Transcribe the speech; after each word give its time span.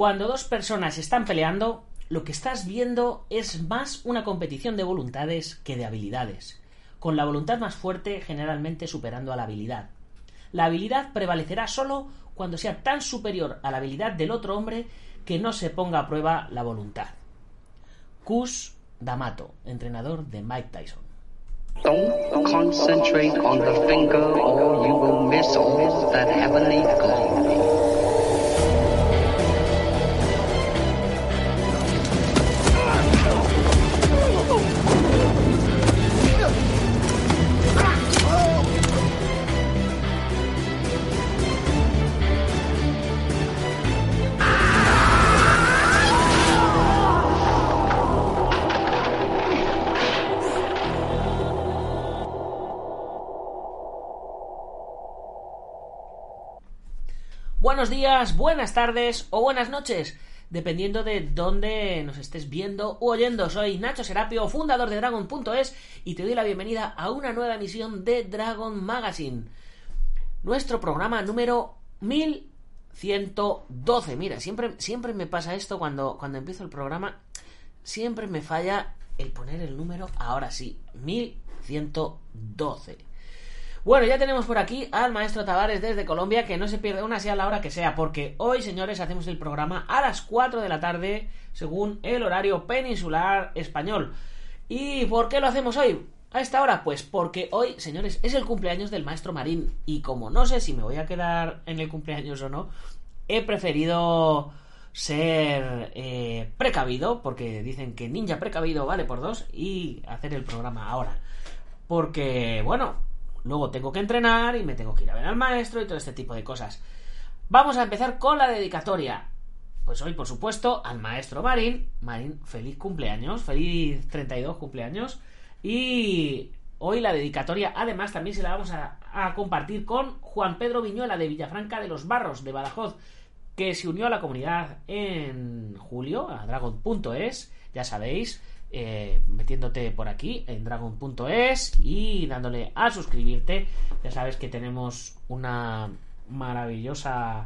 Cuando 0.00 0.28
dos 0.28 0.44
personas 0.44 0.96
están 0.96 1.26
peleando, 1.26 1.84
lo 2.08 2.24
que 2.24 2.32
estás 2.32 2.66
viendo 2.66 3.26
es 3.28 3.68
más 3.68 4.00
una 4.06 4.24
competición 4.24 4.78
de 4.78 4.82
voluntades 4.82 5.56
que 5.56 5.76
de 5.76 5.84
habilidades, 5.84 6.58
con 6.98 7.16
la 7.16 7.26
voluntad 7.26 7.58
más 7.58 7.74
fuerte 7.74 8.22
generalmente 8.22 8.86
superando 8.86 9.30
a 9.30 9.36
la 9.36 9.42
habilidad. 9.42 9.90
La 10.52 10.64
habilidad 10.64 11.12
prevalecerá 11.12 11.66
solo 11.66 12.08
cuando 12.34 12.56
sea 12.56 12.82
tan 12.82 13.02
superior 13.02 13.60
a 13.62 13.70
la 13.70 13.76
habilidad 13.76 14.12
del 14.12 14.30
otro 14.30 14.56
hombre 14.56 14.86
que 15.26 15.38
no 15.38 15.52
se 15.52 15.68
ponga 15.68 15.98
a 15.98 16.08
prueba 16.08 16.48
la 16.50 16.62
voluntad. 16.62 17.08
Kus 18.24 18.76
D'Amato, 19.00 19.50
entrenador 19.66 20.24
de 20.24 20.40
Mike 20.40 20.68
Tyson. 20.72 21.02
Buenos 57.80 57.96
días, 57.96 58.36
buenas 58.36 58.74
tardes 58.74 59.26
o 59.30 59.40
buenas 59.40 59.70
noches, 59.70 60.14
dependiendo 60.50 61.02
de 61.02 61.22
dónde 61.22 62.04
nos 62.04 62.18
estés 62.18 62.50
viendo 62.50 62.98
o 63.00 63.12
oyendo. 63.12 63.48
Soy 63.48 63.78
Nacho 63.78 64.04
Serapio, 64.04 64.46
fundador 64.50 64.90
de 64.90 64.96
Dragon.es 64.96 65.74
y 66.04 66.14
te 66.14 66.24
doy 66.24 66.34
la 66.34 66.44
bienvenida 66.44 66.88
a 66.88 67.10
una 67.10 67.32
nueva 67.32 67.54
emisión 67.54 68.04
de 68.04 68.24
Dragon 68.24 68.84
Magazine. 68.84 69.44
Nuestro 70.42 70.78
programa 70.78 71.22
número 71.22 71.78
1112. 72.00 74.14
Mira, 74.14 74.40
siempre, 74.40 74.74
siempre 74.76 75.14
me 75.14 75.26
pasa 75.26 75.54
esto 75.54 75.78
cuando, 75.78 76.18
cuando 76.18 76.36
empiezo 76.36 76.62
el 76.62 76.68
programa. 76.68 77.22
Siempre 77.82 78.26
me 78.26 78.42
falla 78.42 78.94
el 79.16 79.32
poner 79.32 79.62
el 79.62 79.78
número. 79.78 80.10
Ahora 80.18 80.50
sí, 80.50 80.78
1112. 80.92 83.09
Bueno, 83.82 84.06
ya 84.06 84.18
tenemos 84.18 84.44
por 84.44 84.58
aquí 84.58 84.88
al 84.92 85.10
maestro 85.10 85.46
Tavares 85.46 85.80
desde 85.80 86.04
Colombia, 86.04 86.44
que 86.44 86.58
no 86.58 86.68
se 86.68 86.76
pierde 86.76 87.02
una 87.02 87.18
sea 87.18 87.34
la 87.34 87.46
hora 87.46 87.62
que 87.62 87.70
sea, 87.70 87.94
porque 87.94 88.34
hoy, 88.36 88.60
señores, 88.60 89.00
hacemos 89.00 89.26
el 89.26 89.38
programa 89.38 89.86
a 89.88 90.02
las 90.02 90.20
4 90.20 90.60
de 90.60 90.68
la 90.68 90.80
tarde, 90.80 91.30
según 91.54 91.98
el 92.02 92.22
horario 92.22 92.66
peninsular 92.66 93.52
español. 93.54 94.12
¿Y 94.68 95.06
por 95.06 95.30
qué 95.30 95.40
lo 95.40 95.46
hacemos 95.46 95.78
hoy? 95.78 96.06
A 96.30 96.42
esta 96.42 96.60
hora, 96.60 96.84
pues 96.84 97.02
porque 97.02 97.48
hoy, 97.52 97.74
señores, 97.78 98.20
es 98.22 98.34
el 98.34 98.44
cumpleaños 98.44 98.90
del 98.90 99.02
maestro 99.02 99.32
Marín, 99.32 99.74
y 99.86 100.02
como 100.02 100.28
no 100.28 100.44
sé 100.44 100.60
si 100.60 100.74
me 100.74 100.82
voy 100.82 100.96
a 100.96 101.06
quedar 101.06 101.62
en 101.64 101.80
el 101.80 101.88
cumpleaños 101.88 102.42
o 102.42 102.50
no, 102.50 102.68
he 103.28 103.40
preferido 103.40 104.52
ser 104.92 105.90
eh, 105.94 106.52
precavido, 106.58 107.22
porque 107.22 107.62
dicen 107.62 107.94
que 107.94 108.10
ninja 108.10 108.38
precavido 108.38 108.84
vale 108.84 109.06
por 109.06 109.22
dos, 109.22 109.46
y 109.54 110.02
hacer 110.06 110.34
el 110.34 110.44
programa 110.44 110.90
ahora. 110.90 111.18
Porque, 111.88 112.60
bueno, 112.62 113.08
Luego 113.44 113.70
tengo 113.70 113.92
que 113.92 114.00
entrenar 114.00 114.56
y 114.56 114.64
me 114.64 114.74
tengo 114.74 114.94
que 114.94 115.04
ir 115.04 115.10
a 115.10 115.14
ver 115.14 115.26
al 115.26 115.36
maestro 115.36 115.80
y 115.80 115.86
todo 115.86 115.98
este 115.98 116.12
tipo 116.12 116.34
de 116.34 116.44
cosas. 116.44 116.82
Vamos 117.48 117.76
a 117.76 117.82
empezar 117.82 118.18
con 118.18 118.38
la 118.38 118.48
dedicatoria. 118.48 119.28
Pues 119.84 120.02
hoy, 120.02 120.12
por 120.12 120.26
supuesto, 120.26 120.82
al 120.84 121.00
maestro 121.00 121.42
Marín. 121.42 121.88
Marín, 122.00 122.40
feliz 122.44 122.76
cumpleaños, 122.76 123.42
feliz 123.42 124.06
32 124.08 124.56
cumpleaños. 124.56 125.20
Y 125.62 126.52
hoy 126.78 127.00
la 127.00 127.12
dedicatoria, 127.12 127.72
además, 127.74 128.12
también 128.12 128.36
se 128.36 128.42
la 128.42 128.50
vamos 128.50 128.70
a, 128.70 128.98
compartir 129.34 129.84
con 129.84 130.20
Juan 130.20 130.58
Pedro 130.58 130.82
Viñuela 130.82 131.16
de 131.16 131.28
Villafranca 131.28 131.80
de 131.80 131.88
los 131.88 132.06
Barros, 132.06 132.44
de 132.44 132.52
Badajoz, 132.52 132.96
que 133.56 133.74
se 133.74 133.88
unió 133.88 134.06
a 134.06 134.10
la 134.10 134.20
comunidad 134.20 134.78
en 134.86 135.76
julio, 135.76 136.30
a 136.30 136.46
dragon.es, 136.46 137.52
ya 137.74 137.84
sabéis, 137.84 138.40
eh, 138.72 139.20
metiéndote 139.28 139.90
por 139.90 140.08
aquí 140.08 140.44
en 140.46 140.64
dragon.es 140.64 141.72
y 141.82 142.26
dándole 142.26 142.72
a 142.74 142.90
suscribirte. 142.90 143.66
Ya 144.04 144.10
sabes 144.10 144.36
que 144.36 144.48
tenemos 144.48 145.16
una 145.28 145.90
maravillosa 146.28 147.44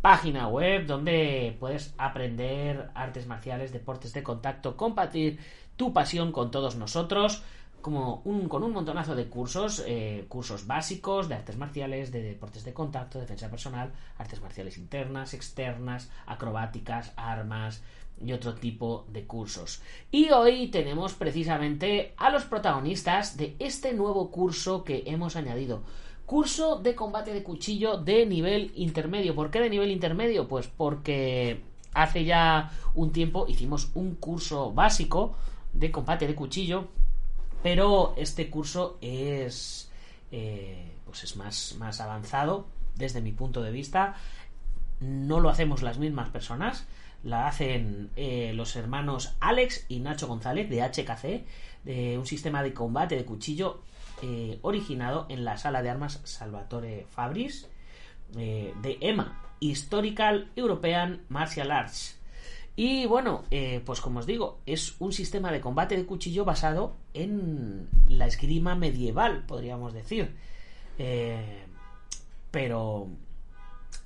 página 0.00 0.48
web 0.48 0.86
donde 0.86 1.56
puedes 1.58 1.94
aprender 1.98 2.90
artes 2.94 3.26
marciales, 3.26 3.72
deportes 3.72 4.12
de 4.12 4.22
contacto, 4.22 4.76
compartir 4.76 5.38
tu 5.76 5.92
pasión 5.92 6.32
con 6.32 6.50
todos 6.50 6.76
nosotros. 6.76 7.42
Como 7.80 8.22
un, 8.24 8.48
con 8.48 8.62
un 8.62 8.72
montonazo 8.72 9.16
de 9.16 9.26
cursos, 9.26 9.82
eh, 9.88 10.24
cursos 10.28 10.68
básicos 10.68 11.28
de 11.28 11.34
artes 11.34 11.56
marciales, 11.56 12.12
de 12.12 12.22
deportes 12.22 12.62
de 12.62 12.72
contacto, 12.72 13.18
defensa 13.18 13.50
personal, 13.50 13.90
artes 14.18 14.40
marciales 14.40 14.78
internas, 14.78 15.34
externas, 15.34 16.08
acrobáticas, 16.26 17.12
armas, 17.16 17.82
y 18.20 18.32
otro 18.32 18.54
tipo 18.54 19.06
de 19.08 19.24
cursos. 19.24 19.82
Y 20.10 20.30
hoy 20.30 20.68
tenemos 20.68 21.14
precisamente 21.14 22.14
a 22.16 22.30
los 22.30 22.44
protagonistas 22.44 23.36
de 23.36 23.56
este 23.58 23.92
nuevo 23.92 24.30
curso 24.30 24.84
que 24.84 25.04
hemos 25.06 25.36
añadido. 25.36 25.82
Curso 26.26 26.76
de 26.76 26.94
combate 26.94 27.32
de 27.32 27.42
cuchillo 27.42 27.98
de 27.98 28.26
nivel 28.26 28.72
intermedio. 28.76 29.34
¿Por 29.34 29.50
qué 29.50 29.60
de 29.60 29.70
nivel 29.70 29.90
intermedio? 29.90 30.46
Pues 30.46 30.68
porque 30.68 31.62
hace 31.94 32.24
ya 32.24 32.70
un 32.94 33.12
tiempo 33.12 33.46
hicimos 33.48 33.90
un 33.94 34.14
curso 34.14 34.72
básico 34.72 35.34
de 35.72 35.90
combate 35.90 36.26
de 36.26 36.34
cuchillo, 36.34 36.88
pero 37.62 38.14
este 38.16 38.48
curso 38.48 38.98
es 39.00 39.90
eh, 40.30 40.92
pues 41.04 41.24
es 41.24 41.36
más, 41.36 41.76
más 41.78 42.00
avanzado 42.00 42.66
desde 42.94 43.20
mi 43.20 43.32
punto 43.32 43.62
de 43.62 43.70
vista. 43.70 44.14
No 45.00 45.40
lo 45.40 45.50
hacemos 45.50 45.82
las 45.82 45.98
mismas 45.98 46.30
personas 46.30 46.86
la 47.22 47.46
hacen 47.46 48.10
eh, 48.16 48.52
los 48.54 48.76
hermanos 48.76 49.34
Alex 49.40 49.86
y 49.88 50.00
Nacho 50.00 50.26
González 50.26 50.68
de 50.68 50.82
HKC, 50.82 51.44
de 51.84 52.18
un 52.18 52.26
sistema 52.26 52.62
de 52.62 52.74
combate 52.74 53.16
de 53.16 53.24
cuchillo 53.24 53.80
eh, 54.22 54.58
originado 54.62 55.26
en 55.28 55.44
la 55.44 55.56
sala 55.56 55.82
de 55.82 55.90
armas 55.90 56.20
Salvatore 56.24 57.06
Fabris 57.08 57.68
eh, 58.36 58.72
de 58.82 58.98
EMA, 59.00 59.40
Historical 59.60 60.50
European 60.56 61.22
Martial 61.28 61.70
Arts. 61.70 62.18
Y 62.74 63.04
bueno, 63.04 63.44
pues 63.84 64.00
como 64.00 64.20
os 64.20 64.26
digo, 64.26 64.58
es 64.64 64.96
un 64.98 65.12
sistema 65.12 65.52
de 65.52 65.60
combate 65.60 65.94
de 65.94 66.06
cuchillo 66.06 66.46
basado 66.46 66.96
en 67.12 67.86
la 68.08 68.26
esgrima 68.26 68.74
medieval, 68.74 69.44
podríamos 69.46 69.92
decir. 69.92 70.34
pero 72.50 73.10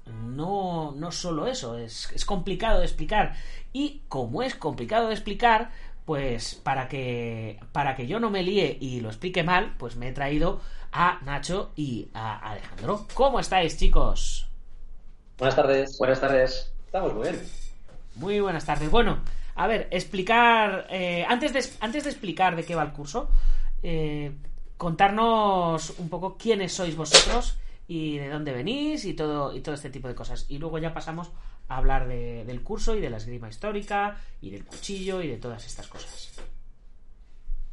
no, 0.06 0.92
no 0.92 1.12
solo 1.12 1.46
eso, 1.46 1.76
es, 1.76 2.10
es 2.12 2.24
complicado 2.24 2.78
de 2.78 2.86
explicar. 2.86 3.34
Y 3.72 4.02
como 4.08 4.42
es 4.42 4.54
complicado 4.54 5.08
de 5.08 5.14
explicar, 5.14 5.70
pues 6.04 6.54
para 6.54 6.88
que, 6.88 7.58
para 7.72 7.96
que 7.96 8.06
yo 8.06 8.20
no 8.20 8.30
me 8.30 8.42
líe 8.42 8.78
y 8.80 9.00
lo 9.00 9.08
explique 9.08 9.42
mal, 9.42 9.74
pues 9.78 9.96
me 9.96 10.08
he 10.08 10.12
traído 10.12 10.60
a 10.92 11.18
Nacho 11.24 11.72
y 11.76 12.08
a 12.14 12.38
Alejandro. 12.38 13.06
¿Cómo 13.14 13.40
estáis, 13.40 13.76
chicos? 13.76 14.48
Buenas 15.36 15.56
tardes, 15.56 15.98
buenas 15.98 16.20
tardes. 16.20 16.72
Estamos 16.86 17.12
muy 17.12 17.28
bien. 17.28 17.42
Muy 18.14 18.40
buenas 18.40 18.64
tardes. 18.64 18.90
Bueno, 18.90 19.18
a 19.56 19.66
ver, 19.66 19.88
explicar. 19.90 20.86
Eh, 20.90 21.26
antes, 21.28 21.52
de, 21.52 21.64
antes 21.80 22.04
de 22.04 22.10
explicar 22.10 22.56
de 22.56 22.64
qué 22.64 22.74
va 22.74 22.84
el 22.84 22.92
curso, 22.92 23.28
eh, 23.82 24.32
contarnos 24.76 25.98
un 25.98 26.08
poco 26.08 26.36
quiénes 26.38 26.72
sois 26.72 26.96
vosotros 26.96 27.58
y 27.88 28.18
de 28.18 28.28
dónde 28.28 28.52
venís 28.52 29.04
y 29.04 29.14
todo, 29.14 29.54
y 29.54 29.60
todo 29.60 29.74
este 29.74 29.90
tipo 29.90 30.08
de 30.08 30.14
cosas. 30.14 30.46
Y 30.48 30.58
luego 30.58 30.78
ya 30.78 30.92
pasamos 30.94 31.32
a 31.68 31.76
hablar 31.78 32.06
de- 32.08 32.44
del 32.44 32.62
curso 32.62 32.94
y 32.96 33.00
de 33.00 33.10
la 33.10 33.16
esgrima 33.18 33.48
histórica 33.48 34.20
y 34.40 34.50
del 34.50 34.64
cuchillo 34.64 35.22
y 35.22 35.28
de 35.28 35.36
todas 35.38 35.66
estas 35.66 35.86
cosas. 35.88 36.32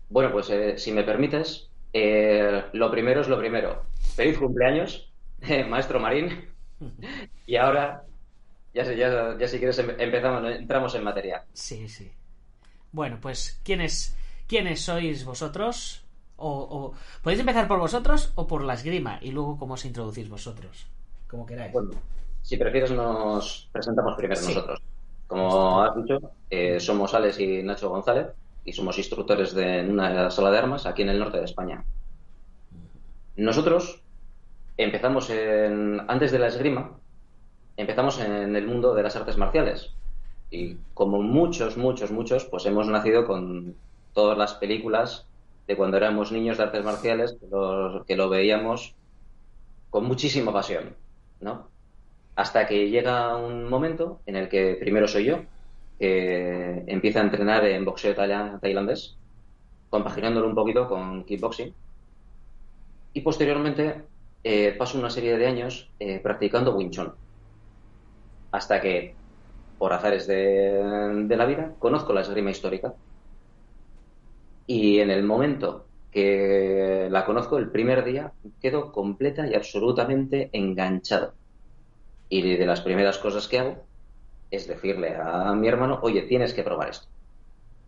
Bueno, 0.09 0.31
pues 0.31 0.49
eh, 0.49 0.77
si 0.77 0.91
me 0.91 1.03
permites, 1.03 1.69
eh, 1.91 2.63
lo 2.73 2.91
primero 2.91 3.21
es 3.21 3.27
lo 3.27 3.37
primero. 3.39 3.83
Feliz 4.15 4.37
cumpleaños, 4.37 5.11
eh, 5.41 5.63
maestro 5.69 5.99
Marín. 5.99 6.49
Y 7.45 7.55
ahora, 7.57 8.03
ya, 8.73 8.85
sé- 8.85 8.97
ya, 8.97 9.37
ya 9.37 9.47
si 9.47 9.57
quieres 9.57 9.77
em- 9.79 9.95
empezamos, 9.99 10.49
entramos 10.55 10.95
en 10.95 11.03
materia. 11.03 11.43
Sí, 11.53 11.87
sí. 11.89 12.11
Bueno, 12.91 13.19
pues, 13.21 13.59
¿quiénes, 13.63 14.15
quiénes 14.47 14.81
sois 14.81 15.25
vosotros? 15.25 16.02
O, 16.37 16.49
o- 16.49 16.93
podéis 17.21 17.39
empezar 17.39 17.67
por 17.67 17.79
vosotros 17.79 18.31
o 18.35 18.47
por 18.47 18.63
la 18.63 18.73
esgrima 18.73 19.19
y 19.21 19.31
luego 19.31 19.57
cómo 19.57 19.75
os 19.75 19.85
introducís 19.85 20.29
vosotros, 20.29 20.87
como 21.29 21.45
queráis. 21.45 21.71
Bueno, 21.73 21.91
si 22.41 22.57
prefieres 22.57 22.91
nos 22.91 23.69
presentamos 23.71 24.15
primero 24.17 24.39
Sí. 24.41 24.53
nosotros. 24.53 24.81
Como 25.27 25.81
has 25.83 25.95
dicho, 25.95 26.19
eh, 26.49 26.79
somos 26.79 27.13
Alex 27.13 27.39
y 27.39 27.63
Nacho 27.63 27.89
González 27.89 28.27
y 28.65 28.73
somos 28.73 28.97
instructores 28.97 29.53
de 29.53 29.79
en 29.79 29.91
una 29.91 30.29
sala 30.31 30.51
de 30.51 30.57
armas 30.57 30.85
aquí 30.85 31.01
en 31.03 31.09
el 31.09 31.19
norte 31.19 31.37
de 31.37 31.45
España. 31.45 31.83
Nosotros 33.35 34.01
empezamos 34.77 35.29
en, 35.29 36.01
antes 36.07 36.31
de 36.31 36.39
la 36.39 36.47
esgrima, 36.47 36.91
empezamos 37.77 38.19
en 38.19 38.55
el 38.55 38.67
mundo 38.67 38.93
de 38.93 39.03
las 39.03 39.15
artes 39.15 39.37
marciales. 39.37 39.91
Y 40.51 40.75
como 40.93 41.21
muchos, 41.21 41.77
muchos, 41.77 42.11
muchos, 42.11 42.45
pues 42.45 42.65
hemos 42.65 42.87
nacido 42.87 43.25
con 43.25 43.75
todas 44.13 44.37
las 44.37 44.53
películas 44.55 45.25
de 45.67 45.77
cuando 45.77 45.97
éramos 45.97 46.31
niños 46.31 46.57
de 46.57 46.63
artes 46.63 46.83
marciales, 46.83 47.37
que 47.39 47.47
lo, 47.47 48.03
que 48.05 48.15
lo 48.15 48.29
veíamos 48.29 48.95
con 49.89 50.05
muchísima 50.05 50.51
pasión, 50.51 50.95
¿no? 51.39 51.69
Hasta 52.35 52.65
que 52.67 52.89
llega 52.89 53.35
un 53.37 53.69
momento 53.69 54.21
en 54.25 54.35
el 54.35 54.49
que 54.49 54.75
primero 54.79 55.07
soy 55.07 55.25
yo, 55.25 55.43
que 55.99 56.83
empieza 56.87 57.19
a 57.19 57.23
entrenar 57.23 57.65
en 57.65 57.85
boxeo 57.85 58.15
tailandés, 58.15 59.17
compaginándolo 59.89 60.47
un 60.47 60.55
poquito 60.55 60.87
con 60.87 61.23
kickboxing. 61.25 61.73
Y 63.13 63.21
posteriormente 63.21 64.03
eh, 64.43 64.73
paso 64.77 64.97
una 64.97 65.09
serie 65.09 65.37
de 65.37 65.47
años 65.47 65.89
eh, 65.99 66.19
practicando 66.19 66.75
Wing. 66.75 66.91
Hasta 68.51 68.81
que, 68.81 69.15
por 69.77 69.93
azares 69.93 70.27
de, 70.27 71.23
de 71.27 71.37
la 71.37 71.45
vida, 71.45 71.75
conozco 71.79 72.13
la 72.13 72.21
esgrima 72.21 72.51
histórica. 72.51 72.93
Y 74.67 74.99
en 74.99 75.11
el 75.11 75.23
momento 75.23 75.89
que 76.11 77.07
la 77.11 77.25
conozco, 77.25 77.57
el 77.57 77.71
primer 77.71 78.03
día, 78.03 78.33
quedo 78.61 78.91
completa 78.91 79.47
y 79.47 79.55
absolutamente 79.55 80.49
enganchado. 80.53 81.33
Y 82.29 82.55
de 82.57 82.65
las 82.65 82.81
primeras 82.81 83.17
cosas 83.19 83.47
que 83.47 83.59
hago 83.59 83.87
es 84.51 84.67
decirle 84.67 85.15
a 85.15 85.53
mi 85.55 85.67
hermano, 85.67 85.99
oye, 86.03 86.23
tienes 86.23 86.53
que 86.53 86.63
probar 86.63 86.89
esto. 86.89 87.07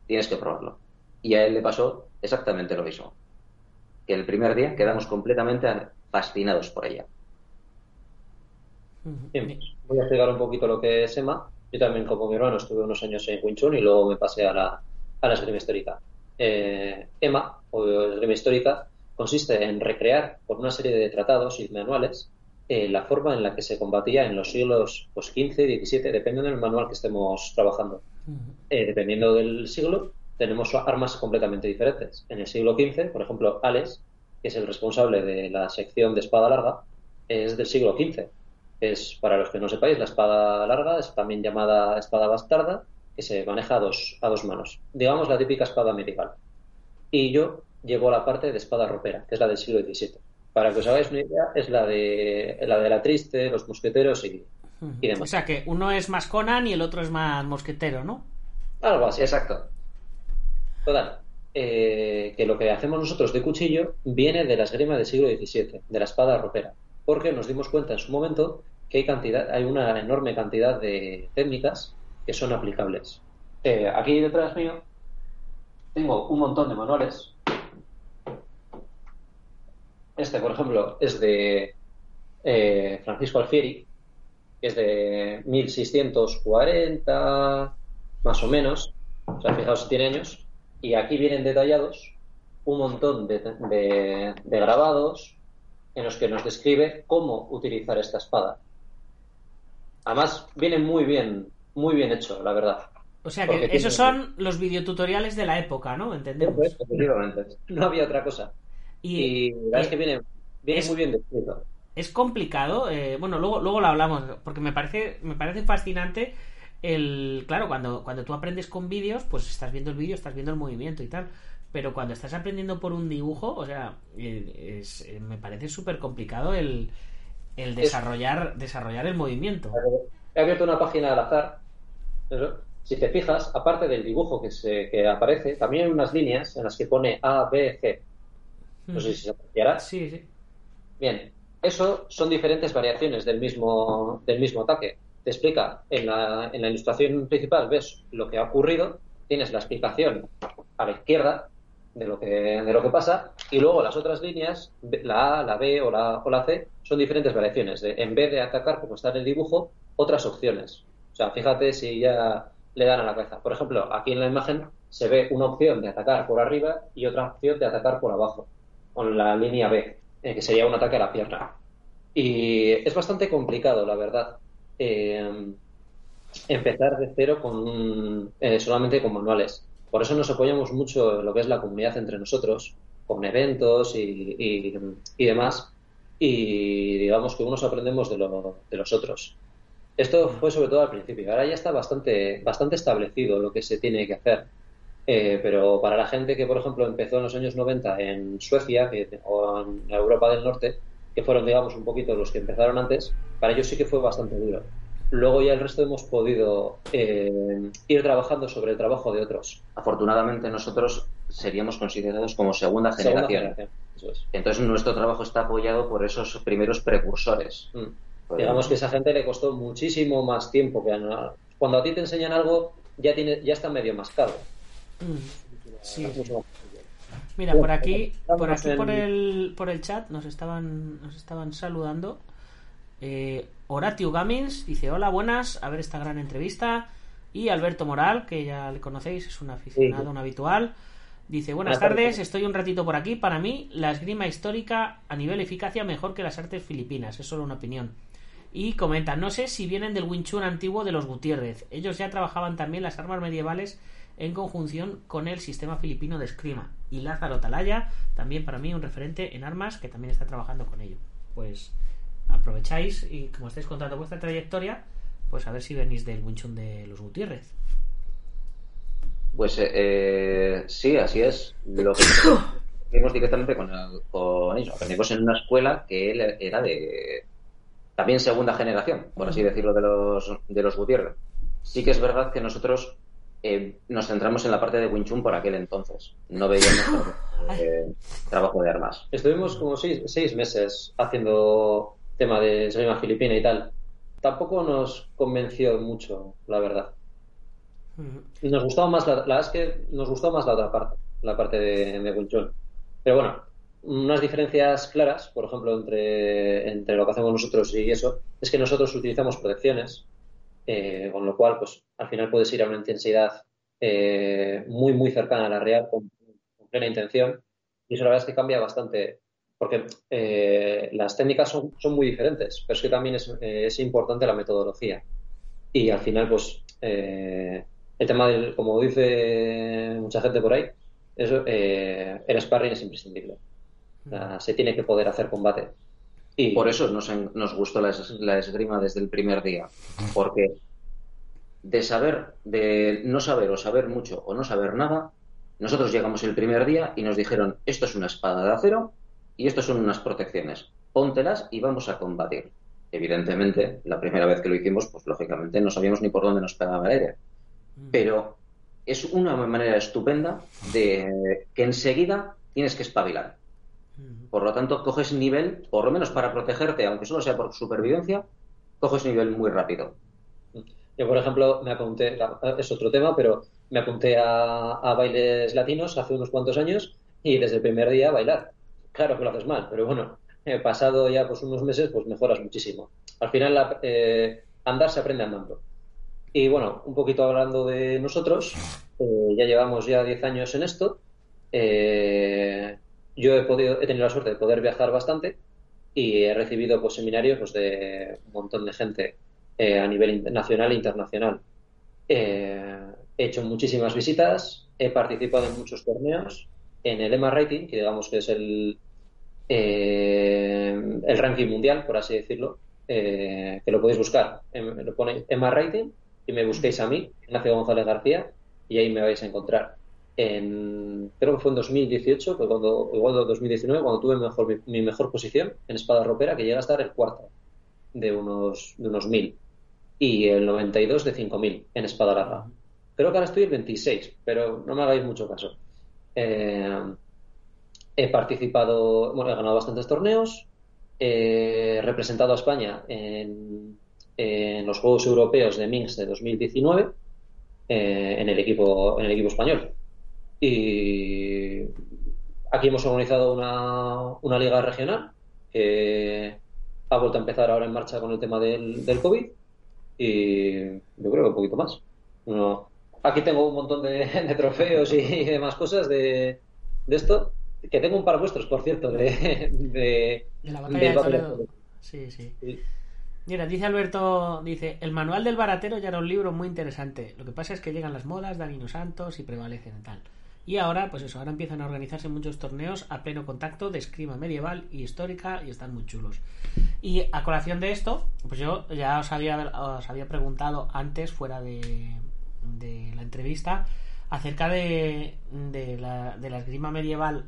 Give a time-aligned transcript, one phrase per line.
[0.07, 0.81] Tienes que probarlo.
[1.21, 3.13] Y a él le pasó exactamente lo mismo.
[4.07, 5.67] Que el primer día quedamos completamente
[6.11, 7.07] fascinados por ella.
[9.33, 11.51] Bien, voy a explicar un poquito lo que es EMA.
[11.71, 14.47] Yo también, como mi hermano, estuve unos años en Wing Chun y luego me pasé
[14.47, 14.83] a la,
[15.21, 16.01] a la esgrima histórica.
[16.37, 22.29] Eh, EMA, o esgrima histórica, consiste en recrear por una serie de tratados y manuales
[22.67, 26.11] eh, la forma en la que se combatía en los siglos pues, 15 y 17,
[26.11, 28.01] dependiendo del manual que estemos trabajando.
[28.69, 32.25] Eh, dependiendo del siglo, tenemos armas completamente diferentes.
[32.27, 34.01] En el siglo XV, por ejemplo, Alex,
[34.41, 36.81] que es el responsable de la sección de espada larga,
[37.27, 38.25] es del siglo XV.
[38.81, 42.83] Es, para los que no sepáis, la espada larga es también llamada espada bastarda,
[43.15, 44.79] que se maneja a dos, a dos manos.
[44.93, 46.31] Digamos la típica espada medieval.
[47.11, 50.15] Y yo llevo la parte de espada ropera, que es la del siglo XVII.
[50.53, 54.23] Para que os hagáis una idea, es la de la, de la triste, los mosqueteros
[54.25, 54.43] y,
[55.01, 55.21] demás.
[55.21, 58.23] O sea que uno es más Conan y el otro es más mosquetero, ¿no?
[58.81, 59.21] Algo así.
[59.21, 59.67] Exacto.
[60.83, 61.19] Total,
[61.53, 65.81] eh, que lo que hacemos nosotros de cuchillo viene de la esgrima del siglo XVII,
[65.87, 66.73] de la espada ropera,
[67.05, 71.29] porque nos dimos cuenta en su momento que hay cantidad, hay una enorme cantidad de
[71.33, 73.21] técnicas que son aplicables.
[73.63, 74.81] Eh, aquí detrás mío
[75.93, 77.33] tengo un montón de manuales.
[80.17, 81.75] Este, por ejemplo, es de
[82.43, 83.85] eh, Francisco Alfieri,
[84.61, 87.75] que es de 1640,
[88.23, 88.93] más o menos.
[89.25, 90.45] O sea, fijaos tiene años.
[90.81, 92.13] Y aquí vienen detallados
[92.65, 95.37] un montón de, de- grabados
[95.95, 98.59] en los que nos describe cómo utilizar esta espada.
[100.05, 102.89] Además, viene muy bien, muy bien hecho, la verdad.
[103.23, 106.13] O sea Porque que esos son los videotutoriales de la época, ¿no?
[106.13, 106.65] Entendemos.
[106.65, 107.45] Efectivamente.
[107.69, 108.53] No había otra cosa.
[109.01, 110.21] Y, la verdad es que viene,
[110.63, 111.63] viene es- muy bien descrito.
[111.95, 116.35] es complicado eh, bueno luego luego lo hablamos porque me parece me parece fascinante
[116.81, 120.51] el claro cuando cuando tú aprendes con vídeos pues estás viendo el vídeo estás viendo
[120.51, 121.29] el movimiento y tal
[121.71, 125.99] pero cuando estás aprendiendo por un dibujo o sea eh, es- eh, me parece súper
[125.99, 126.91] complicado el
[127.57, 129.71] el desarrollar desarrollar el movimiento
[130.33, 131.59] He abierto una página al azar.
[132.83, 136.63] Si te fijas, aparte del dibujo que, se, que aparece, también hay unas líneas en
[136.65, 138.01] las que pone A, B, C.
[138.87, 139.79] No sé si se apreciará.
[139.79, 140.23] sí sí
[140.99, 144.97] Bien, eso son diferentes variaciones del mismo, del mismo ataque.
[145.23, 149.59] Te explica, en la, en la ilustración principal ves lo que ha ocurrido, tienes la
[149.59, 150.29] explicación
[150.77, 151.49] a la izquierda
[151.95, 155.57] de lo que, de lo que pasa, y luego las otras líneas, la A, la
[155.57, 157.81] B o la, o la C, son diferentes variaciones.
[157.81, 160.84] De, en vez de atacar como está en el dibujo, otras opciones.
[161.15, 163.41] O sea, fíjate si ya le dan a la cabeza.
[163.41, 167.05] Por ejemplo, aquí en la imagen se ve una opción de atacar por arriba y
[167.05, 168.49] otra opción de atacar por abajo,
[168.93, 171.57] con la línea B, eh, que sería un ataque a la pierna.
[172.13, 174.39] Y es bastante complicado, la verdad,
[174.77, 175.55] eh,
[176.47, 179.69] empezar de cero con eh, solamente con manuales.
[179.89, 183.95] Por eso nos apoyamos mucho en lo que es la comunidad entre nosotros, con eventos
[183.95, 184.73] y, y-
[185.17, 185.73] y demás,
[186.19, 189.39] y digamos que unos aprendemos de, lo- de los otros.
[189.97, 193.79] Esto fue sobre todo al principio, ahora ya está bastante, bastante establecido lo que se
[193.79, 194.45] tiene que hacer.
[195.07, 198.89] Eh, pero para la gente que, por ejemplo, empezó en los años 90 en Suecia
[198.89, 200.75] que- o en Europa del Norte,
[201.13, 204.35] que fueron, digamos, un poquito los que empezaron antes, para ellos sí que fue bastante
[204.35, 204.63] duro.
[205.11, 207.31] luego ya el resto hemos podido eh,
[207.87, 209.61] ir trabajando sobre el trabajo de otros.
[209.75, 213.55] Afortunadamente nosotros seríamos considerados como segunda Segunda generación.
[213.55, 214.25] generación, eso es.
[214.33, 217.69] Entonces nuestro trabajo está apoyado por esos primeros precursores.
[217.73, 217.83] Mm.
[218.27, 221.83] Pues, Digamos que a esa gente le costó muchísimo más tiempo que a Cuando a
[221.83, 224.33] ti te enseñan algo, ya tiene, ya está medio mascado.
[224.99, 225.17] Mm.
[225.81, 226.07] Sí,
[227.37, 231.53] Mira, por aquí, por Vamos aquí por el, por el chat nos estaban, nos estaban
[231.53, 232.19] saludando.
[233.01, 236.89] Eh, Horatio Gamins dice hola, buenas, a ver esta gran entrevista.
[237.33, 240.09] Y Alberto Moral, que ya le conocéis, es un aficionado, Sí.
[240.09, 240.73] un habitual.
[241.27, 242.05] Dice, buenas Buenas tardes.
[242.05, 243.15] tardes, estoy un ratito por aquí.
[243.15, 247.43] Para mí, la esgrima histórica a nivel eficacia mejor que las artes filipinas, es solo
[247.43, 247.91] una opinión.
[248.57, 251.65] Y comenta, no sé si vienen del Wing Chun antiguo de los Gutiérrez.
[251.71, 253.81] Ellos ya trabajaban también las armas medievales
[254.15, 256.71] en conjunción con el sistema filipino de esgrima.
[256.89, 260.79] Y Lázaro Talaya, también para mí un referente en armas que también está trabajando con
[260.79, 260.95] ello.
[261.33, 261.73] Pues
[262.29, 264.85] aprovecháis y como estáis contando vuestra trayectoria,
[265.29, 267.51] pues a ver si venís del Wing Chun de los Gutiérrez.
[269.35, 271.55] Pues eh, eh, sí, así es.
[271.65, 272.03] Lo que
[273.13, 273.69] directamente con
[274.57, 274.75] ellos.
[274.75, 277.25] Aprendimos en una escuela que él era de
[277.95, 281.15] también segunda generación, por así decirlo, de los, de los Gutiérrez.
[281.63, 282.97] Sí que es verdad que nosotros
[283.41, 286.13] eh, nos centramos en la parte de Wing Chun por aquel entonces.
[286.29, 287.13] No veíamos
[287.59, 287.93] eh,
[288.29, 289.07] trabajo de armas.
[289.11, 293.71] Estuvimos como seis, seis meses haciendo tema de esgrima filipina y tal.
[294.19, 296.89] Tampoco nos convenció mucho, la verdad.
[298.41, 301.37] Nos gustaba más la, la verdad es que nos gustó más la otra parte, la
[301.37, 302.51] parte de, de Wing Chun.
[303.03, 303.41] Pero bueno,
[303.85, 308.57] unas diferencias claras, por ejemplo, entre, entre lo que hacemos nosotros y eso, es que
[308.57, 310.05] nosotros utilizamos protecciones,
[310.67, 313.43] eh, con lo cual, pues al final puedes ir a una intensidad
[313.79, 316.09] eh, muy, muy cercana a la real, con,
[316.69, 317.41] plena intención,
[317.87, 319.19] y eso la verdad es que cambia bastante,
[319.57, 323.79] porque eh, las técnicas son, son muy diferentes, pero es que también es, eh, es
[323.79, 325.03] importante la metodología.
[325.71, 327.63] Y al final, pues, eh,
[327.97, 330.65] el tema del, como dice mucha gente por ahí,
[331.15, 333.37] eso, el sparring es imprescindible.
[334.05, 335.69] O sea, se tiene que poder hacer combate.
[336.37, 339.67] Y Por eso nos, nos gustó la, es- la esgrima desde el primer día.
[340.13, 340.51] Porque
[341.63, 345.11] de saber, de no saber o saber mucho o no saber nada,
[345.59, 348.91] nosotros llegamos el primer día y nos dijeron, esto es una espada de acero
[349.37, 350.69] y esto son unas protecciones.
[350.93, 352.51] Póntelas y vamos a combatir.
[352.91, 356.53] Evidentemente, la primera vez que lo hicimos, pues lógicamente no sabíamos ni por dónde nos
[356.53, 357.15] pegaba el aire.
[357.91, 358.37] Pero
[358.85, 363.35] es una manera estupenda de que enseguida tienes que espabilar.
[364.29, 368.27] Por lo tanto, coges nivel, por lo menos para protegerte, aunque solo sea por supervivencia,
[368.79, 369.97] coges nivel muy rápido.
[370.97, 372.17] Yo, por ejemplo, me apunté,
[372.57, 377.37] es otro tema, pero me apunté a, a bailes latinos hace unos cuantos años y
[377.37, 378.53] desde el primer día a bailar.
[378.91, 382.39] Claro que lo haces mal, pero bueno, eh, pasado ya pues unos meses, pues mejoras
[382.39, 382.93] muchísimo.
[383.19, 385.63] Al final, la- eh, andar se aprende andando.
[386.33, 388.65] Y bueno, un poquito hablando de nosotros,
[388.99, 391.03] eh, ya llevamos ya 10 años en esto.
[391.51, 392.79] Eh,
[393.15, 395.41] yo he podido, he tenido la suerte de poder viajar bastante
[395.93, 399.19] y he recibido pues seminarios pues, de un montón de gente
[399.57, 401.43] eh, a nivel nacional e internacional.
[402.07, 402.77] Eh,
[403.17, 406.49] he hecho muchísimas visitas, he participado en muchos torneos,
[406.83, 408.81] en el EMA Rating, que digamos que es el,
[409.47, 410.73] eh,
[411.07, 414.41] el ranking mundial, por así decirlo, eh, que lo podéis buscar.
[414.51, 415.91] Em- lo ponéis EMA Rating
[416.25, 418.33] y me busquéis a mí, Ignacio González García,
[418.67, 419.77] y ahí me vais a encontrar.
[420.17, 425.11] En, creo que fue en 2018, fue cuando, igual en 2019, cuando tuve mi mejor
[425.11, 427.29] posición en espada ropera, que llega a estar el cuarto
[427.93, 429.35] de unos, de unos 1000
[429.99, 432.45] y el 92 de 5000 en espada larga.
[432.95, 435.57] Creo que ahora estoy el 26, pero no me hagáis mucho caso.
[436.15, 436.81] Eh,
[437.97, 440.45] he participado, bueno, he ganado bastantes torneos,
[440.99, 443.77] he representado a España en,
[444.17, 446.87] en los Juegos Europeos de Minsk de 2019
[447.67, 449.71] eh, en el equipo en el equipo español.
[450.47, 451.63] Y
[452.51, 455.09] aquí hemos organizado una, una liga regional
[455.51, 456.37] que
[456.87, 459.25] ha vuelto a empezar ahora en marcha con el tema del, del COVID
[459.97, 460.65] y
[460.97, 461.81] yo creo que un poquito más.
[462.27, 462.69] No.
[463.01, 466.39] Aquí tengo un montón de, de trofeos y demás cosas de,
[466.85, 467.31] de esto,
[467.71, 471.39] que tengo un par vuestros, por cierto, de, de, la batalla de Toledo.
[471.81, 472.35] Sí, sí.
[472.39, 472.59] Sí.
[473.25, 477.15] Mira, dice Alberto, dice, el manual del baratero ya era un libro muy interesante.
[477.17, 480.01] Lo que pasa es que llegan las modas, dan Santos y prevalecen y tal.
[480.45, 484.15] Y ahora, pues eso, ahora empiezan a organizarse muchos torneos a pleno contacto de esgrima
[484.15, 486.19] medieval y histórica y están muy chulos.
[486.81, 491.41] Y a colación de esto, pues yo ya os había, os había preguntado antes, fuera
[491.41, 491.95] de,
[492.43, 493.65] de la entrevista,
[494.11, 497.25] acerca de, de, la, de la esgrima medieval,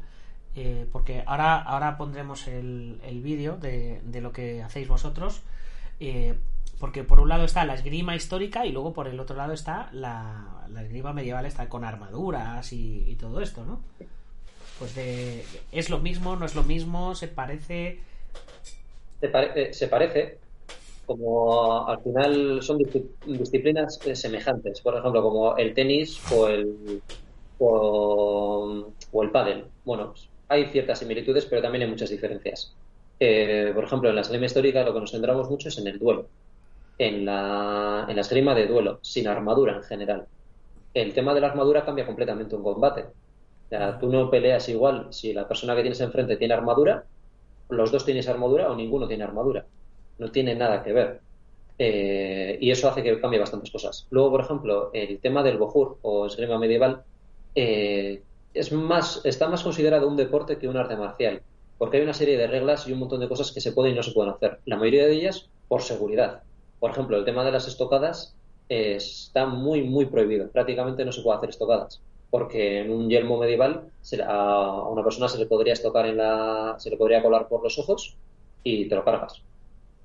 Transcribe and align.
eh, 0.56 0.88
porque 0.92 1.24
ahora, 1.26 1.56
ahora 1.60 1.98
pondremos 1.98 2.48
el, 2.48 3.00
el 3.04 3.22
vídeo 3.22 3.58
de, 3.58 4.00
de 4.04 4.22
lo 4.22 4.32
que 4.32 4.62
hacéis 4.62 4.88
vosotros. 4.88 5.42
Eh, 6.00 6.38
porque 6.80 7.04
por 7.04 7.20
un 7.20 7.30
lado 7.30 7.44
está 7.44 7.66
la 7.66 7.74
esgrima 7.76 8.16
histórica 8.16 8.66
y 8.66 8.72
luego 8.72 8.94
por 8.94 9.08
el 9.08 9.20
otro 9.20 9.36
lado 9.36 9.54
está 9.54 9.90
la, 9.94 10.68
esgrima 10.82 11.14
medieval 11.14 11.46
está 11.46 11.70
con 11.70 11.84
armaduras 11.84 12.72
y, 12.74 13.16
todo 13.20 13.42
esto, 13.42 13.66
¿no? 13.66 13.80
Pues 14.80 14.96
de, 14.96 15.44
es 15.72 15.90
lo 15.90 16.00
mismo, 16.00 16.36
no 16.36 16.46
es 16.46 16.56
lo 16.56 16.64
mismo, 16.64 17.16
se 17.16 17.28
parece. 17.28 18.00
Se, 19.20 19.30
pare- 19.30 19.52
eh, 19.56 19.74
se 19.74 19.88
parece, 19.88 20.40
como 21.06 21.88
al 21.88 22.02
final 22.04 22.62
son 22.62 22.78
disci- 22.78 23.10
disciplinas 23.26 24.00
eh, 24.06 24.16
semejantes, 24.16 24.82
por 24.82 24.96
ejemplo, 24.96 25.24
como 25.24 25.58
el 25.58 25.74
tenis 25.74 26.22
o 26.32 26.48
el 26.48 27.02
o, 27.60 28.94
o 29.12 29.24
el 29.24 29.32
pádel. 29.32 29.66
Bueno, 29.84 30.14
hay 30.48 30.66
ciertas 30.68 31.00
similitudes, 31.00 31.46
pero 31.46 31.62
también 31.62 31.84
hay 31.84 31.90
muchas 31.90 32.10
diferencias. 32.10 32.76
Eh, 33.20 33.72
por 33.74 33.84
ejemplo, 33.84 34.10
en 34.10 34.16
la 34.16 34.22
esgrima 34.22 34.46
histórica 34.46 34.84
lo 34.84 34.94
que 34.94 35.00
nos 35.00 35.12
centramos 35.12 35.50
mucho 35.50 35.70
es 35.70 35.78
en 35.80 35.88
el 35.88 35.98
duelo, 35.98 36.30
en 36.98 37.26
la, 37.26 38.06
en 38.10 38.18
esgrima 38.18 38.56
de 38.56 38.68
duelo, 38.68 39.00
sin 39.02 39.28
armadura 39.28 39.76
en 39.76 39.84
general. 39.84 40.26
El 40.94 41.14
tema 41.14 41.34
de 41.34 41.42
la 41.42 41.48
armadura 41.48 41.86
cambia 41.86 42.06
completamente 42.06 42.56
un 42.56 42.64
combate. 42.64 43.06
Tú 44.00 44.10
no 44.10 44.30
peleas 44.30 44.68
igual 44.70 45.08
si 45.12 45.34
la 45.34 45.48
persona 45.48 45.76
que 45.76 45.82
tienes 45.82 46.02
enfrente 46.02 46.38
tiene 46.38 46.54
armadura, 46.54 47.04
los 47.70 47.92
dos 47.92 48.06
tienes 48.06 48.28
armadura 48.28 48.72
o 48.72 48.76
ninguno 48.76 49.08
tiene 49.08 49.24
armadura. 49.24 49.66
No 50.18 50.32
tiene 50.32 50.56
nada 50.56 50.84
que 50.84 50.94
ver. 50.94 51.22
Eh, 51.80 52.58
y 52.60 52.72
eso 52.72 52.90
hace 52.90 53.04
que 53.04 53.20
cambie 53.20 53.40
bastantes 53.40 53.72
cosas. 53.72 54.08
Luego, 54.10 54.32
por 54.32 54.42
ejemplo, 54.42 54.90
el 54.94 55.20
tema 55.20 55.44
del 55.44 55.58
bojur 55.58 55.98
o 56.02 56.26
esgrima 56.26 56.58
medieval 56.58 57.04
eh, 57.54 58.24
es 58.54 58.72
más, 58.72 59.22
está 59.24 59.48
más 59.50 59.64
considerado 59.64 60.08
un 60.08 60.16
deporte 60.16 60.58
que 60.58 60.68
un 60.68 60.78
arte 60.78 60.96
marcial, 60.96 61.42
porque 61.78 61.98
hay 61.98 62.04
una 62.04 62.14
serie 62.14 62.38
de 62.38 62.48
reglas 62.48 62.88
y 62.88 62.94
un 62.94 63.00
montón 63.00 63.20
de 63.20 63.28
cosas 63.30 63.52
que 63.52 63.62
se 63.62 63.74
pueden 63.74 63.94
y 63.94 63.96
no 63.96 64.04
se 64.04 64.12
pueden 64.14 64.34
hacer. 64.34 64.60
La 64.66 64.78
mayoría 64.78 65.06
de 65.06 65.14
ellas 65.14 65.50
por 65.68 65.82
seguridad. 65.84 66.42
Por 66.80 66.92
ejemplo, 66.92 67.18
el 67.18 67.26
tema 67.26 67.44
de 67.44 67.52
las 67.52 67.68
estocadas 67.68 68.36
eh, 68.70 68.96
está 68.96 69.46
muy, 69.46 69.84
muy 69.84 70.06
prohibido. 70.06 70.50
Prácticamente 70.50 71.06
no 71.06 71.12
se 71.12 71.22
puede 71.22 71.38
hacer 71.38 71.50
estocadas, 71.50 72.02
porque 72.30 72.82
en 72.82 72.92
un 72.92 73.10
yelmo 73.10 73.38
medieval 73.38 73.92
a 74.26 74.88
una 74.90 75.04
persona 75.04 75.28
se 75.28 75.40
le 75.40 75.46
podría 75.46 75.74
estocar 75.74 76.06
en 76.06 76.18
la, 76.18 76.76
se 76.78 76.90
le 76.90 76.98
podría 76.98 77.24
colar 77.24 77.48
por 77.48 77.64
los 77.64 77.78
ojos 77.80 78.18
y 78.64 78.88
te 78.88 78.96
lo 78.96 79.04
cargas. 79.04 79.42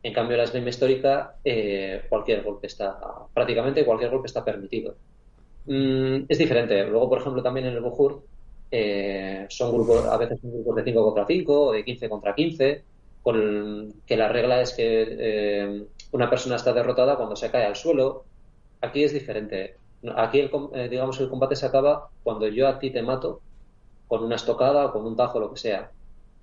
En 0.03 0.13
cambio, 0.13 0.35
en 0.35 0.39
la 0.39 0.45
esgrima 0.45 0.69
histórica, 0.69 1.37
eh, 1.45 2.03
cualquier 2.09 2.43
golpe 2.43 2.67
está, 2.67 2.99
prácticamente 3.33 3.85
cualquier 3.85 4.11
golpe 4.11 4.27
está 4.27 4.45
permitido. 4.45 4.97
Mm, 5.67 6.25
es 6.29 6.39
diferente. 6.39 6.85
Luego, 6.87 7.09
por 7.09 7.19
ejemplo, 7.21 7.43
también 7.43 7.67
en 7.67 7.75
el 7.75 7.81
Bujur 7.81 8.25
eh, 8.71 9.47
son 9.49 9.73
grupos, 9.73 10.05
a 10.07 10.17
veces 10.17 10.41
son 10.41 10.53
grupos 10.53 10.77
de 10.77 10.85
5 10.85 11.05
contra 11.05 11.27
5 11.27 11.67
o 11.67 11.73
de 11.73 11.85
15 11.85 12.09
contra 12.09 12.35
15, 12.35 12.85
con 13.23 13.93
que 14.07 14.17
la 14.17 14.29
regla 14.29 14.61
es 14.61 14.73
que 14.73 15.07
eh, 15.09 15.87
una 16.13 16.31
persona 16.31 16.57
está 16.57 16.73
derrotada 16.73 17.17
cuando 17.17 17.37
se 17.37 17.51
cae 17.51 17.67
al 17.67 17.77
suelo. 17.77 18.27
Aquí 18.81 19.05
es 19.05 19.13
diferente. 19.13 19.81
Aquí, 20.17 20.41
el, 20.41 20.51
eh, 20.75 20.89
digamos, 20.89 21.21
el 21.21 21.29
combate 21.31 21.57
se 21.57 21.67
acaba 21.67 22.11
cuando 22.23 22.49
yo 22.49 22.69
a 22.69 22.79
ti 22.79 22.91
te 22.93 23.03
mato 23.03 23.43
con 24.09 24.25
una 24.25 24.37
estocada 24.37 24.87
o 24.87 24.93
con 24.93 25.07
un 25.07 25.17
tajo, 25.17 25.41
lo 25.41 25.51
que 25.53 25.59
sea. 25.61 25.93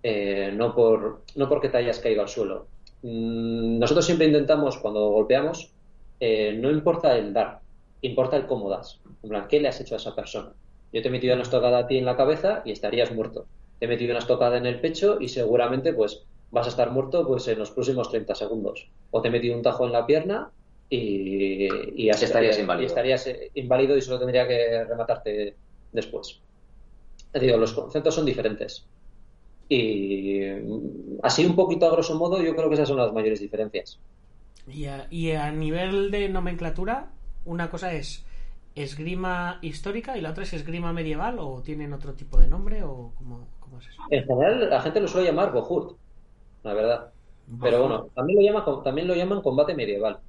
Eh, 0.04 0.52
no, 0.54 0.74
por, 0.76 1.24
no 1.36 1.50
porque 1.50 1.70
te 1.70 1.78
hayas 1.78 2.00
caído 2.00 2.22
al 2.22 2.30
suelo. 2.30 2.68
Mm, 3.02 3.80
Nosotros 3.80 4.06
siempre 4.06 4.28
intentamos, 4.28 4.78
cuando 4.80 5.10
golpeamos, 5.10 5.74
eh, 6.20 6.54
no 6.54 6.72
importa 6.72 7.18
el 7.18 7.34
dar, 7.34 7.62
importa 8.02 8.38
el 8.38 8.48
cómo 8.48 8.70
das. 8.70 9.02
En 9.24 9.30
plan, 9.30 9.48
¿qué 9.48 9.60
le 9.60 9.68
has 9.70 9.80
hecho 9.82 9.96
a 9.96 9.98
esa 9.98 10.16
persona? 10.16 10.54
Yo 10.92 11.02
te 11.02 11.08
he 11.10 11.12
metido 11.12 11.34
una 11.34 11.44
estocada 11.44 11.80
a 11.80 11.88
ti 11.88 11.98
en 11.98 12.06
la 12.06 12.18
cabeza 12.18 12.62
y 12.66 12.72
estarías 12.72 13.12
muerto. 13.14 13.48
Te 13.80 13.86
he 13.86 13.90
metido 13.90 14.12
una 14.12 14.20
estocada 14.20 14.58
en 14.58 14.66
el 14.66 14.80
pecho 14.82 15.18
y 15.20 15.30
seguramente 15.30 15.94
pues 15.94 16.26
vas 16.52 16.66
a 16.68 16.70
estar 16.70 16.92
muerto 16.92 17.26
pues 17.28 17.48
en 17.48 17.60
los 17.60 17.72
próximos 17.72 18.10
30 18.10 18.36
segundos. 18.36 18.90
O 19.12 19.22
te 19.22 19.28
he 19.30 19.32
metido 19.32 19.56
un 19.56 19.64
tajo 19.64 19.86
en 19.86 19.92
la 19.94 20.06
pierna 20.06 20.52
y, 20.90 21.68
y 22.06 22.10
así 22.10 22.26
Estarías 22.26 22.58
y 22.58 22.62
inválido. 22.62 22.88
estarías 22.88 23.28
eh, 23.28 23.52
inválido 23.56 23.96
y 23.98 24.02
solo 24.02 24.20
tendría 24.20 24.48
que 24.48 24.84
rematarte 24.86 25.58
después. 25.92 26.42
Es 27.34 27.42
decir, 27.42 27.58
los 27.58 27.74
conceptos 27.74 28.16
son 28.16 28.26
diferentes. 28.26 28.88
Y 29.70 30.42
mm, 30.64 31.20
así 31.24 31.46
un 31.46 31.56
poquito 31.56 31.86
a 31.88 31.92
grosso 31.92 32.16
modo, 32.16 32.42
yo 32.42 32.56
creo 32.56 32.70
que 32.70 32.76
esas 32.76 32.88
son 32.90 32.98
las 32.98 33.14
mayores 33.14 33.40
diferencias. 33.40 34.00
Y 34.68 34.86
a, 34.86 35.08
y 35.10 35.32
a 35.32 35.52
nivel 35.52 36.12
de 36.12 36.30
nomenclatura, 36.30 37.12
una 37.46 37.70
cosa 37.70 37.94
es 37.94 38.26
esgrima 38.76 39.60
histórica 39.62 40.18
y 40.18 40.22
la 40.22 40.32
otra 40.32 40.44
es 40.44 40.54
esgrima 40.54 40.94
medieval 40.94 41.40
o 41.40 41.62
tienen 41.64 41.94
otro 41.94 42.14
tipo 42.14 42.40
de 42.40 42.48
nombre 42.48 42.84
o 42.84 43.14
cómo, 43.18 43.48
cómo 43.60 43.80
es 43.80 43.88
eso. 43.88 44.02
En 44.10 44.26
general, 44.26 44.70
la 44.70 44.82
gente 44.82 45.00
lo 45.02 45.08
suele 45.08 45.28
llamar 45.28 45.52
Bohurt, 45.52 45.98
la 46.64 46.74
verdad. 46.74 47.14
Pero 47.62 47.80
bueno, 47.82 48.08
también 48.14 48.40
lo, 48.40 48.46
llama, 48.46 48.84
también 48.84 49.08
lo 49.08 49.16
llaman 49.16 49.42
combate 49.42 49.74
medieval. 49.74 50.20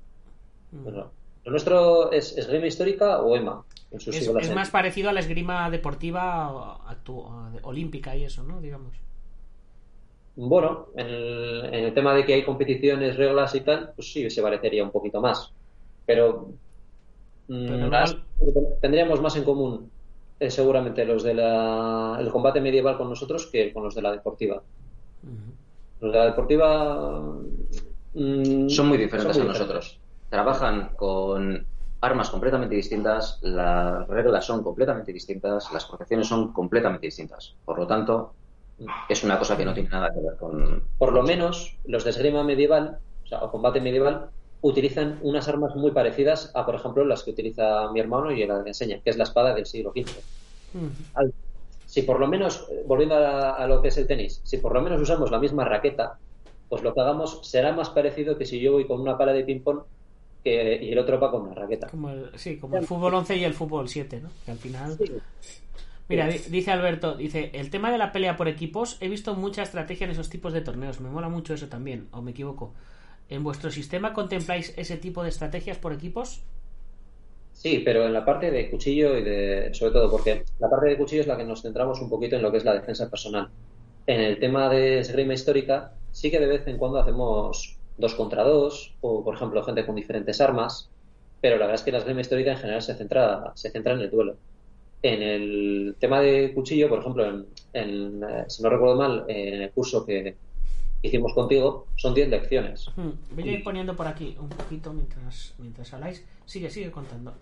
Mm. 0.73 0.85
Bueno, 0.85 1.13
lo 1.45 1.51
nuestro 1.51 2.11
es 2.13 2.37
esgrima 2.37 2.67
histórica 2.67 3.21
o 3.21 3.37
EMA, 3.37 3.63
en 3.91 4.01
sus 4.01 4.15
es, 4.17 4.25
siglas 4.25 4.45
es 4.45 4.49
en- 4.51 4.55
más 4.55 4.71
parecido 4.71 5.11
a 5.11 5.13
la 5.13 5.21
esgrima 5.21 5.69
deportiva 5.71 6.79
olímpica 7.63 8.17
y 8.17 8.25
eso, 8.25 8.43
¿no? 8.43 8.61
Digamos. 8.61 8.95
Bueno, 10.37 10.87
en 10.97 11.07
el, 11.07 11.65
en 11.75 11.85
el 11.85 11.95
tema 11.95 12.15
de 12.15 12.25
que 12.25 12.35
hay 12.35 12.45
competiciones, 12.45 13.17
reglas 13.17 13.55
y 13.55 13.61
tal, 13.61 13.93
pues 13.95 14.13
sí, 14.13 14.31
se 14.31 14.41
parecería 14.43 14.83
un 14.85 14.91
poquito 14.91 15.21
más. 15.21 15.53
Pero, 16.07 16.55
mm, 17.49 17.67
Pero 17.67 17.75
igual- 17.87 17.91
las- 17.91 18.17
tendríamos 18.81 19.21
más 19.21 19.37
en 19.37 19.45
común 19.45 19.91
eh, 20.39 20.51
seguramente 20.51 21.05
los 21.05 21.23
del 21.23 21.41
combate 22.33 22.63
medieval 22.63 22.97
con 22.97 23.11
nosotros 23.11 23.47
que 23.53 23.73
con 23.75 23.83
los 23.85 23.95
de 23.95 24.01
la 24.03 24.13
deportiva. 24.13 24.63
De 25.23 25.31
la 26.01 26.27
deportiva 26.27 27.23
mm, 28.15 28.69
Son 28.69 28.89
muy 28.89 28.99
diferentes 28.99 29.37
son 29.37 29.47
a 29.47 29.49
nosotros. 29.49 30.01
Trabajan 30.29 30.91
con 30.97 31.67
armas 32.01 32.31
completamente 32.31 32.75
distintas, 32.75 33.39
las 33.43 34.07
reglas 34.09 34.45
son 34.45 34.63
completamente 34.63 35.13
distintas, 35.13 35.71
las 35.73 35.85
protecciones 35.85 36.27
son 36.27 36.53
completamente 36.53 37.07
distintas. 37.07 37.55
Por 37.65 37.79
lo 37.79 37.87
tanto, 37.87 38.35
es 39.09 39.23
una 39.23 39.39
cosa 39.39 39.57
que 39.57 39.65
no 39.65 39.75
tiene 39.75 39.91
nada 39.91 40.11
que 40.13 40.21
ver 40.21 40.37
con... 40.39 40.83
Por 40.97 41.13
lo 41.13 41.23
menos 41.23 41.77
los 41.85 42.05
de 42.05 42.11
esgrima 42.11 42.43
medieval, 42.43 42.99
o 43.25 43.27
sea, 43.27 43.43
o 43.43 43.51
combate 43.51 43.81
medieval, 43.81 44.31
utilizan 44.63 45.19
unas 45.23 45.49
armas 45.49 45.75
muy 45.77 45.91
parecidas 45.91 46.53
a, 46.55 46.65
por 46.65 46.75
ejemplo, 46.75 47.05
las 47.05 47.23
que 47.23 47.31
utiliza 47.33 47.91
mi 47.93 48.01
hermano 48.01 48.31
y 48.31 48.47
la 48.47 48.63
que 48.63 48.71
enseña, 48.71 49.01
que 49.03 49.11
es 49.11 49.17
la 49.17 49.25
espada 49.25 49.55
del 49.55 49.67
siglo 49.67 49.93
XV. 49.95 50.23
Al- 51.15 51.35
si 51.91 52.03
por 52.03 52.21
lo 52.21 52.29
menos, 52.29 52.67
eh, 52.71 52.83
volviendo 52.87 53.17
a, 53.17 53.57
a 53.57 53.67
lo 53.67 53.83
que 53.83 53.89
es 53.89 53.99
el 53.99 54.07
tenis, 54.07 54.41
si 54.45 54.59
por 54.59 54.73
lo 54.75 54.81
menos 54.83 55.01
usamos 55.01 55.31
la 55.31 55.39
misma 55.39 55.65
raqueta, 55.65 56.19
pues 56.69 56.83
lo 56.83 56.95
que 56.95 57.01
hagamos 57.01 57.41
será 57.43 57.73
más 57.73 57.91
parecido 57.91 58.39
que 58.39 58.47
si 58.47 58.61
yo 58.61 58.73
voy 58.73 58.87
con 58.87 59.01
una 59.01 59.19
pala 59.19 59.33
de 59.33 59.45
ping-pong 59.45 59.83
que, 60.45 60.79
y 60.83 60.93
el 60.93 60.99
otro 60.99 61.19
va 61.21 61.31
con 61.31 61.43
una 61.43 61.55
raqueta. 61.55 61.89
Como 61.91 62.11
el, 62.11 62.31
sí, 62.37 62.59
como 62.59 62.77
el 62.77 62.85
fútbol 62.85 63.15
11 63.15 63.37
y 63.37 63.45
el 63.45 63.55
fútbol 63.55 63.89
7, 63.89 64.21
¿no? 64.21 64.31
Que 64.45 64.53
al 64.53 64.59
final... 64.59 64.97
Mira, 66.09 66.27
di- 66.27 66.39
dice 66.51 66.71
Alberto, 66.73 67.15
dice, 67.15 67.51
el 67.55 67.71
tema 67.71 67.91
de 67.93 67.99
la 67.99 68.11
pelea 68.13 68.37
por 68.37 68.49
equipos, 68.49 68.97
he 69.01 69.09
visto 69.09 69.35
mucha 69.35 69.63
estrategia 69.63 70.07
en 70.07 70.11
esos 70.11 70.29
tipos 70.29 70.53
de 70.53 70.61
torneos, 70.61 71.01
me 71.01 71.09
mola 71.11 71.29
mucho 71.29 71.55
eso 71.55 71.69
también, 71.69 72.09
o 72.13 72.21
me 72.23 72.33
equivoco. 72.33 72.75
¿En 73.29 73.45
vuestro 73.45 73.71
sistema 73.71 74.13
contempláis 74.13 74.75
ese 74.77 74.97
tipo 74.97 75.23
de 75.23 75.29
estrategias 75.29 75.79
por 75.79 75.93
equipos? 75.93 76.43
Sí, 77.61 77.83
pero 77.85 78.07
en 78.07 78.15
la 78.15 78.25
parte 78.25 78.51
de 78.51 78.71
cuchillo 78.71 79.19
y 79.19 79.23
de, 79.23 79.69
sobre 79.75 79.93
todo, 79.93 80.11
porque 80.11 80.45
la 80.61 80.71
parte 80.71 80.89
de 80.89 80.97
cuchillo 80.97 81.21
es 81.21 81.27
la 81.27 81.37
que 81.37 81.45
nos 81.45 81.61
centramos 81.61 82.01
un 82.01 82.09
poquito 82.09 82.37
en 82.37 82.41
lo 82.41 82.51
que 82.51 82.57
es 82.57 82.65
la 82.65 82.73
defensa 82.73 83.11
personal. 83.11 83.51
En 84.07 84.19
el 84.23 84.41
tema 84.41 84.71
de 84.71 85.01
esgrima 85.01 85.35
histórica, 85.35 85.93
sí 86.11 86.31
que 86.31 86.41
de 86.41 86.47
vez 86.47 86.67
en 86.69 86.79
cuando 86.79 86.99
hacemos 86.99 87.77
dos 87.99 88.15
contra 88.15 88.45
dos, 88.45 88.95
o 89.03 89.23
por 89.23 89.35
ejemplo, 89.35 89.63
gente 89.63 89.85
con 89.85 89.95
diferentes 89.95 90.41
armas, 90.41 90.89
pero 91.43 91.59
la 91.59 91.67
verdad 91.67 91.75
es 91.75 91.83
que 91.83 91.93
la 91.93 91.99
esgrima 91.99 92.23
histórica 92.23 92.53
en 92.53 92.57
general 92.57 92.81
se 92.81 92.95
centra, 92.95 93.53
se 93.55 93.71
centra 93.71 93.93
en 93.93 94.01
el 94.01 94.11
duelo. 94.11 94.37
En 95.03 95.21
el 95.21 95.97
tema 95.99 96.23
de 96.23 96.55
cuchillo, 96.55 96.89
por 96.89 97.01
ejemplo, 97.01 97.27
en, 97.27 97.47
en, 97.75 98.25
eh, 98.25 98.45
si 98.49 98.63
no 98.63 98.71
recuerdo 98.71 98.97
mal, 98.97 99.27
en 99.29 99.61
el 99.61 99.71
curso 99.73 100.07
que 100.07 100.35
hicimos 101.03 101.35
contigo, 101.35 101.89
son 101.97 102.15
10 102.15 102.31
lecciones. 102.31 102.87
Voy 103.33 103.49
a 103.51 103.53
ir 103.53 103.63
poniendo 103.63 103.95
por 103.95 104.07
aquí 104.07 104.35
un 104.41 104.49
poquito 104.49 104.95
mientras, 104.95 105.53
mientras 105.59 105.93
habláis. 105.93 106.25
Sigue, 106.47 106.71
sigue 106.71 106.91
contando. 106.91 107.35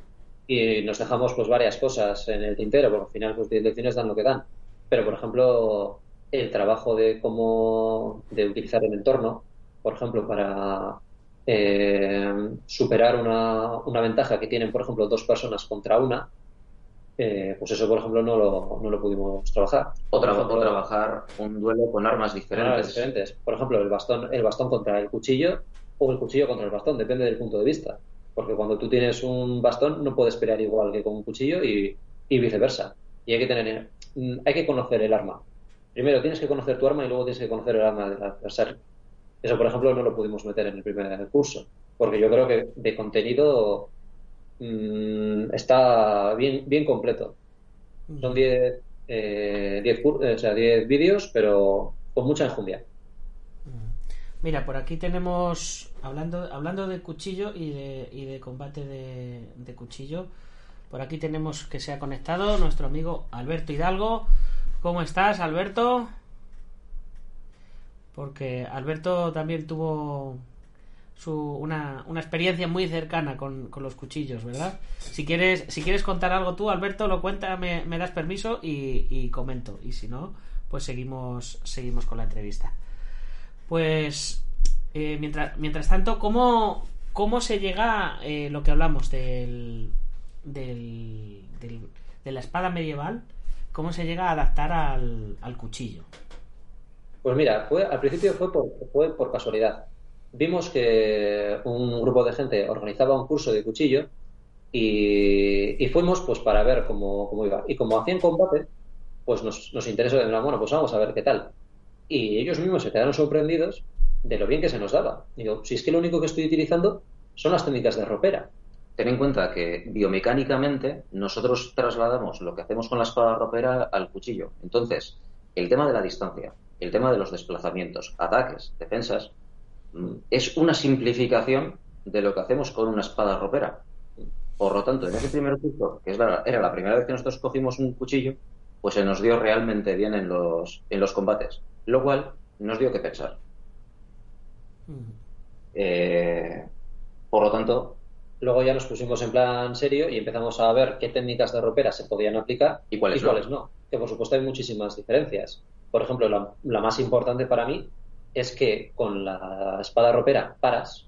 Y 0.49 0.83
nos 0.83 0.99
dejamos 0.99 1.35
pues 1.35 1.47
varias 1.47 1.77
cosas 1.77 2.27
en 2.29 2.43
el 2.43 2.57
tintero, 2.57 2.91
porque 2.91 3.05
al 3.05 3.13
final 3.13 3.37
pues 3.37 3.51
10 3.51 3.63
lecciones 3.63 3.95
dan 3.95 4.09
lo 4.09 4.17
que 4.17 4.23
dan. 4.23 4.43
Pero 4.89 5.05
por 5.05 5.15
ejemplo, 5.15 6.01
el 6.33 6.51
trabajo 6.51 6.97
de 6.97 7.21
cómo 7.21 8.25
de 8.31 8.47
utilizar 8.47 8.83
el 8.83 8.95
entorno, 8.95 9.45
por 9.83 9.93
ejemplo, 9.93 10.27
para 10.27 10.97
eh, 11.47 12.33
superar 12.65 13.21
una, 13.21 13.77
una 13.81 14.01
ventaja 14.01 14.41
que 14.41 14.47
tienen, 14.47 14.73
por 14.73 14.81
ejemplo, 14.81 15.07
dos 15.07 15.25
personas 15.25 15.67
contra 15.67 15.99
una, 15.99 16.31
eh, 17.19 17.57
pues 17.59 17.73
eso, 17.73 17.87
por 17.87 17.99
ejemplo, 17.99 18.23
no 18.23 18.37
lo, 18.37 18.81
no 18.83 18.89
lo 18.89 19.01
pudimos 19.03 19.53
trabajar. 19.53 19.93
O, 20.09 20.25
ejemplo, 20.25 20.55
o 20.55 20.61
trabajar 20.61 21.25
un 21.39 21.61
duelo 21.61 21.93
con 21.93 22.07
armas 22.07 22.33
diferentes. 22.33 22.73
armas 22.73 22.87
diferentes. 22.87 23.33
Por 23.45 23.55
ejemplo, 23.55 23.83
el 23.83 23.91
bastón, 23.91 24.33
el 24.33 24.43
bastón 24.43 24.71
contra 24.71 24.99
el 24.99 25.11
cuchillo 25.11 25.61
o 25.99 26.11
el 26.11 26.19
cuchillo 26.19 26.47
contra 26.47 26.65
el 26.65 26.71
bastón, 26.71 26.97
depende 26.97 27.27
del 27.27 27.37
punto 27.37 27.59
de 27.59 27.65
vista. 27.65 27.99
Porque 28.39 28.55
cuando 28.57 28.79
tú 28.79 28.89
tienes 28.89 29.23
un 29.25 29.61
bastón 29.63 30.05
no 30.05 30.15
puedes 30.15 30.37
pelear 30.37 30.61
igual 30.61 30.93
que 30.93 31.03
con 31.05 31.15
un 31.17 31.25
cuchillo 31.25 31.63
y, 31.65 31.99
y 32.29 32.39
viceversa. 32.41 32.97
Y 33.25 33.33
hay 33.35 33.39
que 33.41 33.47
tener, 33.49 33.93
mm, 34.15 34.39
hay 34.47 34.55
que 34.55 34.67
conocer 34.67 35.03
el 35.03 35.13
arma. 35.13 35.43
Primero 35.93 36.21
tienes 36.23 36.41
que 36.41 36.49
conocer 36.49 36.79
tu 36.79 36.87
arma 36.87 37.05
y 37.05 37.09
luego 37.09 37.25
tienes 37.25 37.41
que 37.41 37.49
conocer 37.49 37.77
el 37.77 37.83
arma 37.83 38.11
del 38.11 38.23
adversario. 38.23 38.81
Eso, 39.43 39.57
por 39.59 39.67
ejemplo, 39.67 39.95
no 39.95 40.03
lo 40.03 40.17
pudimos 40.17 40.45
meter 40.47 40.67
en 40.69 40.77
el 40.79 40.83
primer 40.85 41.31
curso. 41.31 41.71
porque 41.97 42.21
yo 42.21 42.31
creo 42.31 42.49
que 42.49 42.69
de 42.77 42.97
contenido 42.97 43.93
mm, 44.61 45.55
está 45.55 46.35
bien, 46.37 46.65
bien 46.69 46.85
completo. 46.87 47.39
Son 48.21 48.35
10 48.35 48.85
eh, 49.09 49.81
10 49.85 50.01
cur- 50.03 50.25
eh, 50.25 50.35
o 50.37 50.39
sea, 50.39 50.55
10 50.55 50.89
vídeos, 50.89 51.31
pero 51.35 51.99
con 52.15 52.27
mucha 52.27 52.47
enjundia. 52.47 52.88
Mira, 54.43 54.65
por 54.65 54.77
aquí 54.77 54.97
tenemos, 54.97 55.91
hablando, 56.03 56.53
hablando 56.53 56.87
de 56.87 57.01
cuchillo 57.01 57.53
y 57.55 57.71
de, 57.71 58.09
y 58.13 58.25
de 58.25 58.39
combate 58.39 58.85
de, 58.85 59.49
de 59.57 59.75
cuchillo, 59.75 60.27
por 60.91 61.01
aquí 61.01 61.19
tenemos 61.19 61.65
que 61.65 61.81
se 61.81 61.93
ha 61.93 61.99
conectado 61.99 62.57
nuestro 62.57 62.87
amigo 62.87 63.27
Alberto 63.31 63.73
Hidalgo. 63.73 64.27
¿Cómo 64.81 65.03
estás, 65.03 65.41
Alberto? 65.41 66.09
Porque 68.15 68.65
Alberto 68.65 69.33
también 69.33 69.67
tuvo 69.67 70.37
su, 71.17 71.33
una, 71.33 72.05
una 72.07 72.21
experiencia 72.21 72.69
muy 72.69 72.89
cercana 72.89 73.37
con, 73.37 73.67
con 73.69 73.83
los 73.83 73.97
cuchillos, 73.97 74.45
¿verdad? 74.45 74.79
Si 75.01 75.27
quieres, 75.27 75.65
si 75.69 75.83
quieres 75.83 76.05
contar 76.05 76.33
algo 76.33 76.55
tú, 76.55 76.71
Alberto, 76.71 77.09
lo 77.09 77.21
cuenta, 77.21 77.57
me, 77.57 77.85
me 77.85 77.99
das 77.99 78.13
permiso 78.13 78.61
y, 78.63 79.09
y 79.11 79.31
comento. 79.31 79.81
Y 79.85 79.93
si 79.93 80.07
no, 80.07 80.33
pues 80.71 80.85
seguimos, 80.85 81.59
seguimos 81.65 82.07
con 82.07 82.19
la 82.19 82.25
entrevista. 82.25 82.73
Pues 83.69 84.43
eh, 84.95 85.17
mientras, 85.21 85.57
mientras 85.59 85.89
tanto, 85.89 86.19
¿cómo, 86.19 86.85
cómo 87.13 87.41
se 87.41 87.59
llega 87.59 88.19
eh, 88.23 88.49
lo 88.51 88.63
que 88.63 88.71
hablamos 88.71 89.11
del, 89.11 89.91
del, 90.45 91.43
de 92.25 92.33
la 92.33 92.41
espada 92.41 92.71
medieval? 92.71 93.23
¿Cómo 93.73 93.93
se 93.93 94.07
llega 94.07 94.29
a 94.29 94.33
adaptar 94.33 94.73
al, 94.73 95.37
al 95.41 95.57
cuchillo? 95.57 96.03
Pues 97.23 97.37
mira, 97.37 97.67
fue, 97.69 97.85
al 97.85 98.01
principio 98.01 98.33
fue 98.33 98.51
por, 98.51 98.67
fue 98.93 99.17
por 99.17 99.31
casualidad. 99.31 99.85
Vimos 100.33 100.71
que 100.71 101.59
un 101.65 102.01
grupo 102.01 102.25
de 102.25 102.33
gente 102.33 102.69
organizaba 102.69 103.21
un 103.21 103.27
curso 103.27 103.53
de 103.53 103.65
cuchillo 103.65 104.09
y, 104.73 105.83
y 105.85 105.89
fuimos 105.89 106.21
pues 106.23 106.39
para 106.39 106.63
ver 106.63 106.87
cómo, 106.87 107.29
cómo 107.29 107.47
iba. 107.47 107.65
Y 107.69 107.77
como 107.77 107.99
hacían 107.99 108.21
combate, 108.21 108.67
pues 109.25 109.43
nos, 109.43 109.73
nos 109.75 109.87
interesó 109.89 110.17
bueno, 110.43 110.59
pues 110.59 110.71
vamos 110.71 110.93
a 110.95 110.99
ver 110.99 111.13
qué 111.15 111.23
tal. 111.23 111.51
Y 112.09 112.39
ellos 112.39 112.59
mismos 112.59 112.83
se 112.83 112.93
quedaron 112.93 113.15
sorprendidos 113.15 113.85
de 114.23 114.39
lo 114.39 114.47
bien 114.47 114.61
que 114.61 114.69
se 114.69 114.79
nos 114.79 114.93
daba. 114.93 115.27
Digo, 115.37 115.65
si 115.65 115.75
es 115.75 115.83
que 115.83 115.93
lo 115.93 115.99
único 115.99 116.21
que 116.21 116.27
estoy 116.27 116.47
utilizando 116.47 117.03
son 117.35 117.53
las 117.53 117.65
técnicas 117.65 117.97
de 117.97 118.05
ropera. 118.05 118.51
Ten 118.97 119.09
en 119.09 119.17
cuenta 119.19 119.53
que 119.53 119.85
biomecánicamente 119.89 121.05
nosotros 121.13 121.73
trasladamos 121.77 122.41
lo 122.41 122.55
que 122.57 122.63
hacemos 122.63 122.89
con 122.89 122.99
la 122.99 123.05
espada 123.05 123.37
ropera 123.37 123.83
al 123.93 124.11
cuchillo. 124.11 124.51
Entonces, 124.63 125.19
el 125.55 125.69
tema 125.69 125.87
de 125.87 125.93
la 125.93 126.03
distancia, 126.03 126.53
el 126.81 126.91
tema 126.91 127.13
de 127.13 127.19
los 127.19 127.31
desplazamientos, 127.31 128.15
ataques, 128.19 128.73
defensas, 128.79 129.31
mm, 129.93 130.13
es 130.31 130.57
una 130.57 130.75
simplificación 130.75 131.79
de 132.05 132.23
lo 132.23 132.35
que 132.35 132.41
hacemos 132.41 132.71
con 132.73 132.89
una 132.89 133.03
espada 133.03 133.39
ropera. 133.39 133.83
Por 134.57 134.75
lo 134.75 134.83
tanto, 134.83 135.09
en 135.09 135.15
ese 135.15 135.29
primer 135.29 135.59
curso, 135.59 136.01
que 136.05 136.11
es 136.11 136.19
la- 136.19 136.43
era 136.45 136.61
la 136.61 136.73
primera 136.73 136.97
vez 136.97 137.07
que 137.07 137.13
nosotros 137.13 137.39
cogimos 137.39 137.79
un 137.79 137.93
cuchillo, 137.93 138.35
pues 138.81 138.95
se 138.95 139.05
nos 139.05 139.21
dio 139.23 139.39
realmente 139.39 139.95
bien 139.95 140.15
en 140.15 140.29
los, 140.29 140.83
en 140.91 141.01
los 141.01 141.13
combates, 141.13 141.61
lo 141.89 142.03
cual 142.03 142.33
nos 142.59 142.79
dio 142.79 142.93
que 142.93 143.01
pensar. 143.01 143.39
Eh, 145.75 146.65
por 147.31 147.43
lo 147.43 147.51
tanto, 147.51 147.99
Luego 148.41 148.63
ya 148.63 148.73
nos 148.73 148.87
pusimos 148.87 149.21
en 149.23 149.33
plan 149.33 149.75
serio 149.75 150.09
y 150.09 150.19
empezamos 150.19 150.61
a 150.61 150.73
ver 150.73 150.99
qué 150.99 151.09
técnicas 151.09 151.53
de 151.53 151.61
ropera 151.61 151.91
se 151.91 152.05
podían 152.05 152.37
aplicar 152.37 152.83
¿Y 152.89 152.99
cuáles 152.99 153.23
no? 153.23 153.33
no. 153.49 153.71
Que 153.91 153.99
por 153.99 154.09
supuesto 154.09 154.37
hay 154.37 154.43
muchísimas 154.43 154.95
diferencias. 154.95 155.63
Por 155.91 156.03
ejemplo, 156.03 156.29
la, 156.29 156.53
la 156.63 156.81
más 156.81 157.01
importante 157.01 157.47
para 157.47 157.67
mí 157.67 157.89
es 158.35 158.55
que 158.55 158.93
con 158.95 159.25
la 159.25 159.79
espada 159.81 160.13
ropera 160.13 160.57
paras, 160.61 161.07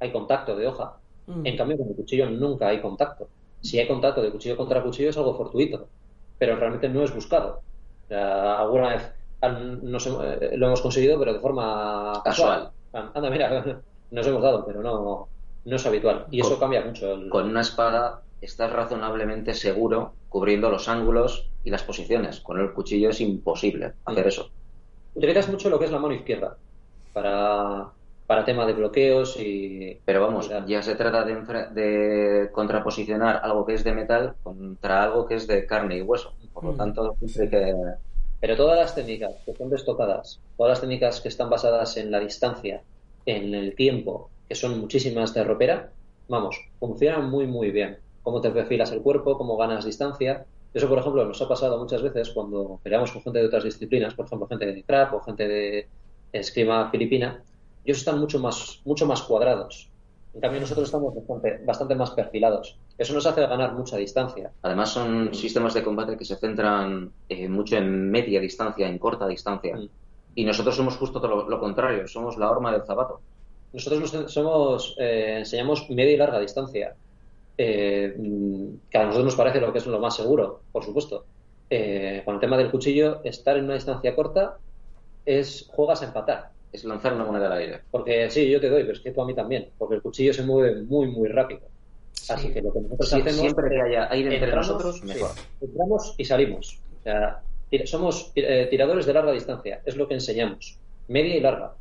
hay 0.00 0.10
contacto 0.10 0.56
de 0.56 0.66
hoja. 0.66 0.96
Mm. 1.28 1.46
En 1.46 1.56
cambio, 1.56 1.78
con 1.78 1.88
el 1.88 1.94
cuchillo 1.94 2.28
nunca 2.28 2.66
hay 2.66 2.80
contacto. 2.80 3.28
Si 3.60 3.78
hay 3.78 3.86
contacto 3.86 4.20
de 4.20 4.32
cuchillo 4.32 4.56
contra 4.56 4.82
cuchillo 4.82 5.10
es 5.10 5.16
algo 5.16 5.36
fortuito, 5.36 5.88
pero 6.36 6.56
realmente 6.56 6.88
no 6.88 7.04
es 7.04 7.14
buscado. 7.14 7.60
Alguna 8.10 8.88
vez 8.88 9.12
nos 9.42 10.06
hem- 10.06 10.38
eh, 10.40 10.56
lo 10.56 10.66
hemos 10.66 10.80
conseguido, 10.80 11.18
pero 11.18 11.32
de 11.34 11.40
forma 11.40 12.20
Casual. 12.24 12.70
casual. 12.92 13.10
Anda, 13.14 13.30
mira, 13.30 13.64
nos 14.10 14.26
hemos 14.26 14.42
dado, 14.42 14.64
pero 14.66 14.82
no, 14.82 15.28
no 15.64 15.76
es 15.76 15.86
habitual. 15.86 16.26
Y 16.30 16.40
eso 16.40 16.50
Con- 16.50 16.60
cambia 16.60 16.84
mucho. 16.84 17.12
el- 17.12 17.28
con 17.28 17.46
una 17.46 17.60
espada 17.60 18.22
estás 18.40 18.72
razonablemente 18.72 19.54
seguro 19.54 20.14
cubriendo 20.28 20.70
los 20.70 20.88
ángulos 20.88 21.50
y 21.64 21.70
las 21.70 21.82
posiciones. 21.82 22.40
Con 22.40 22.60
el 22.60 22.72
cuchillo 22.72 23.10
es 23.10 23.20
imposible 23.20 23.94
hacer 24.04 24.24
Mm. 24.24 24.28
eso. 24.28 24.50
Utilizas 25.14 25.48
mucho 25.48 25.70
lo 25.70 25.78
que 25.78 25.86
es 25.86 25.90
la 25.92 25.98
mano 25.98 26.14
izquierda 26.14 26.56
para, 27.12 27.88
para 28.26 28.44
tema 28.44 28.66
de 28.66 28.74
bloqueos 28.74 29.36
y... 29.38 29.98
Pero 30.04 30.20
vamos, 30.20 30.48
Claro. 30.48 30.66
ya 30.66 30.82
se 30.82 30.94
trata 30.94 31.24
de, 31.24 31.34
de 31.72 32.50
contraposicionar 32.52 33.40
algo 33.42 33.64
que 33.64 33.74
es 33.74 33.84
de 33.84 33.92
metal 33.94 34.34
contra 34.42 35.04
algo 35.04 35.26
que 35.26 35.36
es 35.36 35.46
de 35.46 35.64
carne 35.66 35.96
y 35.96 36.02
hueso. 36.02 36.34
Por 36.52 36.64
lo 36.64 36.72
Mm. 36.72 36.76
tanto, 36.76 37.16
siempre 37.26 37.42
hay 37.44 37.50
que... 37.50 37.74
Pero 38.40 38.56
todas 38.56 38.78
las 38.78 38.94
técnicas 38.94 39.34
que 39.44 39.54
son 39.54 39.70
destocadas, 39.70 40.40
todas 40.56 40.70
las 40.70 40.80
técnicas 40.80 41.20
que 41.20 41.28
están 41.28 41.50
basadas 41.50 41.96
en 41.96 42.10
la 42.10 42.20
distancia, 42.20 42.82
en 43.24 43.54
el 43.54 43.74
tiempo, 43.74 44.30
que 44.48 44.54
son 44.54 44.78
muchísimas 44.78 45.34
de 45.34 45.44
ropera, 45.44 45.90
vamos, 46.28 46.56
funcionan 46.78 47.30
muy, 47.30 47.46
muy 47.46 47.70
bien. 47.70 47.98
Cómo 48.22 48.40
te 48.40 48.50
perfilas 48.50 48.92
el 48.92 49.02
cuerpo, 49.02 49.38
cómo 49.38 49.56
ganas 49.56 49.84
distancia. 49.84 50.44
Eso, 50.74 50.88
por 50.88 50.98
ejemplo, 50.98 51.24
nos 51.24 51.40
ha 51.40 51.48
pasado 51.48 51.78
muchas 51.78 52.02
veces 52.02 52.30
cuando 52.30 52.78
peleamos 52.82 53.10
con 53.12 53.22
gente 53.22 53.38
de 53.38 53.46
otras 53.46 53.64
disciplinas, 53.64 54.14
por 54.14 54.26
ejemplo, 54.26 54.46
gente 54.46 54.66
de 54.66 54.82
trap 54.82 55.14
o 55.14 55.20
gente 55.20 55.48
de 55.48 55.88
esgrima 56.32 56.90
filipina. 56.90 57.42
Ellos 57.84 57.98
están 57.98 58.18
mucho 58.18 58.38
más, 58.38 58.80
mucho 58.84 59.06
más 59.06 59.22
cuadrados. 59.22 59.88
En 60.36 60.40
cambio, 60.42 60.60
nosotros 60.60 60.86
estamos 60.88 61.14
bastante, 61.14 61.60
bastante 61.64 61.94
más 61.94 62.10
perfilados. 62.10 62.78
Eso 62.98 63.14
nos 63.14 63.24
hace 63.24 63.40
ganar 63.46 63.72
mucha 63.72 63.96
distancia. 63.96 64.52
Además, 64.60 64.90
son 64.92 65.32
sistemas 65.32 65.72
de 65.72 65.82
combate 65.82 66.16
que 66.18 66.26
se 66.26 66.36
centran 66.36 67.10
eh, 67.26 67.48
mucho 67.48 67.76
en 67.78 68.10
media 68.10 68.38
distancia, 68.38 68.86
en 68.86 68.98
corta 68.98 69.26
distancia. 69.26 69.74
Mm. 69.76 69.88
Y 70.34 70.44
nosotros 70.44 70.76
somos 70.76 70.96
justo 70.98 71.20
todo 71.22 71.28
lo, 71.34 71.48
lo 71.48 71.58
contrario, 71.58 72.06
somos 72.06 72.36
la 72.36 72.50
horma 72.50 72.70
del 72.70 72.84
zapato. 72.84 73.22
Nosotros 73.72 74.12
nos- 74.14 74.30
somos, 74.32 74.94
eh, 74.98 75.36
enseñamos 75.38 75.88
media 75.88 76.12
y 76.12 76.16
larga 76.18 76.38
distancia, 76.38 76.94
eh, 77.56 78.14
mm, 78.18 78.88
que 78.90 78.98
a 78.98 79.04
nosotros 79.06 79.24
nos 79.26 79.36
parece 79.36 79.60
lo 79.60 79.72
que 79.72 79.78
es 79.78 79.86
lo 79.86 80.00
más 80.00 80.16
seguro, 80.16 80.64
por 80.70 80.84
supuesto. 80.84 81.28
Eh, 81.70 82.22
con 82.26 82.34
el 82.34 82.40
tema 82.40 82.58
del 82.58 82.70
cuchillo, 82.70 83.22
estar 83.24 83.56
en 83.56 83.64
una 83.64 83.74
distancia 83.74 84.14
corta 84.14 84.60
es 85.24 85.66
juegas 85.70 86.02
a 86.02 86.06
empatar. 86.06 86.55
Es 86.72 86.84
lanzar 86.84 87.14
una 87.14 87.24
moneda 87.24 87.46
al 87.46 87.52
aire. 87.54 87.82
Porque 87.90 88.28
sí, 88.30 88.50
yo 88.50 88.60
te 88.60 88.68
doy, 88.68 88.82
pero 88.82 88.92
es 88.92 89.00
que 89.00 89.12
tú 89.12 89.22
a 89.22 89.26
mí 89.26 89.34
también, 89.34 89.72
porque 89.78 89.94
el 89.96 90.02
cuchillo 90.02 90.32
se 90.34 90.42
mueve 90.42 90.82
muy, 90.82 91.06
muy 91.08 91.28
rápido. 91.28 91.68
Así 92.28 92.52
que 92.52 92.60
lo 92.60 92.72
que 92.72 92.80
nosotros 92.80 93.12
hacemos 93.12 93.34
siempre 93.40 93.68
que 93.70 93.80
haya 93.80 94.10
aire 94.10 94.34
entre 94.34 94.48
entramos, 94.48 94.68
nosotros, 94.68 94.96
sí, 95.00 95.06
mejor. 95.06 95.30
entramos 95.60 96.14
y 96.18 96.24
salimos. 96.24 96.82
O 96.98 97.02
sea, 97.02 97.40
tira- 97.70 97.86
somos 97.86 98.32
eh, 98.34 98.66
tiradores 98.68 99.06
de 99.06 99.12
larga 99.12 99.32
distancia, 99.32 99.80
es 99.84 99.96
lo 99.96 100.08
que 100.08 100.14
enseñamos. 100.14 100.80
Media 101.08 101.36
y 101.36 101.40
larga. 101.40 101.76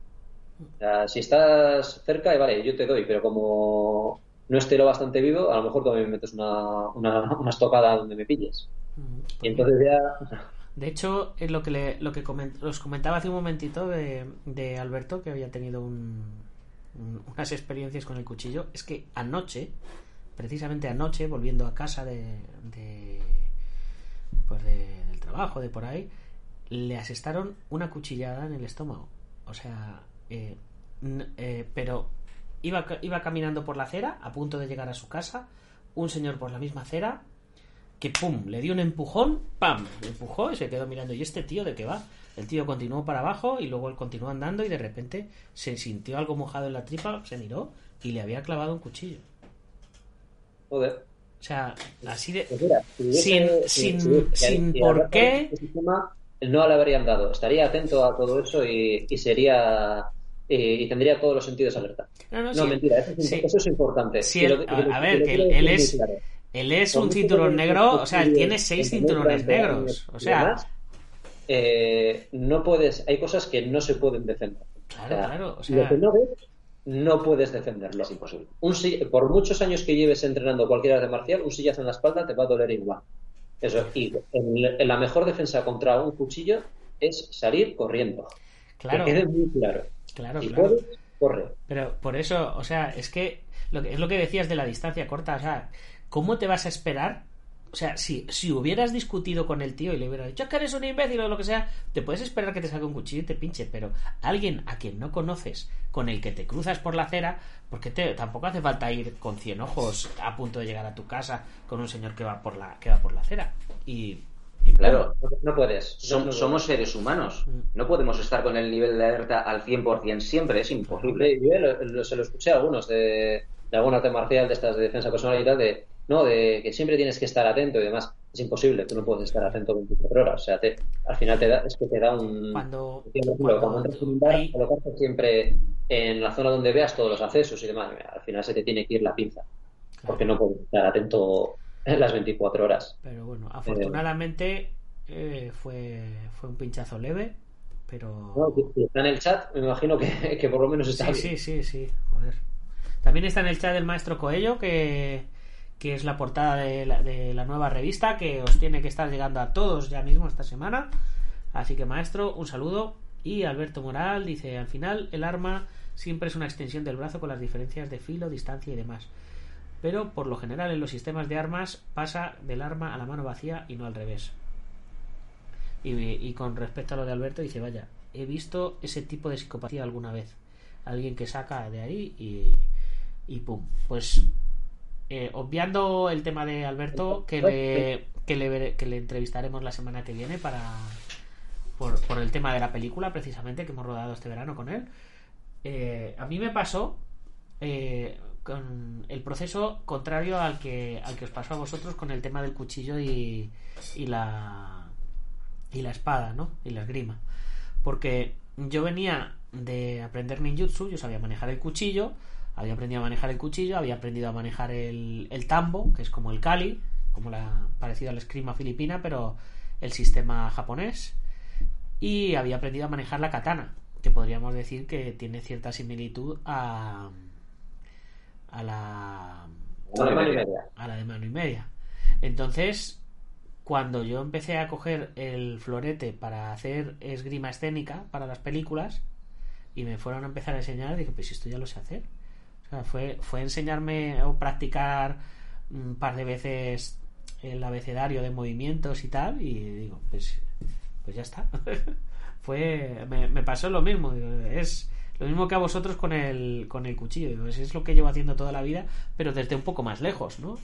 O 0.60 0.78
sea, 0.78 1.08
si 1.08 1.19
estás 1.19 2.02
cerca, 2.06 2.34
eh, 2.34 2.38
vale, 2.38 2.63
yo 2.63 2.76
te 2.76 2.86
doy, 2.86 3.06
pero 3.06 3.21
como 3.21 4.21
no 4.48 4.58
esté 4.58 4.78
lo 4.78 4.86
bastante 4.86 5.19
vivo, 5.19 5.52
a 5.52 5.58
lo 5.58 5.63
mejor 5.63 5.84
también 5.84 6.06
me 6.06 6.12
metes 6.12 6.34
una, 6.34 6.89
una, 6.89 7.38
una 7.39 7.50
estocada 7.50 7.95
donde 7.98 8.15
me 8.15 8.26
pilles. 8.26 8.69
Mm, 8.95 9.19
Y 9.41 9.48
entonces 9.48 9.76
ya. 9.84 10.50
De 10.76 10.88
hecho, 10.88 11.36
es 11.38 11.50
lo 11.52 11.64
que, 11.64 11.72
le- 11.72 12.02
lo 12.02 12.12
coment- 12.24 12.62
os 12.62 12.80
comentaba 12.80 13.18
hace 13.18 13.30
un 13.30 13.36
momentito 13.36 13.88
de, 13.88 14.26
Alberto, 14.78 15.22
que 15.24 15.30
había 15.32 15.50
tenido 15.50 15.80
un- 15.82 16.24
un- 17.00 17.22
unas 17.32 17.52
experiencias 17.54 18.06
con 18.06 18.18
el 18.18 18.26
cuchillo, 18.26 18.68
es 18.74 18.84
que 18.84 19.06
anoche, 19.16 19.72
precisamente 20.36 20.90
anoche, 20.90 21.28
volviendo 21.28 21.66
a 21.66 21.74
casa 21.74 22.04
de, 22.04 22.40
de- 22.72 23.22
pues 24.48 24.64
de- 24.64 25.06
del 25.06 25.20
trabajo, 25.20 25.62
de 25.62 25.70
por 25.70 25.86
ahí, 25.86 26.10
le 26.70 26.98
asestaron 26.98 27.56
una 27.70 27.90
cuchillada 27.90 28.46
en 28.46 28.54
el 28.54 28.64
estómago. 28.66 29.08
O 29.46 29.54
sea, 29.54 30.02
eh, 30.30 30.58
eh, 31.38 31.70
pero 31.74 32.10
iba, 32.64 32.86
iba 33.02 33.22
caminando 33.22 33.64
por 33.64 33.78
la 33.78 33.84
acera, 33.84 34.20
a 34.22 34.32
punto 34.34 34.58
de 34.60 34.68
llegar 34.68 34.90
a 34.90 34.94
su 34.94 35.08
casa, 35.08 35.48
un 35.94 36.10
señor 36.10 36.38
por 36.38 36.52
la 36.52 36.60
misma 36.60 36.82
acera, 36.82 37.22
que 38.12 38.20
pum, 38.20 38.44
le 38.48 38.62
dio 38.62 38.74
un 38.74 38.80
empujón, 38.80 39.39
pam, 39.60 39.86
le 40.02 40.08
empujó 40.10 40.52
y 40.52 40.56
se 40.56 40.70
quedó 40.70 40.86
mirando. 40.86 41.13
¿Y 41.13 41.22
este 41.22 41.44
tío 41.44 41.63
de 41.63 41.74
qué 41.76 41.86
va? 41.86 42.04
El 42.38 42.48
tío 42.48 42.65
continuó 42.65 43.04
para 43.06 43.20
abajo 43.22 43.58
y 43.60 43.68
luego 43.68 43.89
él 43.89 43.96
continuó 43.96 44.30
andando 44.30 44.63
y 44.63 44.68
de 44.70 44.78
repente 44.78 45.28
se 45.54 45.78
sintió 45.78 46.18
algo 46.18 46.36
mojado 46.36 46.68
en 46.68 46.74
la 46.74 46.84
tripa, 46.86 47.24
se 47.26 47.38
miró 47.38 47.72
y 48.04 48.12
le 48.12 48.22
había 48.22 48.44
clavado 48.44 48.74
un 48.74 48.80
cuchillo. 48.80 49.18
Joder. 50.70 50.91
O 51.39 51.44
sea, 51.44 51.76
así 52.08 52.32
de... 52.32 52.44
Pues 52.50 52.62
mira, 52.62 52.82
si 52.98 53.04
hubiese- 53.04 53.22
Sin- 53.22 53.50
si- 53.68 54.00
sin- 54.02 54.12
hubiese- 54.12 54.36
sin 54.48 54.74
si 54.74 54.80
por 54.80 55.10
qué. 55.10 55.41
este 55.44 55.58
sistema, 55.58 56.15
no 56.41 56.68
le 56.68 56.74
habrían 56.74 57.06
dado. 57.06 57.32
Estaría 57.32 57.65
atento 57.68 58.04
a 58.04 58.18
todo 58.18 58.41
eso 58.44 58.65
y, 58.65 59.06
y 59.10 59.18
sería. 59.18 60.06
Y, 60.48 60.56
y 60.84 60.89
tendría 60.89 61.20
todos 61.20 61.36
los 61.36 61.46
sentidos 61.46 61.76
alerta. 61.78 62.08
No, 62.32 62.41
no, 62.44 62.54
No, 62.54 62.63
sí. 62.63 62.70
mentira, 62.70 63.00
eso 63.00 63.13
es, 63.18 63.30
Sí. 63.30 63.41
eso 63.44 63.58
es 63.58 63.65
importante. 63.68 64.22
Sí, 64.24 64.48
lo- 64.48 64.56
a, 64.68 64.82
lo- 64.82 64.94
a 64.94 65.00
y 65.00 65.02
ver, 65.02 65.24
que 65.24 65.34
él, 65.36 65.68
es, 65.70 65.94
claro. 65.96 66.13
Él 66.56 66.72
es 66.72 66.96
un 66.96 67.12
cinturón 67.12 67.56
negro, 67.56 68.02
o 68.02 68.06
sea, 68.06 68.24
él 68.24 68.34
tiene 68.34 68.58
seis 68.58 68.89
cinturones 68.89 69.46
negros. 69.46 70.08
O 70.13 70.20
sea, 70.20 70.39
demás, 70.39 70.68
eh, 71.48 72.28
no 72.32 72.63
puedes, 72.63 73.04
hay 73.08 73.20
cosas 73.20 73.46
que 73.48 73.62
no 73.62 73.82
se 73.82 73.96
pueden 73.96 74.26
defender. 74.26 74.63
claro, 74.88 75.58
O 75.60 75.63
sea, 75.63 75.76
claro. 75.76 75.84
O 75.84 75.84
lo 75.84 75.89
que 75.89 75.98
no 75.98 76.13
ves, 76.13 76.30
no 76.86 77.24
puedes 77.24 77.52
defenderlo. 77.52 78.04
Es 78.04 78.12
imposible. 78.12 78.48
Un 78.62 78.76
por 79.12 79.30
muchos 79.30 79.62
años 79.62 79.84
que 79.84 79.96
lleves 79.96 80.24
entrenando 80.24 80.68
cualquier 80.68 80.94
arte 80.94 81.08
marcial, 81.08 81.41
un 81.41 81.52
sillazo 81.52 81.82
en 81.82 81.88
la 81.88 81.91
espalda 81.91 82.26
te 82.26 82.34
va 82.34 82.46
a 82.46 82.48
doler 82.48 82.72
igual. 82.72 83.00
Eso, 83.62 83.88
y 83.94 84.13
en, 84.34 84.65
en 84.80 84.88
la 84.88 84.98
mejor 84.98 85.26
defensa 85.26 85.63
contra 85.65 86.02
un 86.02 86.12
cuchillo 86.12 86.62
es 87.00 87.28
salir 87.32 87.76
corriendo. 87.76 88.28
Claro, 88.78 89.06
Que 89.06 89.13
quede 89.13 89.26
muy 89.26 89.50
claro. 89.50 89.84
claro, 90.13 90.41
si 90.41 90.48
claro. 90.50 90.70
puedes, 90.70 90.86
corre. 91.20 91.46
Pero 91.68 91.96
por 92.02 92.15
eso, 92.15 92.54
o 92.56 92.63
sea, 92.63 92.89
es 92.91 93.10
que, 93.10 93.41
lo 93.72 93.82
que 93.82 93.94
es 93.94 94.00
lo 94.00 94.08
que 94.08 94.18
decías 94.18 94.50
de 94.50 94.56
la 94.56 94.65
distancia 94.65 95.08
corta, 95.08 95.38
o 95.38 95.39
sea, 95.39 95.70
¿cómo 96.15 96.38
te 96.38 96.47
vas 96.47 96.65
a 96.65 96.69
esperar? 96.69 97.23
O 97.73 97.75
sea, 97.75 97.97
si, 97.97 98.25
si 98.30 98.54
hubieras 98.54 98.93
discutido 98.93 99.45
con 99.45 99.62
el 99.62 99.75
tío 99.75 99.91
y 99.91 99.97
le 99.97 100.08
hubieras 100.08 100.28
dicho 100.28 100.43
"Es 100.43 100.49
que 100.49 100.56
eres 100.56 100.73
un 100.73 100.86
imbécil 100.86 101.19
o 101.19 101.28
lo 101.28 101.36
que 101.36 101.43
sea, 101.43 101.67
te 101.93 102.01
puedes 102.01 102.21
esperar 102.21 102.54
que 102.54 102.62
te 102.62 102.69
saque 102.69 102.86
un 102.86 102.93
cuchillo 102.93 103.23
y 103.23 103.25
te 103.25 103.36
pinche, 103.36 103.67
pero 103.69 103.91
alguien 104.21 104.63
a 104.65 104.78
quien 104.78 104.97
no 104.97 105.12
conoces, 105.12 105.69
con 105.91 106.08
el 106.08 106.21
que 106.21 106.32
te 106.32 106.47
cruzas 106.47 106.80
por 106.80 106.95
la 106.95 107.04
acera, 107.04 107.39
porque 107.69 107.91
te, 107.91 108.13
tampoco 108.13 108.45
hace 108.47 108.62
falta 108.62 108.89
ir 108.93 109.15
con 109.15 109.36
cien 109.38 109.60
ojos 109.60 110.10
a 110.23 110.38
punto 110.38 110.60
de 110.60 110.67
llegar 110.67 110.86
a 110.86 110.95
tu 110.95 111.06
casa 111.06 111.43
con 111.67 111.82
un 111.82 111.89
señor 111.89 112.15
que 112.15 112.23
va 112.23 112.41
por 112.41 112.56
la, 112.56 112.78
que 112.80 112.89
va 112.91 112.99
por 112.99 113.12
la 113.12 113.19
acera. 113.19 113.51
Y, 113.86 114.19
Claro, 114.78 115.13
No, 115.43 115.54
puedes. 115.54 115.97
som- 115.99 116.32
somos 116.32 116.63
seres 116.63 116.95
humanos. 116.95 117.43
Mm. 117.45 117.78
No 117.78 117.88
podemos 117.88 118.17
estar 118.19 118.41
con 118.41 118.56
el 118.58 118.71
nivel 118.71 118.97
de 118.97 119.06
alerta 119.06 119.41
al 119.41 119.62
100% 119.63 120.21
siempre, 120.21 120.62
es 120.62 120.71
imposible. 120.71 121.39
Yo 121.41 121.60
lo- 121.60 121.84
lo- 121.84 122.04
se 122.06 122.15
lo 122.15 122.23
escuché 122.23 122.51
a 122.51 122.56
algunos 122.56 122.88
de, 122.88 123.43
de 123.69 123.78
algún 123.78 123.93
arte 123.93 124.10
marcial 124.10 124.47
de 124.47 124.54
estas 124.54 124.75
de 124.78 124.84
defensa 124.84 125.12
personal 125.12 125.39
y 125.41 125.45
tal, 125.45 125.58
de 125.58 125.86
no, 126.08 126.24
de 126.24 126.62
que 126.63 126.74
siempre 126.74 126.96
tienes 126.98 127.18
que 127.20 127.26
estar 127.26 127.46
atento 127.48 127.80
y 127.80 127.84
demás. 127.84 128.13
Es 128.34 128.39
imposible, 128.41 128.86
tú 128.86 128.96
no 128.96 129.06
puedes 129.06 129.24
estar 129.26 129.44
atento 129.46 129.76
24 129.76 130.22
horas. 130.22 130.41
O 130.41 130.46
sea, 130.46 130.60
te- 130.60 130.76
al 131.06 131.15
final 131.15 131.39
te 131.39 131.48
da, 131.48 131.60
es 131.65 131.78
que 131.78 131.86
te 131.88 132.00
da 132.00 132.15
un. 132.20 132.52
Cuando- 132.52 133.06
cuando, 133.38 133.60
cuando 133.62 133.78
entras 133.78 134.02
en 134.02 134.08
un 134.10 134.20
bar, 134.20 134.36
hay- 134.36 134.52
colocarte 134.52 134.98
siempre 134.98 135.58
en 135.88 136.22
la 136.22 136.32
zona 136.36 136.50
donde 136.50 136.74
veas 136.74 136.96
todos 136.96 137.12
los 137.12 137.22
accesos 137.22 137.63
y 137.63 137.68
demás. 137.68 137.91
Al 138.13 138.22
final 138.22 138.44
se 138.44 138.54
te 138.54 138.63
tiene 138.63 138.86
que 138.86 138.96
ir 138.96 139.02
la 139.04 139.15
pinza, 139.15 139.41
porque 140.06 140.26
no 140.26 140.38
puedes 140.38 140.60
estar 140.62 140.86
atento 140.86 141.58
en 141.86 142.00
las 142.00 142.12
24 142.13 142.65
horas. 142.65 142.98
Pero 143.02 143.26
bueno, 143.26 143.48
afortunadamente 143.52 144.72
eh, 145.08 145.52
fue, 145.54 146.02
fue 146.34 146.50
un 146.50 146.56
pinchazo 146.56 146.98
leve, 147.00 147.36
pero... 147.88 148.34
No, 148.36 148.54
si- 148.56 148.74
si 148.74 148.84
está 148.84 149.00
en 149.02 149.06
el 149.06 149.20
chat, 149.20 149.54
me 149.54 149.62
imagino 149.62 149.98
que, 149.98 150.08
que 150.41 150.50
por 150.50 150.62
lo 150.62 150.68
menos 150.68 150.88
está 150.89 151.13
Sí, 151.13 151.22
bien. 151.22 151.38
sí, 151.38 151.62
sí, 151.62 151.63
sí, 151.63 151.91
joder. 152.10 152.34
También 153.02 153.26
está 153.26 153.41
en 153.41 153.48
el 153.48 153.60
chat 153.60 153.76
el 153.76 153.86
maestro 153.86 154.18
Coello, 154.18 154.58
que, 154.58 155.26
que 155.80 155.94
es 155.94 156.04
la 156.04 156.18
portada 156.18 156.56
de 156.56 156.86
la, 157.34 157.46
nueva 157.46 157.70
revista, 157.70 158.18
que 158.18 158.42
os 158.42 158.60
tiene 158.60 158.82
que 158.82 158.88
estar 158.88 159.10
llegando 159.10 159.40
a 159.40 159.54
todos 159.54 159.90
ya 159.90 160.02
mismo 160.02 160.28
esta 160.28 160.44
semana. 160.44 160.90
Así 161.54 161.76
que, 161.76 161.86
maestro, 161.86 162.34
un 162.34 162.48
saludo. 162.48 162.96
Y 163.24 163.44
Alberto 163.44 163.82
Moral 163.82 164.26
dice, 164.26 164.58
al 164.58 164.68
final 164.68 165.10
el 165.12 165.24
arma 165.24 165.68
siempre 165.96 166.30
es 166.30 166.36
una 166.36 166.46
extensión 166.46 166.84
del 166.84 166.98
brazo 166.98 167.20
con 167.20 167.30
las 167.30 167.40
diferencias 167.40 167.90
de 167.90 168.00
filo, 168.00 168.30
distancia 168.30 168.74
y 168.74 168.76
demás. 168.76 169.08
Pero 169.82 170.12
por 170.12 170.28
lo 170.28 170.38
general 170.38 170.72
en 170.72 170.80
los 170.80 170.92
sistemas 170.92 171.28
de 171.28 171.38
armas 171.38 171.84
pasa 171.94 172.36
del 172.44 172.62
arma 172.62 172.94
a 172.94 172.98
la 172.98 173.06
mano 173.06 173.24
vacía 173.24 173.66
y 173.68 173.76
no 173.76 173.86
al 173.86 173.96
revés. 173.96 174.32
Y, 175.84 175.92
y 175.94 176.34
con 176.34 176.56
respecto 176.56 176.94
a 176.94 176.98
lo 176.98 177.06
de 177.06 177.12
Alberto, 177.12 177.42
dice, 177.42 177.60
vaya, 177.60 177.88
he 178.14 178.26
visto 178.26 178.78
ese 178.82 179.02
tipo 179.02 179.30
de 179.30 179.38
psicopatía 179.38 179.84
alguna 179.84 180.12
vez. 180.12 180.34
Alguien 180.86 181.16
que 181.16 181.28
saca 181.28 181.70
de 181.70 181.82
ahí 181.82 182.16
y, 182.18 182.54
y 183.28 183.40
pum. 183.40 183.66
Pues 183.88 184.24
eh, 185.10 185.30
obviando 185.34 186.10
el 186.10 186.24
tema 186.24 186.46
de 186.46 186.65
Alberto, 186.65 187.26
que 187.26 187.41
le, 187.41 188.08
que, 188.26 188.36
le, 188.36 188.76
que 188.76 188.86
le 188.86 188.98
entrevistaremos 188.98 189.63
la 189.63 189.72
semana 189.72 190.04
que 190.04 190.13
viene 190.13 190.38
para 190.38 190.62
por, 191.78 192.18
el 192.18 192.32
tema 192.32 192.54
de 192.54 192.60
la 192.60 192.72
película, 192.72 193.12
precisamente, 193.12 193.65
que 193.65 193.72
hemos 193.72 193.86
rodado 193.86 194.13
este 194.13 194.30
verano 194.30 194.56
con 194.56 194.70
él. 194.70 194.88
Eh, 195.63 196.15
a 196.18 196.26
mí 196.26 196.39
me 196.39 196.50
pasó 196.50 196.98
eh, 197.60 198.20
con 198.44 199.06
el 199.10 199.22
proceso 199.22 199.82
contrario 199.86 200.39
al 200.39 200.60
que, 200.60 201.02
al 201.04 201.15
que 201.15 201.26
os 201.26 201.32
pasó 201.32 201.56
a 201.56 201.58
vosotros 201.58 201.96
con 201.96 202.12
el 202.12 202.22
tema 202.22 202.41
del 202.41 202.54
cuchillo 202.54 203.00
y, 203.00 203.50
y 203.96 204.08
la 204.08 204.86
y 205.72 205.82
la 205.82 205.91
espada, 205.91 206.34
¿no? 206.34 206.50
Y 206.63 206.70
la 206.70 206.84
esgrima. 206.84 207.20
Porque 207.84 208.36
yo 208.58 208.84
venía 208.84 209.36
de 209.52 210.02
aprender 210.02 210.41
ninjutsu, 210.41 210.89
yo 210.89 210.98
sabía 210.98 211.20
manejar 211.20 211.50
el 211.50 211.60
cuchillo, 211.60 212.13
había 212.56 212.74
aprendido 212.74 213.02
a 213.02 213.04
manejar 213.04 213.30
el 213.30 213.38
cuchillo, 213.38 213.78
había 213.78 213.96
aprendido 213.96 214.30
a 214.30 214.32
manejar 214.32 214.72
el, 214.72 215.28
el 215.32 215.48
tambo, 215.48 215.94
que 215.94 216.02
es 216.02 216.10
como 216.10 216.32
el 216.32 216.39
kali, 216.39 216.82
como 217.12 217.30
la 217.30 217.68
parecido 217.80 218.12
al 218.12 218.18
esgrima 218.18 218.54
filipina, 218.54 219.02
pero 219.02 219.38
el 219.82 219.91
sistema 219.91 220.50
japonés, 220.50 221.15
y 222.00 222.36
había 222.36 222.58
aprendido 222.58 222.86
a 222.86 222.89
manejar 222.89 223.20
la 223.20 223.30
katana, 223.32 223.76
que 224.02 224.12
podríamos 224.12 224.54
decir 224.54 224.88
que 224.88 225.12
tiene 225.13 225.41
cierta 225.41 225.72
similitud 225.72 226.39
a 226.46 227.10
a 228.50 228.63
la 228.63 229.44
A 230.00 230.06
la 230.06 230.46
a 230.76 230.88
la 230.88 230.96
de 230.96 231.06
mano 231.06 231.26
y 231.26 231.30
media. 231.30 231.68
Entonces, 232.22 233.02
cuando 233.63 234.04
yo 234.04 234.22
empecé 234.22 234.58
a 234.60 234.68
coger 234.68 235.12
el 235.15 235.60
florete 235.60 236.13
para 236.13 236.54
hacer 236.54 236.96
esgrima 237.00 237.50
escénica 237.50 238.06
para 238.12 238.28
las 238.28 238.39
películas 238.39 239.02
y 239.74 239.84
me 239.84 239.98
fueron 239.98 240.24
a 240.24 240.28
empezar 240.28 240.56
a 240.56 240.60
enseñar, 240.60 240.96
dije, 240.96 241.12
pues 241.12 241.32
esto 241.32 241.50
ya 241.50 241.58
lo 241.58 241.65
sé 241.65 241.80
hacer. 241.80 242.04
O 242.65 242.69
sea, 242.69 242.84
fue, 242.84 243.17
fue 243.21 243.41
enseñarme 243.41 244.23
o 244.23 244.38
practicar 244.38 245.17
un 245.69 245.95
par 245.95 246.15
de 246.15 246.25
veces 246.25 246.99
el 247.41 247.63
abecedario 247.63 248.21
de 248.21 248.32
movimientos 248.32 249.04
y 249.04 249.08
tal, 249.08 249.41
y 249.41 249.54
digo, 249.54 249.99
pues, 250.10 250.39
pues 251.04 251.15
ya 251.15 251.21
está. 251.21 251.47
fue 252.41 253.06
me, 253.10 253.28
me 253.28 253.43
pasó 253.43 253.69
lo 253.69 253.82
mismo. 253.82 254.13
Es 254.13 254.89
lo 255.19 255.28
mismo 255.28 255.47
que 255.47 255.56
a 255.56 255.60
vosotros 255.60 255.95
con 255.95 256.12
el, 256.12 256.65
con 256.67 256.86
el 256.86 256.95
cuchillo. 256.95 257.30
Digo, 257.30 257.47
es 257.47 257.73
lo 257.73 257.84
que 257.84 257.95
llevo 257.95 258.08
haciendo 258.08 258.36
toda 258.36 258.51
la 258.51 258.62
vida, 258.62 258.86
pero 259.15 259.32
desde 259.32 259.56
un 259.56 259.62
poco 259.62 259.84
más 259.84 260.01
lejos, 260.01 260.39
¿no? 260.39 260.58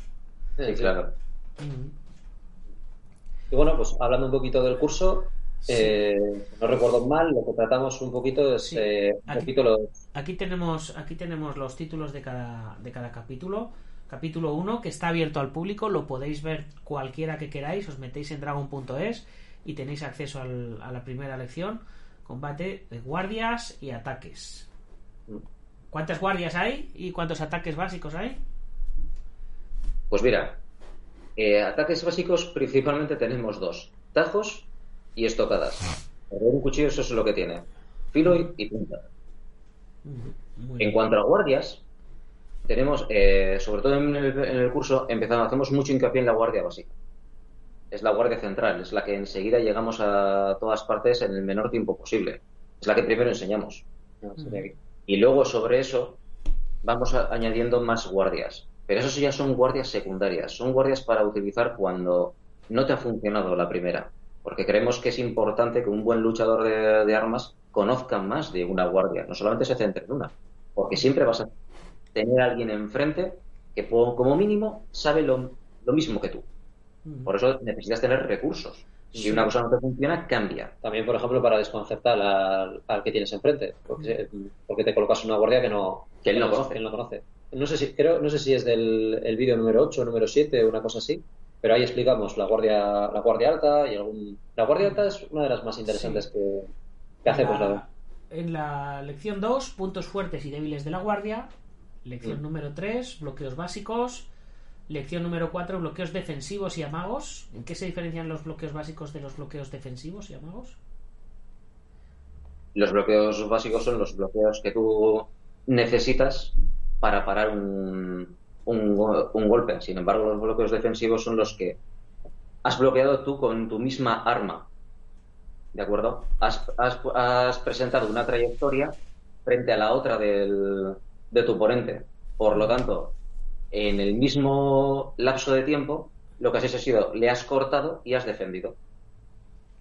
Sí, 0.57 0.73
claro. 0.75 1.13
Mm. 1.59 1.89
Y 3.51 3.55
bueno, 3.55 3.75
pues 3.75 3.95
hablando 3.99 4.27
un 4.27 4.31
poquito 4.31 4.63
del 4.63 4.77
curso, 4.77 5.25
eh, 5.67 6.17
no 6.59 6.67
recuerdo 6.67 7.05
mal, 7.07 7.31
lo 7.31 7.45
que 7.45 7.53
tratamos 7.53 8.01
un 8.01 8.11
poquito 8.11 8.55
es 8.55 8.63
Sí. 8.69 8.77
eh, 8.79 9.11
un 9.13 9.29
Aquí- 9.29 9.39
poquito 9.41 9.63
los, 9.63 9.79
Aquí 10.13 10.33
tenemos, 10.33 10.97
aquí 10.97 11.15
tenemos 11.15 11.55
los 11.57 11.75
títulos 11.75 12.11
de 12.13 12.21
cada, 12.21 12.77
de 12.81 12.91
cada 12.91 13.11
capítulo. 13.11 13.71
Capítulo 14.09 14.53
1, 14.55 14.81
que 14.81 14.89
está 14.89 15.07
abierto 15.07 15.39
al 15.39 15.51
público, 15.51 15.87
lo 15.87 16.05
podéis 16.05 16.41
ver 16.43 16.65
cualquiera 16.83 17.37
que 17.37 17.49
queráis, 17.49 17.87
os 17.87 17.97
metéis 17.97 18.29
en 18.31 18.41
dragon.es 18.41 19.25
y 19.63 19.73
tenéis 19.73 20.03
acceso 20.03 20.41
al- 20.41 20.81
a 20.81 20.91
la 20.91 21.03
primera 21.03 21.37
lección, 21.37 21.79
combate 22.23 22.85
de 22.89 22.99
guardias 22.99 23.77
y 23.81 23.91
ataques. 23.91 24.67
¿Cuántas 25.89 26.19
guardias 26.19 26.55
hay 26.55 26.89
y 26.95 27.11
cuántos 27.11 27.39
ataques 27.41 27.75
básicos 27.75 28.15
hay? 28.15 28.37
Pues 30.09 30.21
mira, 30.23 30.57
eh, 31.37 31.61
ataques 31.61 32.03
básicos 32.03 32.45
principalmente 32.47 33.15
tenemos 33.15 33.59
dos: 33.61 33.91
tajos 34.13 34.65
y 35.15 35.25
estocadas. 35.25 35.79
Un 36.29 36.61
cuchillo, 36.61 36.87
eso 36.87 37.01
es 37.01 37.11
lo 37.11 37.23
que 37.23 37.33
tiene: 37.33 37.61
filo 38.11 38.35
y, 38.57 38.69
punta. 38.69 39.01
En 40.79 40.91
cuanto 40.91 41.17
a 41.17 41.23
guardias, 41.23 41.81
tenemos, 42.67 43.05
eh, 43.09 43.57
sobre 43.59 43.81
todo 43.81 43.95
en 43.95 44.15
el, 44.15 44.25
en 44.25 44.57
el 44.57 44.71
curso, 44.71 45.05
empezamos, 45.09 45.47
hacemos 45.47 45.71
mucho 45.71 45.91
hincapié 45.91 46.21
en 46.21 46.27
la 46.27 46.33
guardia 46.33 46.63
básica. 46.63 46.91
Es 47.89 48.01
la 48.03 48.11
guardia 48.11 48.39
central, 48.39 48.79
es 48.81 48.93
la 48.93 49.03
que 49.03 49.15
enseguida 49.15 49.59
llegamos 49.59 49.99
a 49.99 50.57
todas 50.59 50.83
partes 50.83 51.21
en 51.21 51.33
el 51.35 51.41
menor 51.41 51.69
tiempo 51.69 51.97
posible. 51.97 52.41
Es 52.79 52.87
la 52.87 52.95
que 52.95 53.03
primero 53.03 53.29
enseñamos. 53.29 53.83
Y 55.05 55.17
luego 55.17 55.43
sobre 55.43 55.79
eso 55.79 56.17
vamos 56.83 57.13
a- 57.13 57.27
añadiendo 57.33 57.81
más 57.81 58.09
guardias. 58.09 58.67
Pero 58.87 59.01
eso 59.01 59.19
ya 59.19 59.31
son 59.31 59.55
guardias 59.55 59.89
secundarias. 59.89 60.53
Son 60.53 60.71
guardias 60.71 61.01
para 61.01 61.25
utilizar 61.25 61.75
cuando 61.75 62.33
no 62.69 62.85
te 62.85 62.93
ha 62.93 62.97
funcionado 62.97 63.55
la 63.55 63.67
primera. 63.67 64.09
Porque 64.43 64.65
creemos 64.65 64.99
que 64.99 65.09
es 65.09 65.19
importante 65.19 65.83
que 65.83 65.89
un 65.89 66.03
buen 66.03 66.21
luchador 66.21 66.63
de, 66.63 67.05
de 67.05 67.15
armas 67.15 67.55
conozca 67.71 68.19
más 68.19 68.51
de 68.51 68.65
una 68.65 68.85
guardia. 68.87 69.25
No 69.27 69.35
solamente 69.35 69.65
se 69.65 69.75
centre 69.75 70.05
en 70.05 70.11
una. 70.11 70.31
Porque 70.73 70.97
siempre 70.97 71.25
vas 71.25 71.41
a 71.41 71.49
tener 72.13 72.41
a 72.41 72.45
alguien 72.45 72.69
enfrente 72.69 73.33
que 73.75 73.87
como 73.87 74.35
mínimo 74.35 74.85
sabe 74.91 75.21
lo, 75.21 75.51
lo 75.85 75.93
mismo 75.93 76.19
que 76.19 76.29
tú. 76.29 76.43
Mm. 77.05 77.23
Por 77.23 77.35
eso 77.35 77.59
necesitas 77.61 78.01
tener 78.01 78.25
recursos. 78.27 78.85
Si 79.11 79.23
Sí. 79.23 79.31
una 79.31 79.43
cosa 79.45 79.61
no 79.63 79.69
te 79.69 79.77
funciona, 79.79 80.25
cambia. 80.25 80.71
También, 80.81 81.05
por 81.05 81.15
ejemplo, 81.15 81.41
para 81.41 81.57
desconcertar 81.57 82.19
al, 82.21 82.81
al 82.87 83.03
que 83.03 83.11
tienes 83.11 83.31
enfrente, 83.33 83.75
porque, 83.85 84.29
porque 84.65 84.85
te 84.85 84.93
colocas 84.95 85.25
una 85.25 85.35
guardia 85.35 85.61
que 85.61 85.69
no, 85.69 86.05
Que 86.23 86.29
él 86.29 86.39
no 86.39 86.49
conoce. 86.49 86.71
que 86.71 86.77
él 86.77 86.83
no 86.85 86.91
conoce. 86.91 87.21
No 87.51 87.67
sé 87.67 87.75
si, 87.75 87.93
creo, 87.93 88.19
no 88.21 88.29
sé 88.29 88.39
si 88.39 88.53
es 88.53 88.63
del 88.63 89.19
el 89.23 89.35
vídeo 89.35 89.57
número 89.57 89.83
8 89.83 90.01
o 90.01 90.05
número 90.05 90.27
7 90.27 90.63
o 90.63 90.69
una 90.69 90.81
cosa 90.81 90.99
así, 90.99 91.21
pero 91.61 91.75
ahí 91.75 91.83
explicamos 91.83 92.37
la 92.37 92.45
guardia, 92.45 92.79
la 93.13 93.19
guardia 93.21 93.49
alta 93.49 93.87
y 93.91 93.95
algún. 93.95 94.37
La 94.55 94.65
guardia 94.65 94.87
alta 94.87 95.05
es 95.07 95.25
una 95.29 95.43
de 95.43 95.49
las 95.49 95.63
más 95.63 95.77
interesantes 95.79 96.27
que, 96.27 96.61
que 97.23 97.29
hacemos. 97.29 97.59
La- 97.59 97.69
la- 97.69 97.87
en 98.31 98.53
la 98.53 99.01
lección 99.03 99.41
2, 99.41 99.71
puntos 99.71 100.05
fuertes 100.07 100.45
y 100.45 100.51
débiles 100.51 100.83
de 100.85 100.91
la 100.91 100.99
guardia. 100.99 101.49
Lección 102.05 102.39
Mm. 102.39 102.41
número 102.43 102.73
3, 102.73 103.19
bloqueos 103.19 103.55
básicos. 103.55 104.27
Lección 104.89 105.23
número 105.23 105.51
4, 105.51 105.79
bloqueos 105.79 106.11
defensivos 106.13 106.77
y 106.77 106.83
amagos. 106.83 107.47
¿En 107.53 107.63
qué 107.63 107.75
se 107.75 107.85
diferencian 107.85 108.27
los 108.27 108.43
bloqueos 108.43 108.73
básicos 108.73 109.13
de 109.13 109.21
los 109.21 109.37
bloqueos 109.37 109.69
defensivos 109.71 110.29
y 110.29 110.33
amagos? 110.33 110.75
Los 112.73 112.91
bloqueos 112.91 113.47
básicos 113.49 113.83
son 113.83 113.97
los 113.99 114.15
bloqueos 114.15 114.61
que 114.63 114.71
tú 114.71 115.25
necesitas 115.67 116.53
para 116.99 117.25
parar 117.25 117.49
un, 117.49 118.37
un, 118.65 118.97
un 119.33 119.49
golpe. 119.49 119.81
Sin 119.81 119.97
embargo, 119.97 120.25
los 120.29 120.41
bloqueos 120.41 120.71
defensivos 120.71 121.23
son 121.23 121.35
los 121.35 121.53
que 121.55 121.77
has 122.63 122.77
bloqueado 122.79 123.23
tú 123.23 123.39
con 123.39 123.67
tu 123.69 123.79
misma 123.79 124.23
arma. 124.23 124.67
¿De 125.73 125.81
acuerdo? 125.81 126.25
Has 126.39 127.59
presentado 127.59 128.07
una 128.09 128.25
trayectoria 128.25 128.91
frente 129.43 129.71
a 129.71 129.77
la 129.77 129.93
otra 129.93 130.17
del- 130.17 130.95
de 131.31 131.43
tu 131.43 131.53
oponente. 131.53 132.03
Por 132.37 132.57
lo 132.57 132.67
tanto, 132.67 133.13
en 133.71 133.99
el 133.99 134.13
mismo 134.15 135.13
lapso 135.17 135.53
de 135.53 135.63
tiempo, 135.63 136.11
lo 136.39 136.51
que 136.51 136.57
has 136.57 136.63
hecho 136.65 136.77
ha 136.77 136.79
sido, 136.81 137.13
le 137.13 137.29
has 137.29 137.43
cortado 137.43 138.01
y 138.03 138.13
has 138.15 138.25
defendido. 138.25 138.75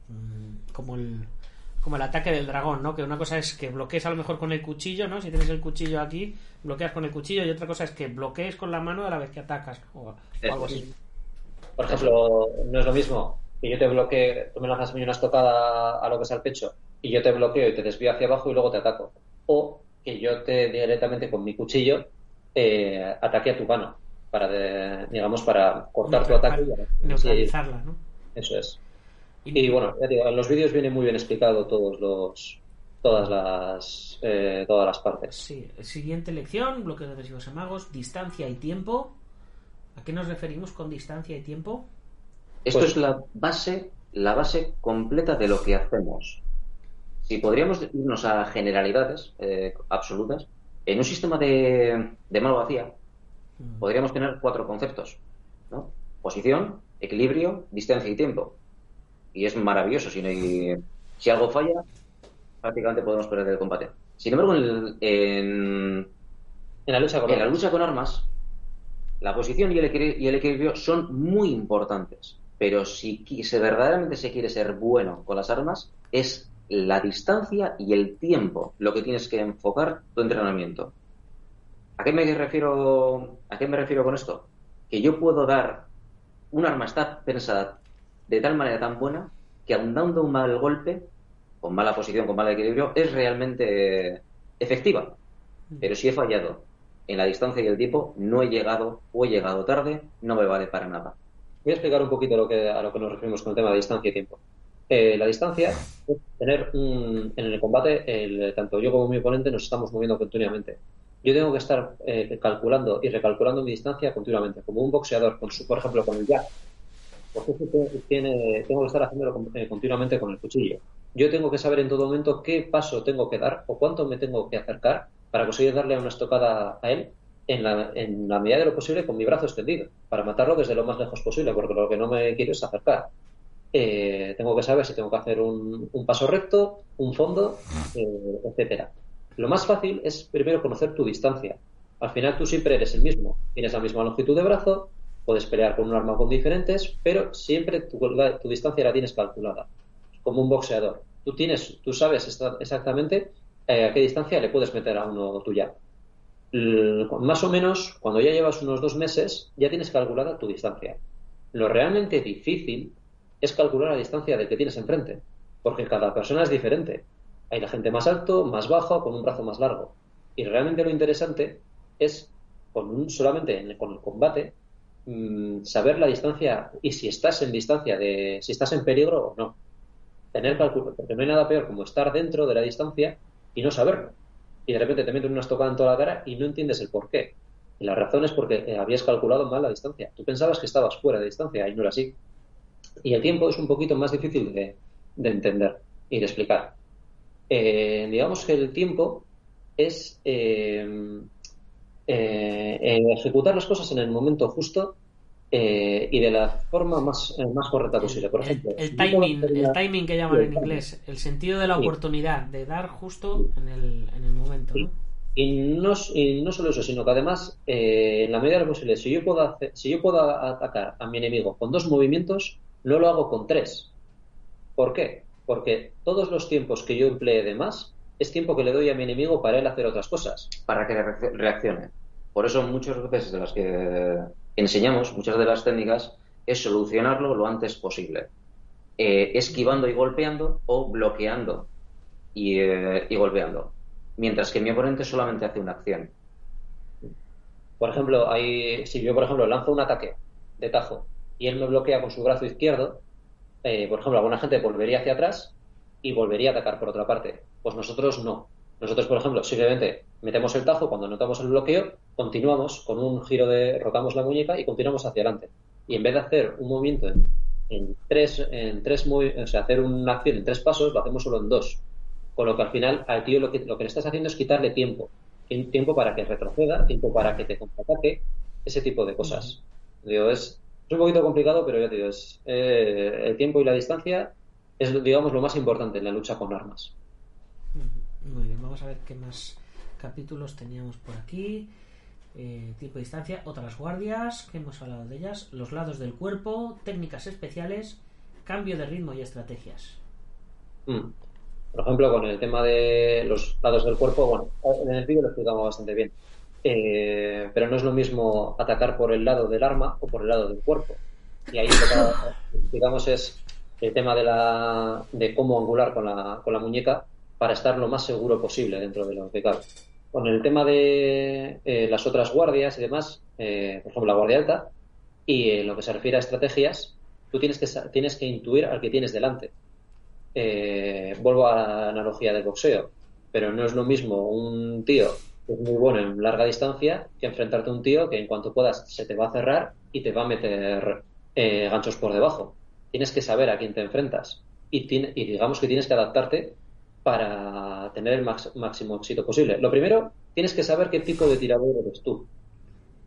Mm, 0.09 0.73
Como 0.73 0.95
el, 0.95 1.27
como 1.81 1.97
el 1.97 2.03
ataque 2.03 2.31
del 2.31 2.47
dragón, 2.47 2.83
¿no? 2.83 2.95
Que 2.95 3.03
una 3.03 3.17
cosa 3.19 3.39
es 3.39 3.55
que 3.55 3.69
bloquees 3.71 4.05
a 4.07 4.11
lo 4.11 4.17
mejor 4.17 4.39
con 4.39 4.53
el 4.53 4.61
cuchillo, 4.63 5.09
¿no? 5.09 5.21
Si 5.21 5.31
tienes 5.31 5.49
el 5.49 5.61
cuchillo 5.61 6.01
aquí, 6.01 6.37
bloqueas 6.63 6.93
con 6.93 7.05
el 7.05 7.11
cuchillo 7.11 7.45
y 7.45 7.51
otra 7.51 7.67
cosa 7.67 7.85
es 7.85 7.91
que 7.93 8.09
bloquees 8.09 8.57
con 8.57 8.71
la 8.71 8.81
mano 8.81 9.07
a 9.07 9.11
la 9.11 9.19
vez 9.19 9.31
que 9.31 9.41
atacas 9.41 9.81
o, 9.95 10.01
o 10.11 10.15
algo 10.53 10.65
así. 10.67 10.93
Por 11.77 11.85
ejemplo, 11.87 12.49
no 12.67 12.81
es 12.81 12.85
lo 12.87 12.93
mismo 12.93 13.39
que 13.63 13.71
yo 13.71 13.79
te 13.79 13.89
bloquee, 13.89 14.51
tú 14.55 14.61
me 14.61 14.69
lanzas 14.69 14.95
una 14.95 15.13
estocada 15.13 15.99
a 16.01 16.09
lo 16.09 16.17
que 16.19 16.25
es 16.25 16.33
al 16.33 16.43
pecho 16.43 16.75
y 17.03 17.11
yo 17.11 17.23
te 17.23 17.33
bloqueo 17.33 17.69
y 17.69 17.75
te 17.75 17.83
desvío 17.83 18.13
hacia 18.13 18.27
abajo 18.27 18.51
y 18.51 18.53
luego 18.55 18.71
te 18.71 18.79
ataco. 18.79 19.13
O 19.47 19.81
que 20.05 20.19
yo 20.19 20.43
te 20.43 20.69
directamente 20.71 21.31
con 21.31 21.43
mi 21.45 21.55
cuchillo 21.55 22.07
eh, 22.55 23.15
ataque 23.21 23.51
a 23.51 23.57
tu 23.59 23.65
mano 23.65 23.97
para, 24.31 24.49
de- 24.49 25.07
digamos, 25.11 25.43
para 25.43 25.87
cortar 25.93 26.27
tu 26.27 26.35
ataque. 26.35 26.63
y- 26.63 27.07
Neutralizarla, 27.07 27.83
¿no? 27.85 27.97
Eso 28.35 28.59
es. 28.59 28.79
Y 29.45 29.69
bueno, 29.71 29.95
ya 30.01 30.07
digo, 30.07 30.27
en 30.27 30.37
los 30.37 30.49
vídeos 30.49 30.73
viene 30.73 30.91
muy 30.91 31.05
bien 31.05 31.17
explicado 31.17 31.67
todos 31.67 32.01
los 32.01 32.59
todas 33.03 33.29
las 33.31 34.19
eh, 34.23 34.65
todas 34.69 34.87
las 34.87 34.99
partes. 34.99 35.35
Sí, 35.35 35.71
siguiente 35.81 36.33
lección, 36.33 36.85
bloqueo 36.85 37.09
defensivos 37.09 37.49
a 37.49 37.53
magos, 37.53 37.91
distancia 37.93 38.49
y 38.49 38.55
tiempo. 38.55 39.13
¿A 39.97 40.05
qué 40.05 40.13
nos 40.13 40.29
referimos 40.29 40.73
con 40.73 40.91
distancia 40.91 41.37
y 41.37 41.41
tiempo? 41.43 41.87
Esto 42.65 42.81
Pues- 42.81 42.91
es 42.93 42.97
la 42.99 43.23
base, 43.35 43.91
la 44.13 44.35
base 44.35 44.75
completa 44.81 45.37
de 45.37 45.49
lo 45.49 45.63
que 45.63 45.75
hacemos. 45.75 46.43
Si 47.23 47.39
podríamos 47.39 47.81
irnos 47.83 48.25
a 48.25 48.45
generalidades 48.47 49.33
eh, 49.39 49.73
absolutas, 49.89 50.47
en 50.85 50.99
un 50.99 51.05
sistema 51.05 51.39
de, 51.39 52.11
de 52.29 52.41
mano 52.41 52.57
vacía 52.57 52.93
podríamos 53.79 54.13
tener 54.13 54.39
cuatro 54.41 54.67
conceptos, 54.67 55.19
¿no? 55.71 55.91
Posición, 56.23 56.81
equilibrio, 57.01 57.65
distancia 57.71 58.11
y 58.11 58.17
tiempo. 58.17 58.55
Y 59.33 59.47
es 59.47 59.57
maravilloso. 59.57 60.11
Si, 60.11 60.23
no 60.23 60.29
hay- 60.29 60.77
si 61.17 61.31
algo 61.31 61.51
falla, 61.51 61.85
prácticamente 62.61 63.03
podemos 63.03 63.29
perder 63.29 63.49
el 63.55 63.59
combate. 63.59 63.91
Sin 64.17 64.33
embargo, 64.35 64.55
en, 64.57 64.63
el- 64.65 64.99
en- 65.01 66.17
En 66.87 66.93
la 66.95 67.01
lucha 67.01 67.21
con 67.21 67.31
en 67.31 67.39
la 67.39 67.47
lucha 67.47 67.71
con 67.71 67.83
armas, 67.83 68.31
la 69.21 69.35
posición 69.35 69.73
y 69.73 69.79
el, 69.79 69.93
equili- 69.93 70.17
y 70.19 70.29
el 70.29 70.35
equilibrio 70.37 70.77
son 70.77 71.15
muy 71.15 71.51
importantes. 71.53 72.43
Pero 72.59 72.85
si 72.85 73.25
se 73.45 73.59
verdaderamente 73.59 74.17
se 74.17 74.33
quiere 74.33 74.49
ser 74.51 74.75
bueno 74.75 75.25
con 75.25 75.37
las 75.37 75.51
armas, 75.51 75.95
es 76.13 76.53
la 76.69 77.01
distancia 77.01 77.75
y 77.79 77.93
el 77.95 78.19
tiempo 78.19 78.75
lo 78.79 78.93
que 78.95 79.03
tienes 79.03 79.29
que 79.29 79.41
enfocar 79.41 80.05
tu 80.15 80.23
entrenamiento. 80.23 80.95
¿A 81.99 82.05
qué 82.05 82.13
me 82.13 82.25
refiero, 82.35 83.43
a 83.49 83.59
qué 83.59 83.69
me 83.69 83.77
refiero 83.77 84.05
con 84.05 84.15
esto? 84.15 84.51
Que 84.89 85.03
yo 85.03 85.21
puedo 85.21 85.47
dar 85.47 85.89
un 86.51 86.67
arma 86.67 86.87
está 86.87 87.25
pensada 87.25 87.80
de 88.31 88.41
tal 88.41 88.57
manera 88.57 88.81
tan 88.85 88.99
buena 89.03 89.23
que 89.67 89.75
aun 89.75 89.95
dando 89.95 90.23
un 90.25 90.33
mal 90.33 90.53
golpe, 90.59 90.93
con 91.61 91.75
mala 91.75 91.95
posición, 91.95 92.27
con 92.27 92.37
mal 92.37 92.49
equilibrio, 92.49 92.93
es 92.97 93.13
realmente 93.13 94.25
efectiva. 94.59 95.03
Pero 95.79 95.95
si 95.95 96.09
he 96.09 96.13
fallado 96.13 96.69
en 97.07 97.19
la 97.19 97.25
distancia 97.27 97.63
y 97.63 97.67
el 97.67 97.77
tiempo, 97.79 98.15
no 98.19 98.43
he 98.43 98.49
llegado 98.49 99.05
o 99.13 99.25
he 99.25 99.29
llegado 99.29 99.65
tarde, 99.65 100.11
no 100.21 100.37
me 100.37 100.47
vale 100.47 100.67
para 100.69 100.89
nada. 100.89 101.17
Voy 101.65 101.73
a 101.73 101.77
explicar 101.77 102.03
un 102.03 102.11
poquito 102.11 102.37
lo 102.37 102.49
que, 102.49 102.69
a 102.69 102.83
lo 102.83 102.93
que 102.93 102.99
nos 103.01 103.13
referimos 103.13 103.43
con 103.43 103.51
el 103.53 103.57
tema 103.57 103.71
de 103.71 103.77
distancia 103.77 104.11
y 104.11 104.13
tiempo. 104.13 104.41
Eh, 104.89 105.17
la 105.19 105.27
distancia 105.27 105.71
es 106.07 106.19
tener 106.39 106.71
un, 106.75 107.33
en 107.37 107.47
el 107.47 107.61
combate, 107.61 108.25
el- 108.25 108.55
tanto 108.55 108.81
yo 108.81 108.91
como 108.93 109.09
mi 109.09 109.19
oponente 109.19 109.51
nos 109.51 109.63
estamos 109.65 109.93
moviendo 109.93 110.19
continuamente. 110.19 110.81
Yo 111.23 111.35
tengo 111.35 111.53
que 111.53 111.59
estar 111.59 111.97
eh, 112.07 112.39
calculando 112.41 113.01
y 113.03 113.09
recalculando 113.11 113.63
mi 113.63 113.73
distancia 113.73 114.15
continuamente, 114.15 114.63
como 114.65 114.83
un 114.83 114.91
boxeador, 114.91 115.39
con 115.39 115.51
su, 115.51 115.67
por 115.67 115.79
ejemplo, 115.79 116.05
con 116.05 116.19
el 116.19 116.27
jab. 116.27 116.45
Porque 117.33 117.53
eso 117.53 117.65
tiene, 118.09 118.65
tengo 118.67 118.81
que 118.81 118.87
estar 118.89 119.03
haciéndolo 119.03 119.47
eh, 119.55 119.69
continuamente 119.69 120.19
con 120.19 120.31
el 120.31 120.39
cuchillo. 120.39 120.79
Yo 121.15 121.31
tengo 121.31 121.51
que 121.51 121.59
saber 121.59 121.81
en 121.81 121.89
todo 121.89 122.07
momento 122.07 122.43
qué 122.43 122.63
paso 122.63 123.03
tengo 123.03 123.29
que 123.31 123.39
dar 123.39 123.65
o 123.67 123.79
cuánto 123.79 124.07
me 124.07 124.19
tengo 124.19 124.49
que 124.49 124.57
acercar 124.57 125.07
para 125.31 125.45
conseguir 125.45 125.75
darle 125.75 125.99
una 125.99 126.09
estocada 126.09 126.79
a 126.83 126.91
él 126.91 127.11
en 127.47 127.63
la, 127.63 127.91
en 127.95 128.29
la 128.29 128.39
medida 128.39 128.59
de 128.59 128.67
lo 128.67 128.75
posible 128.75 129.07
con 129.07 129.17
mi 129.17 129.25
brazo 129.25 129.47
extendido, 129.47 129.89
para 130.09 130.25
matarlo 130.25 130.55
desde 130.55 130.75
lo 130.75 130.85
más 130.85 130.99
lejos 130.99 131.21
posible, 131.21 131.53
porque 131.53 131.75
lo 131.75 131.89
que 131.89 131.97
no 131.97 132.09
me 132.09 132.35
quiero 132.37 132.53
es 132.53 132.63
acercar. 132.63 133.09
Eh, 133.73 134.35
tengo 134.37 134.55
que 134.57 134.63
saber 134.63 134.85
si 134.85 134.95
tengo 134.95 135.11
que 135.11 135.17
hacer 135.17 135.41
un, 135.41 135.89
un 135.93 136.07
paso 136.07 136.27
recto, 136.27 136.81
un 136.99 137.15
fondo, 137.15 137.59
eh, 137.95 138.41
etcétera. 138.45 138.91
Lo 139.37 139.49
más 139.49 139.67
fácil 139.67 140.01
es 140.05 140.25
primero 140.25 140.63
conocer 140.63 140.95
tu 140.95 141.05
distancia. 141.05 141.57
Al 142.01 142.11
final 142.11 142.37
tú 142.39 142.47
siempre 142.47 142.75
eres 142.75 142.95
el 142.95 143.03
mismo, 143.03 143.37
tienes 143.55 143.73
la 143.73 143.81
misma 143.81 144.05
longitud 144.05 144.37
de 144.37 144.43
brazo, 144.43 144.91
puedes 145.25 145.47
pelear 145.47 145.77
con 145.77 145.89
un 145.89 145.95
arma 145.95 146.17
con 146.17 146.29
diferentes, 146.29 146.99
pero 147.03 147.33
siempre 147.35 147.83
tu, 147.83 147.99
distancia 148.49 148.85
la 148.85 148.93
tienes 148.93 149.13
calculada, 149.15 149.71
como 150.23 150.43
un 150.43 150.49
boxeador. 150.51 151.07
Tú 151.25 151.35
tienes, 151.37 151.81
tú 151.83 151.93
sabes 151.93 152.27
exactamente 152.61 153.35
eh, 153.67 153.85
a 153.87 153.95
qué 153.95 154.01
distancia 154.01 154.41
le 154.41 154.51
puedes 154.51 154.75
meter 154.75 154.99
a 154.99 155.07
uno 155.07 155.43
tuya. 155.43 155.75
Más 156.53 157.45
o 157.45 157.51
menos, 157.51 157.97
cuando 158.01 158.21
ya 158.21 158.33
llevas 158.33 158.63
unos 158.63 158.81
dos 158.81 158.97
meses, 158.97 159.53
ya 159.57 159.69
tienes 159.69 159.91
calculada 159.91 160.39
tu 160.39 160.47
distancia. 160.49 161.01
Lo 161.53 161.69
realmente 161.69 162.21
difícil 162.23 162.97
es 163.41 163.53
calcular 163.55 163.91
la 163.93 163.97
distancia 163.99 164.37
del 164.37 164.49
que 164.49 164.57
tienes 164.57 164.77
enfrente, 164.77 165.23
porque 165.63 165.87
cada 165.89 166.13
persona 166.15 166.43
es 166.43 166.51
diferente. 166.51 167.09
Hay 167.51 167.61
la 167.61 167.69
gente 167.69 167.91
más 167.91 168.07
alto, 168.07 168.45
más 168.47 168.69
bajo, 168.69 169.03
con 169.03 169.15
un 169.15 169.23
brazo 169.23 169.43
más 169.45 169.61
largo. 169.61 169.99
Y 170.35 170.45
realmente 170.45 170.85
lo 170.85 170.91
interesante 170.91 171.65
es, 171.99 172.33
con 172.73 172.91
un, 172.91 173.11
solamente 173.11 173.59
en- 173.59 173.77
con 173.79 173.93
el 173.93 174.01
combate, 174.01 174.57
mm, 175.07 175.65
saber 175.65 175.99
la 175.99 176.07
distancia 176.07 176.71
y 176.83 176.93
si 176.93 177.09
estás 177.09 177.43
en 177.43 177.53
distancia 177.53 177.99
de, 177.99 178.39
si 178.43 178.53
estás 178.53 178.73
en 178.73 178.85
peligro 178.85 179.29
o 179.29 179.35
no. 179.37 179.57
Tener 180.33 180.57
cálculo, 180.57 180.95
porque 180.95 181.15
no 181.15 181.23
hay 181.23 181.29
nada 181.29 181.49
peor 181.49 181.67
como 181.67 181.83
estar 181.83 182.13
dentro 182.13 182.47
de 182.47 182.55
la 182.55 182.63
distancia 182.63 183.19
y 183.55 183.63
no 183.63 183.71
saberlo. 183.71 184.13
Y 184.65 184.73
de 184.73 184.79
repente 184.79 185.05
te 185.05 185.13
meten 185.13 185.33
una 185.33 185.41
estocada 185.41 185.71
en 185.71 185.77
toda 185.77 185.93
la 185.93 185.99
cara 185.99 186.23
y 186.25 186.37
no 186.37 186.47
entiendes 186.47 186.81
el 186.81 186.89
por 186.89 187.11
qué. 187.11 187.35
Y 187.81 187.85
la 187.85 187.95
razón 187.95 188.25
es 188.25 188.33
porque 188.33 188.65
eh, 188.67 188.79
habías 188.79 189.03
calculado 189.03 189.51
mal 189.51 189.63
la 189.63 189.71
distancia. 189.71 190.11
Tú 190.15 190.23
pensabas 190.23 190.61
que 190.61 190.67
estabas 190.67 190.97
fuera 190.99 191.19
de 191.19 191.25
distancia 191.25 191.67
y 191.67 191.75
no 191.75 191.83
era 191.83 191.89
así. 191.89 192.15
Y 193.03 193.15
el 193.15 193.23
tiempo 193.23 193.49
es 193.49 193.59
un 193.59 193.67
poquito 193.67 193.97
más 193.97 194.13
difícil 194.13 194.53
de, 194.53 194.77
de 195.17 195.29
entender 195.29 195.79
y 196.09 196.19
de 196.19 196.27
explicar. 196.27 196.75
Eh, 197.49 198.07
digamos 198.11 198.45
que 198.45 198.53
el 198.53 198.73
tiempo 198.73 199.25
es 199.77 200.21
eh, 200.25 201.21
eh, 202.13 202.79
eh, 202.83 203.03
ejecutar 203.19 203.55
las 203.55 203.67
cosas 203.67 203.91
en 203.93 203.99
el 203.99 204.11
momento 204.11 204.49
justo 204.51 204.97
eh, 205.53 206.09
y 206.13 206.21
de 206.21 206.31
la 206.31 206.49
forma 206.71 207.01
más, 207.01 207.37
más 207.55 207.69
correcta 207.71 208.01
posible. 208.01 208.29
Por 208.31 208.43
ejemplo, 208.43 208.73
el 208.77 208.97
timing, 208.97 209.43
el 209.45 209.73
timing 209.73 210.07
que 210.07 210.17
llaman 210.17 210.43
en 210.43 210.53
inglés, 210.55 211.03
el 211.07 211.19
sentido 211.19 211.59
de 211.59 211.69
la 211.69 211.77
Sí. 211.77 211.83
oportunidad, 211.83 212.43
de 212.47 212.67
dar 212.67 212.89
justo 212.89 213.49
en 213.57 213.69
el, 213.69 214.09
en 214.17 214.25
el 214.25 214.33
momento, 214.33 214.75
¿no? 214.77 214.91
Y 215.35 215.53
no, 215.53 215.93
y 216.15 216.43
no 216.43 216.51
solo 216.53 216.71
eso, 216.71 216.83
sino 216.83 217.05
que 217.05 217.11
además, 217.13 217.61
eh, 217.67 218.25
en 218.25 218.33
la 218.33 218.41
medida 218.41 218.59
de 218.59 218.65
lo 218.65 218.73
posible, 218.73 218.97
si 218.97 219.11
yo, 219.13 219.25
puedo 219.25 219.41
hacer- 219.43 219.71
si 219.75 219.89
yo 219.91 220.03
puedo 220.03 220.21
atacar 220.21 220.97
a 220.99 221.07
mi 221.07 221.19
enemigo 221.19 221.57
con 221.57 221.71
dos 221.71 221.87
movimientos, 221.89 222.61
no 222.83 222.99
lo 222.99 223.09
hago 223.09 223.31
con 223.31 223.47
tres. 223.47 223.93
¿Por 224.75 224.93
qué? 224.93 225.27
Porque 225.47 225.95
todos 226.05 226.31
los 226.31 226.49
tiempos 226.49 226.83
que 226.83 226.97
yo 226.97 227.07
emplee 227.07 227.43
de 227.45 227.55
más 227.55 227.95
es 228.19 228.33
tiempo 228.33 228.57
que 228.57 228.65
le 228.65 228.73
doy 228.73 228.91
a 228.91 228.95
mi 228.95 229.05
enemigo 229.05 229.41
para 229.41 229.59
él 229.59 229.67
hacer 229.67 229.87
otras 229.87 230.09
cosas. 230.09 230.49
para 230.67 230.87
que 230.87 230.95
reacc- 230.95 231.33
reaccione. 231.35 231.91
Por 232.33 232.47
eso 232.47 232.63
muchas 232.63 233.11
veces 233.11 233.33
de 233.33 233.39
las 233.39 233.53
que 233.53 234.19
enseñamos, 234.57 235.17
muchas 235.17 235.39
de 235.39 235.45
las 235.45 235.65
técnicas, 235.65 236.17
es 236.47 236.63
solucionarlo 236.63 237.35
lo 237.35 237.47
antes 237.47 237.75
posible. 237.77 238.29
Eh, 238.99 239.33
esquivando 239.35 239.89
y 239.89 239.95
golpeando 239.95 240.61
o 240.67 240.89
bloqueando 240.89 241.67
y, 242.35 242.61
eh, 242.61 243.07
y 243.09 243.17
golpeando. 243.17 243.73
Mientras 244.17 244.51
que 244.51 244.61
mi 244.61 244.71
oponente 244.71 245.05
solamente 245.05 245.47
hace 245.47 245.61
una 245.61 245.73
acción. 245.73 246.11
Por 247.79 247.89
ejemplo, 247.89 248.31
hay, 248.31 248.87
si 248.87 249.01
yo, 249.01 249.15
por 249.15 249.25
ejemplo, 249.25 249.47
lanzo 249.47 249.73
un 249.73 249.81
ataque 249.81 250.15
de 250.59 250.69
tajo 250.69 251.07
y 251.39 251.47
él 251.47 251.59
me 251.59 251.67
bloquea 251.67 252.03
con 252.03 252.11
su 252.11 252.23
brazo 252.23 252.45
izquierdo, 252.45 253.01
eh, 253.65 253.89
por 253.89 254.01
ejemplo, 254.01 254.19
alguna 254.19 254.39
gente 254.39 254.61
volvería 254.61 255.01
hacia 255.01 255.15
atrás 255.15 255.55
y 256.03 256.13
volvería 256.13 256.51
a 256.51 256.53
atacar 256.53 256.79
por 256.79 256.91
otra 256.91 257.07
parte. 257.07 257.43
Pues 257.63 257.75
nosotros 257.75 258.23
no. 258.23 258.49
Nosotros, 258.81 259.07
por 259.07 259.19
ejemplo, 259.19 259.43
simplemente 259.43 260.05
metemos 260.23 260.55
el 260.55 260.65
tajo 260.65 260.89
cuando 260.89 261.09
notamos 261.09 261.41
el 261.41 261.49
bloqueo, 261.49 261.95
continuamos 262.23 262.73
con 262.87 262.99
un 262.99 263.25
giro 263.29 263.47
de 263.47 263.79
rotamos 263.79 264.15
la 264.15 264.23
muñeca 264.23 264.59
y 264.59 264.67
continuamos 264.71 265.07
hacia 265.07 265.23
adelante. 265.23 265.47
Y 265.87 265.95
en 265.97 266.03
vez 266.03 266.15
de 266.15 266.21
hacer 266.21 266.45
un 266.59 266.69
movimiento 266.69 267.09
en, 267.09 267.25
en 267.71 267.97
tres, 268.11 268.47
en 268.51 268.83
tres 268.83 269.07
movi- 269.11 269.37
o 269.43 269.47
sea, 269.47 269.63
hacer 269.63 269.81
una 269.81 270.13
acción 270.17 270.37
en 270.37 270.45
tres 270.45 270.61
pasos, 270.61 270.93
lo 270.93 271.01
hacemos 271.01 271.23
solo 271.23 271.39
en 271.39 271.49
dos. 271.49 271.67
Con 272.35 272.47
lo 272.47 272.55
que 272.57 272.63
al 272.63 272.73
final 272.77 273.05
al 273.09 273.25
tío 273.25 273.41
lo 273.41 273.51
que, 273.51 273.61
lo 273.61 273.77
que 273.77 273.85
le 273.85 273.89
estás 273.89 274.07
haciendo 274.07 274.29
es 274.29 274.37
quitarle 274.37 274.71
tiempo. 274.71 275.11
Tiempo 275.49 275.95
para 275.95 276.15
que 276.15 276.25
retroceda, 276.25 276.87
tiempo 276.87 277.13
para 277.13 277.37
que 277.37 277.45
te 277.45 277.59
contraataque, 277.59 278.23
ese 278.65 278.83
tipo 278.83 279.07
de 279.07 279.17
cosas. 279.17 279.65
Digo, 280.03 280.29
es, 280.31 280.61
es 280.89 280.93
un 280.93 280.99
poquito 280.99 281.23
complicado, 281.23 281.65
pero 281.65 281.81
ya 281.81 281.89
te 281.89 281.97
digo, 281.97 282.09
es, 282.09 282.41
eh, 282.45 283.25
el 283.29 283.37
tiempo 283.37 283.61
y 283.61 283.65
la 283.65 283.73
distancia 283.73 284.33
es, 284.79 284.89
digamos, 285.03 285.33
lo 285.33 285.41
más 285.41 285.57
importante 285.57 285.99
en 285.99 286.05
la 286.05 286.13
lucha 286.13 286.39
con 286.39 286.53
armas. 286.53 286.93
Muy 288.23 288.45
bien, 288.45 288.61
vamos 288.61 288.83
a 288.83 288.87
ver 288.87 288.99
qué 289.07 289.15
más 289.15 289.57
capítulos 290.01 290.55
teníamos 290.55 290.97
por 290.99 291.15
aquí. 291.17 291.69
Eh, 292.37 292.75
tipo 292.79 292.95
de 292.95 293.01
distancia, 293.01 293.43
otras 293.45 293.77
guardias, 293.77 294.49
que 294.53 294.59
hemos 294.59 294.81
hablado 294.81 295.05
de 295.05 295.17
ellas, 295.17 295.49
los 295.53 295.73
lados 295.73 295.99
del 295.99 296.15
cuerpo, 296.15 296.79
técnicas 296.85 297.27
especiales, 297.27 298.01
cambio 298.45 298.79
de 298.79 298.87
ritmo 298.87 299.13
y 299.13 299.21
estrategias. 299.21 299.99
Mm. 300.87 301.11
Por 301.73 301.81
ejemplo, 301.83 302.13
con 302.13 302.27
el 302.27 302.39
tema 302.39 302.63
de 302.63 303.25
los 303.27 303.57
lados 303.63 303.85
del 303.85 303.97
cuerpo, 303.97 304.27
bueno, 304.27 304.49
en 304.85 304.95
el 304.95 305.07
vídeo 305.07 305.23
lo 305.23 305.29
explicamos 305.29 305.65
bastante 305.65 305.95
bien. 305.95 306.13
Eh, 306.63 307.49
pero 307.55 307.69
no 307.69 307.77
es 307.77 307.85
lo 307.85 307.93
mismo 307.93 308.55
atacar 308.59 308.97
por 308.97 309.13
el 309.13 309.25
lado 309.25 309.49
del 309.49 309.63
arma 309.63 309.97
o 310.01 310.07
por 310.07 310.23
el 310.23 310.29
lado 310.29 310.49
del 310.49 310.59
cuerpo. 310.61 310.95
Y 311.53 311.59
ahí, 311.59 311.69
lo 311.69 311.75
que, 311.75 312.59
digamos, 312.73 313.09
es 313.09 313.41
el 313.81 313.93
tema 313.93 314.15
de, 314.15 314.25
la, 314.25 315.05
de 315.13 315.35
cómo 315.35 315.59
angular 315.59 315.95
con 315.95 316.05
la, 316.05 316.41
con 316.45 316.53
la 316.53 316.59
muñeca 316.59 317.05
para 317.39 317.55
estar 317.55 317.79
lo 317.79 317.89
más 317.89 318.05
seguro 318.05 318.41
posible 318.41 318.79
dentro 318.79 319.07
de 319.07 319.15
lo 319.15 319.31
que 319.31 319.43
cabe. 319.43 319.61
Con 320.13 320.27
el 320.27 320.43
tema 320.43 320.65
de 320.65 321.61
eh, 321.65 321.89
las 321.89 322.07
otras 322.07 322.33
guardias 322.33 322.77
y 322.79 322.81
demás, 322.81 323.23
eh, 323.39 323.81
por 323.83 323.93
ejemplo, 323.93 324.13
la 324.13 324.19
guardia 324.19 324.39
alta, 324.39 324.69
y 325.25 325.51
en 325.51 325.67
lo 325.67 325.77
que 325.77 325.83
se 325.83 325.93
refiere 325.93 326.17
a 326.17 326.21
estrategias, 326.21 326.97
tú 327.31 327.39
tienes 327.39 327.59
que, 327.59 327.67
tienes 327.91 328.17
que 328.17 328.27
intuir 328.27 328.65
al 328.65 328.81
que 328.81 328.91
tienes 328.91 329.13
delante. 329.13 329.53
Eh, 330.35 331.17
vuelvo 331.21 331.47
a 331.47 331.55
la 331.55 331.89
analogía 331.91 332.33
del 332.33 332.43
boxeo, 332.43 332.91
pero 333.33 333.53
no 333.53 333.65
es 333.65 333.75
lo 333.75 333.85
mismo 333.85 334.29
un 334.29 334.85
tío 334.85 335.09
que 335.47 335.55
es 335.55 335.61
muy 335.61 335.77
bueno 335.79 335.99
en 336.01 336.23
larga 336.23 336.45
distancia 336.45 337.09
que 337.21 337.27
enfrentarte 337.27 337.71
a 337.71 337.73
un 337.73 337.83
tío 337.83 338.09
que 338.09 338.19
en 338.19 338.27
cuanto 338.27 338.53
puedas 338.53 338.93
se 338.93 339.07
te 339.07 339.15
va 339.15 339.29
a 339.29 339.33
cerrar 339.33 339.73
y 339.93 340.03
te 340.03 340.13
va 340.13 340.23
a 340.23 340.29
meter 340.29 341.03
eh, 341.35 341.69
ganchos 341.71 341.97
por 341.97 342.13
debajo. 342.13 342.55
Tienes 342.91 343.13
que 343.13 343.23
saber 343.23 343.51
a 343.51 343.59
quién 343.59 343.75
te 343.75 343.81
enfrentas 343.81 344.43
y, 344.71 344.87
y 344.95 345.25
digamos 345.25 345.61
que 345.61 345.67
tienes 345.67 345.87
que 345.87 345.95
adaptarte 345.95 346.55
para 347.03 347.93
tener 347.95 348.15
el 348.15 348.25
máximo 348.25 348.97
éxito 348.97 349.25
posible. 349.25 349.59
Lo 349.59 349.71
primero, 349.71 350.13
tienes 350.35 350.55
que 350.55 350.63
saber 350.63 350.91
qué 350.91 351.01
tipo 351.01 351.27
de 351.27 351.37
tirador 351.37 351.75
eres 351.85 352.03
tú. 352.03 352.29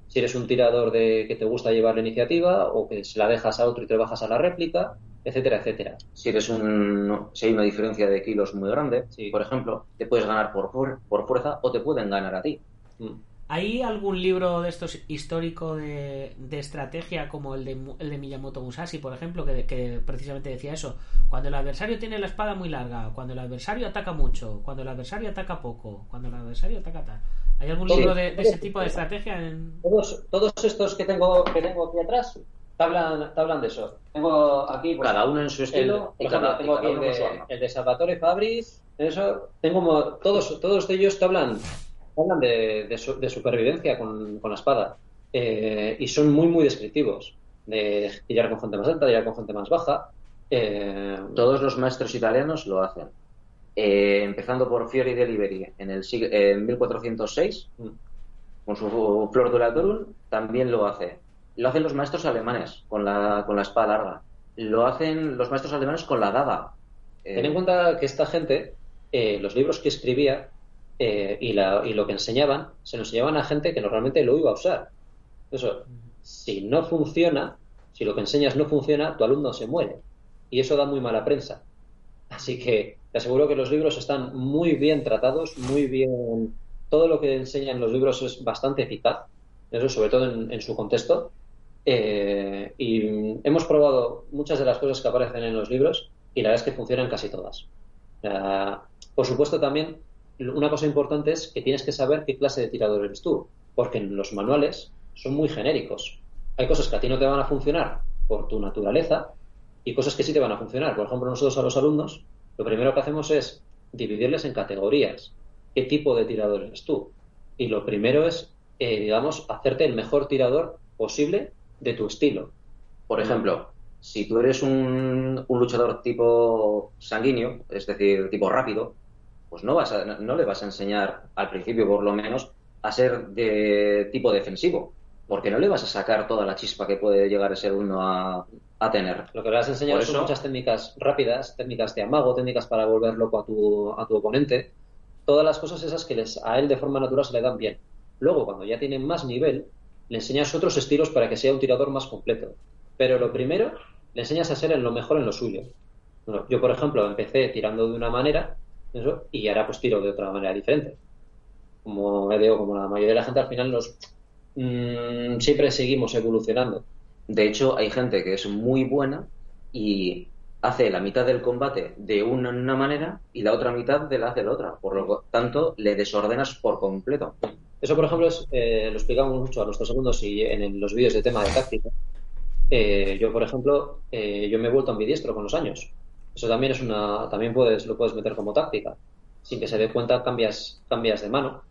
Si 0.08 0.20
eres 0.20 0.36
un 0.36 0.48
tirador 0.48 0.92
de 0.92 1.26
que 1.28 1.36
te 1.36 1.46
gusta 1.46 1.72
llevar 1.72 1.96
la 1.96 2.02
iniciativa 2.02 2.72
o 2.72 2.88
que 2.88 3.04
se 3.04 3.20
la 3.20 3.28
dejas 3.28 3.60
a 3.60 3.68
otro 3.68 3.84
y 3.84 3.88
te 3.88 3.98
bajas 3.98 4.22
a 4.24 4.28
la 4.28 4.38
réplica, 4.38 4.94
etcétera, 5.24 5.58
etcétera. 5.58 5.98
Si 6.14 6.30
eres 6.30 6.50
un, 6.50 7.30
si 7.34 7.48
hay 7.48 7.54
una 7.54 7.64
diferencia 7.64 8.08
de 8.10 8.22
kilos 8.22 8.54
muy 8.54 8.70
grande, 8.70 9.06
Sí. 9.10 9.30
por 9.32 9.42
ejemplo, 9.42 9.88
te 9.98 10.06
puedes 10.06 10.26
ganar 10.26 10.52
por, 10.54 10.72
por 11.08 11.28
fuerza 11.28 11.60
o 11.64 11.72
te 11.72 11.80
pueden 11.80 12.10
ganar 12.10 12.36
a 12.36 12.42
ti. 12.42 12.62
Mm. 13.00 13.22
¿Hay 13.50 13.82
algún 13.82 14.22
libro 14.22 14.62
de 14.62 14.70
estos 14.70 14.98
histórico 15.08 15.76
de, 15.76 16.34
de 16.38 16.60
estrategia 16.60 17.28
como 17.30 17.56
el 17.56 17.66
de, 17.66 17.78
el 18.00 18.10
de 18.10 18.18
Miyamoto 18.18 18.62
Musashi, 18.62 18.98
por 18.98 19.14
ejemplo, 19.14 19.46
que, 19.46 19.66
que 19.66 20.02
precisamente 20.04 20.50
decía 20.50 20.74
eso? 20.74 20.98
Cuando 21.30 21.50
el 21.50 21.56
adversario 21.56 22.00
tiene 22.00 22.18
la 22.20 22.28
espada 22.28 22.56
muy 22.56 22.70
larga, 22.70 23.12
cuando 23.14 23.34
el 23.34 23.40
adversario 23.40 23.88
ataca 23.88 24.14
mucho, 24.14 24.62
cuando 24.64 24.82
el 24.82 24.88
adversario 24.88 25.30
ataca 25.30 25.62
poco, 25.62 26.06
cuando 26.10 26.30
el 26.30 26.36
adversario 26.36 26.80
ataca 26.80 27.04
tal. 27.04 27.22
¿Hay 27.60 27.70
algún 27.70 27.90
Sí. 27.90 27.98
libro 27.98 28.16
de, 28.16 28.32
de 28.32 28.42
ese 28.42 28.58
tipo 28.58 28.80
de 28.80 28.88
estrategia? 28.88 29.38
En... 29.40 29.80
Todos, 29.82 30.24
todos 30.32 30.54
estos 30.64 30.96
que 30.96 31.06
tengo, 31.06 31.44
que 31.44 31.62
tengo 31.62 31.90
aquí 31.90 32.00
atrás 32.00 32.40
te 32.78 32.84
hablan, 32.84 33.34
te 33.36 33.40
hablan 33.42 33.62
de 33.62 33.68
eso. 33.68 34.00
Tengo 34.14 34.72
aquí 34.72 34.96
pues, 34.96 35.08
Cada 35.08 35.26
uno 35.26 35.42
en 35.42 35.50
su 35.50 35.62
el, 35.64 35.70
estilo 35.70 36.16
y 36.18 36.24
por 36.24 36.34
ejemplo, 36.34 36.50
cada, 36.50 36.56
y 36.56 36.58
tengo 36.58 36.76
cada 36.76 36.88
aquí 36.88 36.94
el 36.94 37.00
uno 37.00 37.14
su 37.14 37.22
de, 37.22 37.42
el 37.50 37.60
de 37.60 37.70
Salvatore 37.70 38.18
Fabris, 38.18 38.82
eso, 38.98 39.50
tengo 39.62 40.14
todos, 40.24 40.60
todos 40.60 40.90
ellos 40.90 41.20
te 41.20 41.26
hablan, 41.26 41.60
hablan 42.18 42.40
de, 42.40 42.86
de 42.88 42.98
su- 42.98 43.20
de 43.20 43.30
supervivencia 43.30 43.98
con, 43.98 44.40
con 44.40 44.52
la 44.52 44.56
espada 44.56 44.98
Eh, 45.36 45.96
y 46.00 46.08
son 46.08 46.32
muy 46.32 46.48
muy 46.48 46.64
descriptivos 46.64 47.36
de 47.66 48.12
tirar 48.28 48.50
con 48.52 48.60
gente 48.62 48.78
más 48.78 48.88
alta, 48.88 49.08
tirar 49.08 49.24
con 49.24 49.36
gente 49.36 49.54
más 49.54 49.68
baja. 49.70 50.10
Eh, 50.52 51.18
Todos 51.36 51.60
los 51.62 51.76
maestros 51.80 52.14
italianos 52.14 52.68
lo 52.68 52.84
hacen. 52.84 53.08
Eh, 53.76 54.22
empezando 54.24 54.70
por 54.70 54.90
Fiori 54.92 55.16
de 55.16 55.26
Liberi 55.26 55.66
en 55.80 55.90
el 55.90 56.02
sig- 56.04 56.30
en 56.32 56.66
1406, 56.68 57.70
Mm. 57.80 57.88
con 58.66 58.76
su 58.76 59.30
Flor 59.34 59.50
Duratorum, 59.52 60.06
también 60.30 60.70
lo 60.72 60.86
hace. 60.86 61.18
Lo 61.56 61.70
hacen 61.70 61.82
los 61.84 61.96
maestros 61.96 62.26
alemanes 62.26 62.84
con 62.88 63.04
la, 63.04 63.44
con 63.48 63.56
la 63.56 63.64
espada 63.64 63.88
larga. 63.98 64.22
Lo 64.56 64.86
hacen 64.86 65.36
los 65.38 65.50
maestros 65.50 65.74
alemanes 65.74 66.04
con 66.04 66.20
la 66.20 66.30
daga. 66.32 66.74
Eh, 67.24 67.36
Ten 67.36 67.46
en 67.46 67.54
cuenta 67.54 67.98
que 67.98 68.06
esta 68.06 68.26
gente, 68.28 68.76
eh, 69.12 69.40
los 69.42 69.56
libros 69.56 69.80
que 69.80 69.90
escribía 69.90 70.50
eh, 71.06 71.38
y, 71.42 71.52
la- 71.52 71.84
y 71.86 71.94
lo 71.94 72.06
que 72.08 72.14
enseñaban, 72.14 72.70
se 72.82 72.96
lo 72.96 73.04
enseñaban 73.04 73.36
a 73.36 73.44
gente 73.44 73.74
que 73.74 73.82
normalmente 73.82 74.24
lo 74.24 74.38
iba 74.38 74.52
a 74.52 74.54
usar. 74.54 74.90
Eso, 75.52 75.86
si 76.22 76.62
no 76.62 76.86
funciona, 76.86 77.58
si 77.92 78.06
lo 78.06 78.16
que 78.16 78.22
enseñas 78.22 78.56
no 78.56 78.68
funciona, 78.68 79.18
tu 79.18 79.26
alumno 79.26 79.52
se 79.52 79.68
muere. 79.68 79.98
Y 80.50 80.62
eso 80.62 80.78
da 80.78 80.86
muy 80.86 81.02
mala 81.02 81.26
prensa. 81.26 81.66
Así 82.30 82.58
que 82.58 83.00
te 83.12 83.18
aseguro 83.18 83.50
que 83.50 83.56
los 83.58 83.70
libros 83.70 83.98
están 83.98 84.34
muy 84.34 84.76
bien 84.76 85.04
tratados, 85.04 85.58
muy 85.58 85.88
bien. 85.88 86.58
Todo 86.88 87.10
lo 87.10 87.20
que 87.20 87.36
enseñan 87.36 87.82
los 87.82 87.92
libros 87.92 88.22
es 88.22 88.42
bastante 88.42 88.84
eficaz, 88.84 89.26
eso 89.72 89.90
sobre 89.90 90.10
todo 90.10 90.32
en, 90.32 90.62
su 90.62 90.74
contexto. 90.74 91.34
Eh, 91.86 92.74
y 92.78 93.02
hemos 93.44 93.66
probado 93.66 94.26
muchas 94.32 94.58
de 94.58 94.66
las 94.66 94.78
cosas 94.78 95.02
que 95.02 95.10
aparecen 95.10 95.44
en 95.44 95.56
los 95.56 95.70
libros 95.70 96.12
y 96.34 96.44
la 96.44 96.52
verdad 96.52 96.66
es 96.66 96.72
que 96.72 96.78
funcionan 96.78 97.10
casi 97.10 97.30
todas. 97.30 97.68
Por 99.16 99.26
supuesto, 99.26 99.60
también 99.60 100.02
una 100.40 100.70
cosa 100.70 100.86
importante 100.86 101.32
es 101.32 101.48
que 101.48 101.62
tienes 101.62 101.84
que 101.84 101.92
saber 101.92 102.26
qué 102.26 102.38
clase 102.38 102.62
de 102.62 102.68
tirador 102.68 103.06
eres 103.06 103.22
tú, 103.22 103.48
porque 103.76 104.00
en 104.00 104.16
los 104.16 104.34
manuales 104.34 104.92
son 105.14 105.36
muy 105.36 105.50
genéricos. 105.50 106.20
Hay 106.58 106.68
cosas 106.68 106.88
que 106.88 106.96
a 106.96 107.00
ti 107.00 107.10
no 107.10 107.20
te 107.20 107.26
van 107.26 107.40
a 107.40 107.46
funcionar 107.46 108.02
por 108.28 108.48
tu 108.48 108.60
naturaleza 108.60 109.32
y 109.84 109.94
cosas 109.94 110.16
que 110.16 110.24
sí 110.24 110.34
te 110.34 110.40
van 110.40 110.52
a 110.52 110.58
funcionar. 110.58 110.96
Por 110.96 111.06
ejemplo, 111.06 111.30
nosotros 111.30 111.58
a 111.58 111.62
los 111.62 111.78
alumnos 111.78 112.24
lo 112.58 112.66
primero 112.66 112.94
que 112.94 113.00
hacemos 113.00 113.32
es 113.32 113.62
dividirles 113.92 114.46
en 114.46 114.54
categorías. 114.54 115.34
¿Qué 115.76 115.84
tipo 115.84 116.16
de 116.16 116.26
tirador 116.26 116.64
eres 116.64 116.84
tú? 116.84 117.12
Y 117.58 117.68
lo 117.68 117.86
primero 117.86 118.28
es, 118.28 118.54
eh, 118.80 119.00
digamos, 119.00 119.46
hacerte 119.50 119.86
el 119.86 119.94
mejor 119.94 120.28
tirador 120.28 120.78
posible 120.98 121.52
de 121.80 121.94
tu 121.94 122.08
estilo. 122.08 122.52
Por 123.08 123.22
ejemplo, 123.22 123.70
si 124.00 124.28
tú 124.28 124.40
eres 124.40 124.62
un, 124.64 125.44
un 125.48 125.60
luchador 125.60 126.02
tipo 126.02 126.92
sanguíneo, 127.00 127.62
es 127.70 127.86
decir, 127.86 128.30
tipo 128.30 128.50
rápido, 128.50 128.96
pues 129.54 129.64
no, 129.64 129.76
vas 129.76 129.92
a- 129.92 130.06
no- 130.06 130.36
le 130.36 130.46
vas 130.46 130.62
a 130.64 130.66
enseñar, 130.66 131.30
al 131.36 131.50
principio 131.50 131.88
por 131.88 132.04
lo 132.04 132.14
menos, 132.14 132.54
a 132.82 132.92
ser 132.92 133.28
de 133.30 134.10
tipo 134.12 134.32
defensivo, 134.32 134.98
porque 135.28 135.52
no 135.52 135.60
le 135.60 135.68
vas 135.70 135.84
a 135.84 135.88
sacar 135.88 136.28
toda 136.28 136.46
la 136.46 136.56
chispa 136.56 136.88
que 136.88 136.98
puede 136.98 137.30
llegar 137.30 137.52
ese 137.54 137.72
uno 137.72 138.02
a, 138.02 138.48
a 138.80 138.92
tener. 138.92 139.26
Lo 139.34 139.44
que 139.44 139.50
le 139.50 139.56
vas 139.58 139.68
a 139.70 139.72
enseñar 139.72 140.02
son 140.02 140.18
muchas 140.18 140.42
técnicas 140.42 140.96
rápidas, 140.98 141.56
técnicas 141.56 141.96
de 141.96 142.02
amago, 142.04 142.36
técnicas 142.36 142.68
para 142.68 142.86
volver 142.86 143.14
loco 143.16 143.40
a 143.40 143.46
tu, 143.46 143.94
a 144.00 144.08
tu 144.08 144.16
oponente. 144.18 144.76
Todas 145.26 145.46
las 145.46 145.60
cosas 145.60 145.84
esas 145.84 146.06
que 146.06 146.16
les, 146.16 146.38
a 146.44 146.60
él 146.60 146.68
de 146.68 146.78
forma 146.78 147.00
natural 147.00 147.26
se 147.26 147.34
le 147.34 147.42
dan 147.42 147.58
bien. 147.58 147.80
Luego, 148.20 148.46
cuando 148.46 148.66
ya 148.66 148.80
tiene 148.80 149.00
más 149.00 149.26
nivel, 149.26 149.72
le 150.10 150.18
enseñas 150.18 150.54
otros 150.56 150.78
estilos 150.78 151.10
para 151.12 151.30
que 151.30 151.38
sea 151.38 151.54
un 151.54 151.60
tirador 151.60 151.90
más 151.92 152.08
completo. 152.08 152.58
Pero 152.98 153.20
lo 153.20 153.32
primero, 153.32 153.74
le 154.14 154.22
enseñas 154.24 154.52
a 154.52 154.56
ser 154.56 154.72
en 154.74 154.84
lo 154.84 154.92
mejor 154.92 155.18
en 155.18 155.26
lo 155.26 155.32
suyo. 155.32 155.62
Bueno, 156.26 156.46
yo, 156.50 156.60
por 156.62 156.72
ejemplo, 156.72 157.06
empecé 157.08 157.50
tirando 157.50 157.88
de 157.90 157.96
una 157.96 158.10
manera 158.10 158.60
eso, 158.94 159.26
y 159.32 159.48
ahora 159.48 159.66
pues 159.66 159.80
tiro 159.80 160.02
de 160.02 160.10
otra 160.10 160.32
manera 160.32 160.54
diferente. 160.54 160.96
Como 161.84 162.30
digo, 162.38 162.58
como 162.58 162.78
la 162.78 162.88
mayoría 162.88 163.10
de 163.10 163.16
la 163.16 163.24
gente, 163.24 163.40
al 163.40 163.50
final 163.50 163.72
nos 163.72 163.98
mm, 164.56 165.40
siempre 165.40 165.72
seguimos 165.72 166.16
evolucionando. 166.16 166.84
De 167.28 167.48
hecho, 167.48 167.78
hay 167.78 167.90
gente 167.90 168.24
que 168.24 168.34
es 168.34 168.46
muy 168.48 168.84
buena 168.84 169.28
y 169.72 170.28
hace 170.62 170.90
la 170.90 171.02
mitad 171.02 171.26
del 171.26 171.42
combate 171.42 171.94
de 171.98 172.24
una, 172.24 172.50
una 172.50 172.76
manera 172.76 173.20
y 173.34 173.42
la 173.42 173.54
otra 173.54 173.72
mitad 173.72 174.02
de 174.02 174.18
la 174.18 174.30
hace 174.30 174.44
de 174.44 174.50
otra. 174.50 174.76
Por 174.76 174.96
lo 174.96 175.24
tanto, 175.30 175.74
le 175.78 175.96
desordenas 175.96 176.56
por 176.56 176.80
completo. 176.80 177.36
Eso, 177.82 177.96
por 177.96 178.06
ejemplo, 178.06 178.28
es, 178.28 178.48
eh, 178.52 178.88
lo 178.90 178.98
explicamos 178.98 179.38
mucho 179.38 179.62
a 179.62 179.66
nuestros 179.66 179.90
alumnos 179.92 180.24
y 180.24 180.42
en, 180.42 180.64
en 180.64 180.80
los 180.80 180.94
vídeos 180.94 181.14
de 181.14 181.22
tema 181.22 181.44
de 181.44 181.52
táctica. 181.52 181.90
Eh, 182.70 183.18
yo, 183.20 183.32
por 183.32 183.44
ejemplo, 183.44 184.00
eh, 184.12 184.48
yo 184.50 184.58
me 184.58 184.68
he 184.68 184.72
vuelto 184.72 184.92
ambidiestro 184.92 185.34
con 185.36 185.44
los 185.44 185.54
años. 185.54 185.92
Eso 186.36 186.48
también 186.48 186.72
es 186.72 186.82
una, 186.82 187.30
también 187.30 187.54
puedes, 187.54 187.86
lo 187.86 187.96
puedes 187.98 188.14
meter 188.16 188.36
como 188.36 188.54
táctica. 188.54 188.96
Sin 189.44 189.60
que 189.60 189.68
se 189.68 189.78
dé 189.78 189.92
cuenta, 189.92 190.24
cambias, 190.24 190.82
cambias 190.90 191.22
de 191.22 191.30
mano 191.30 191.62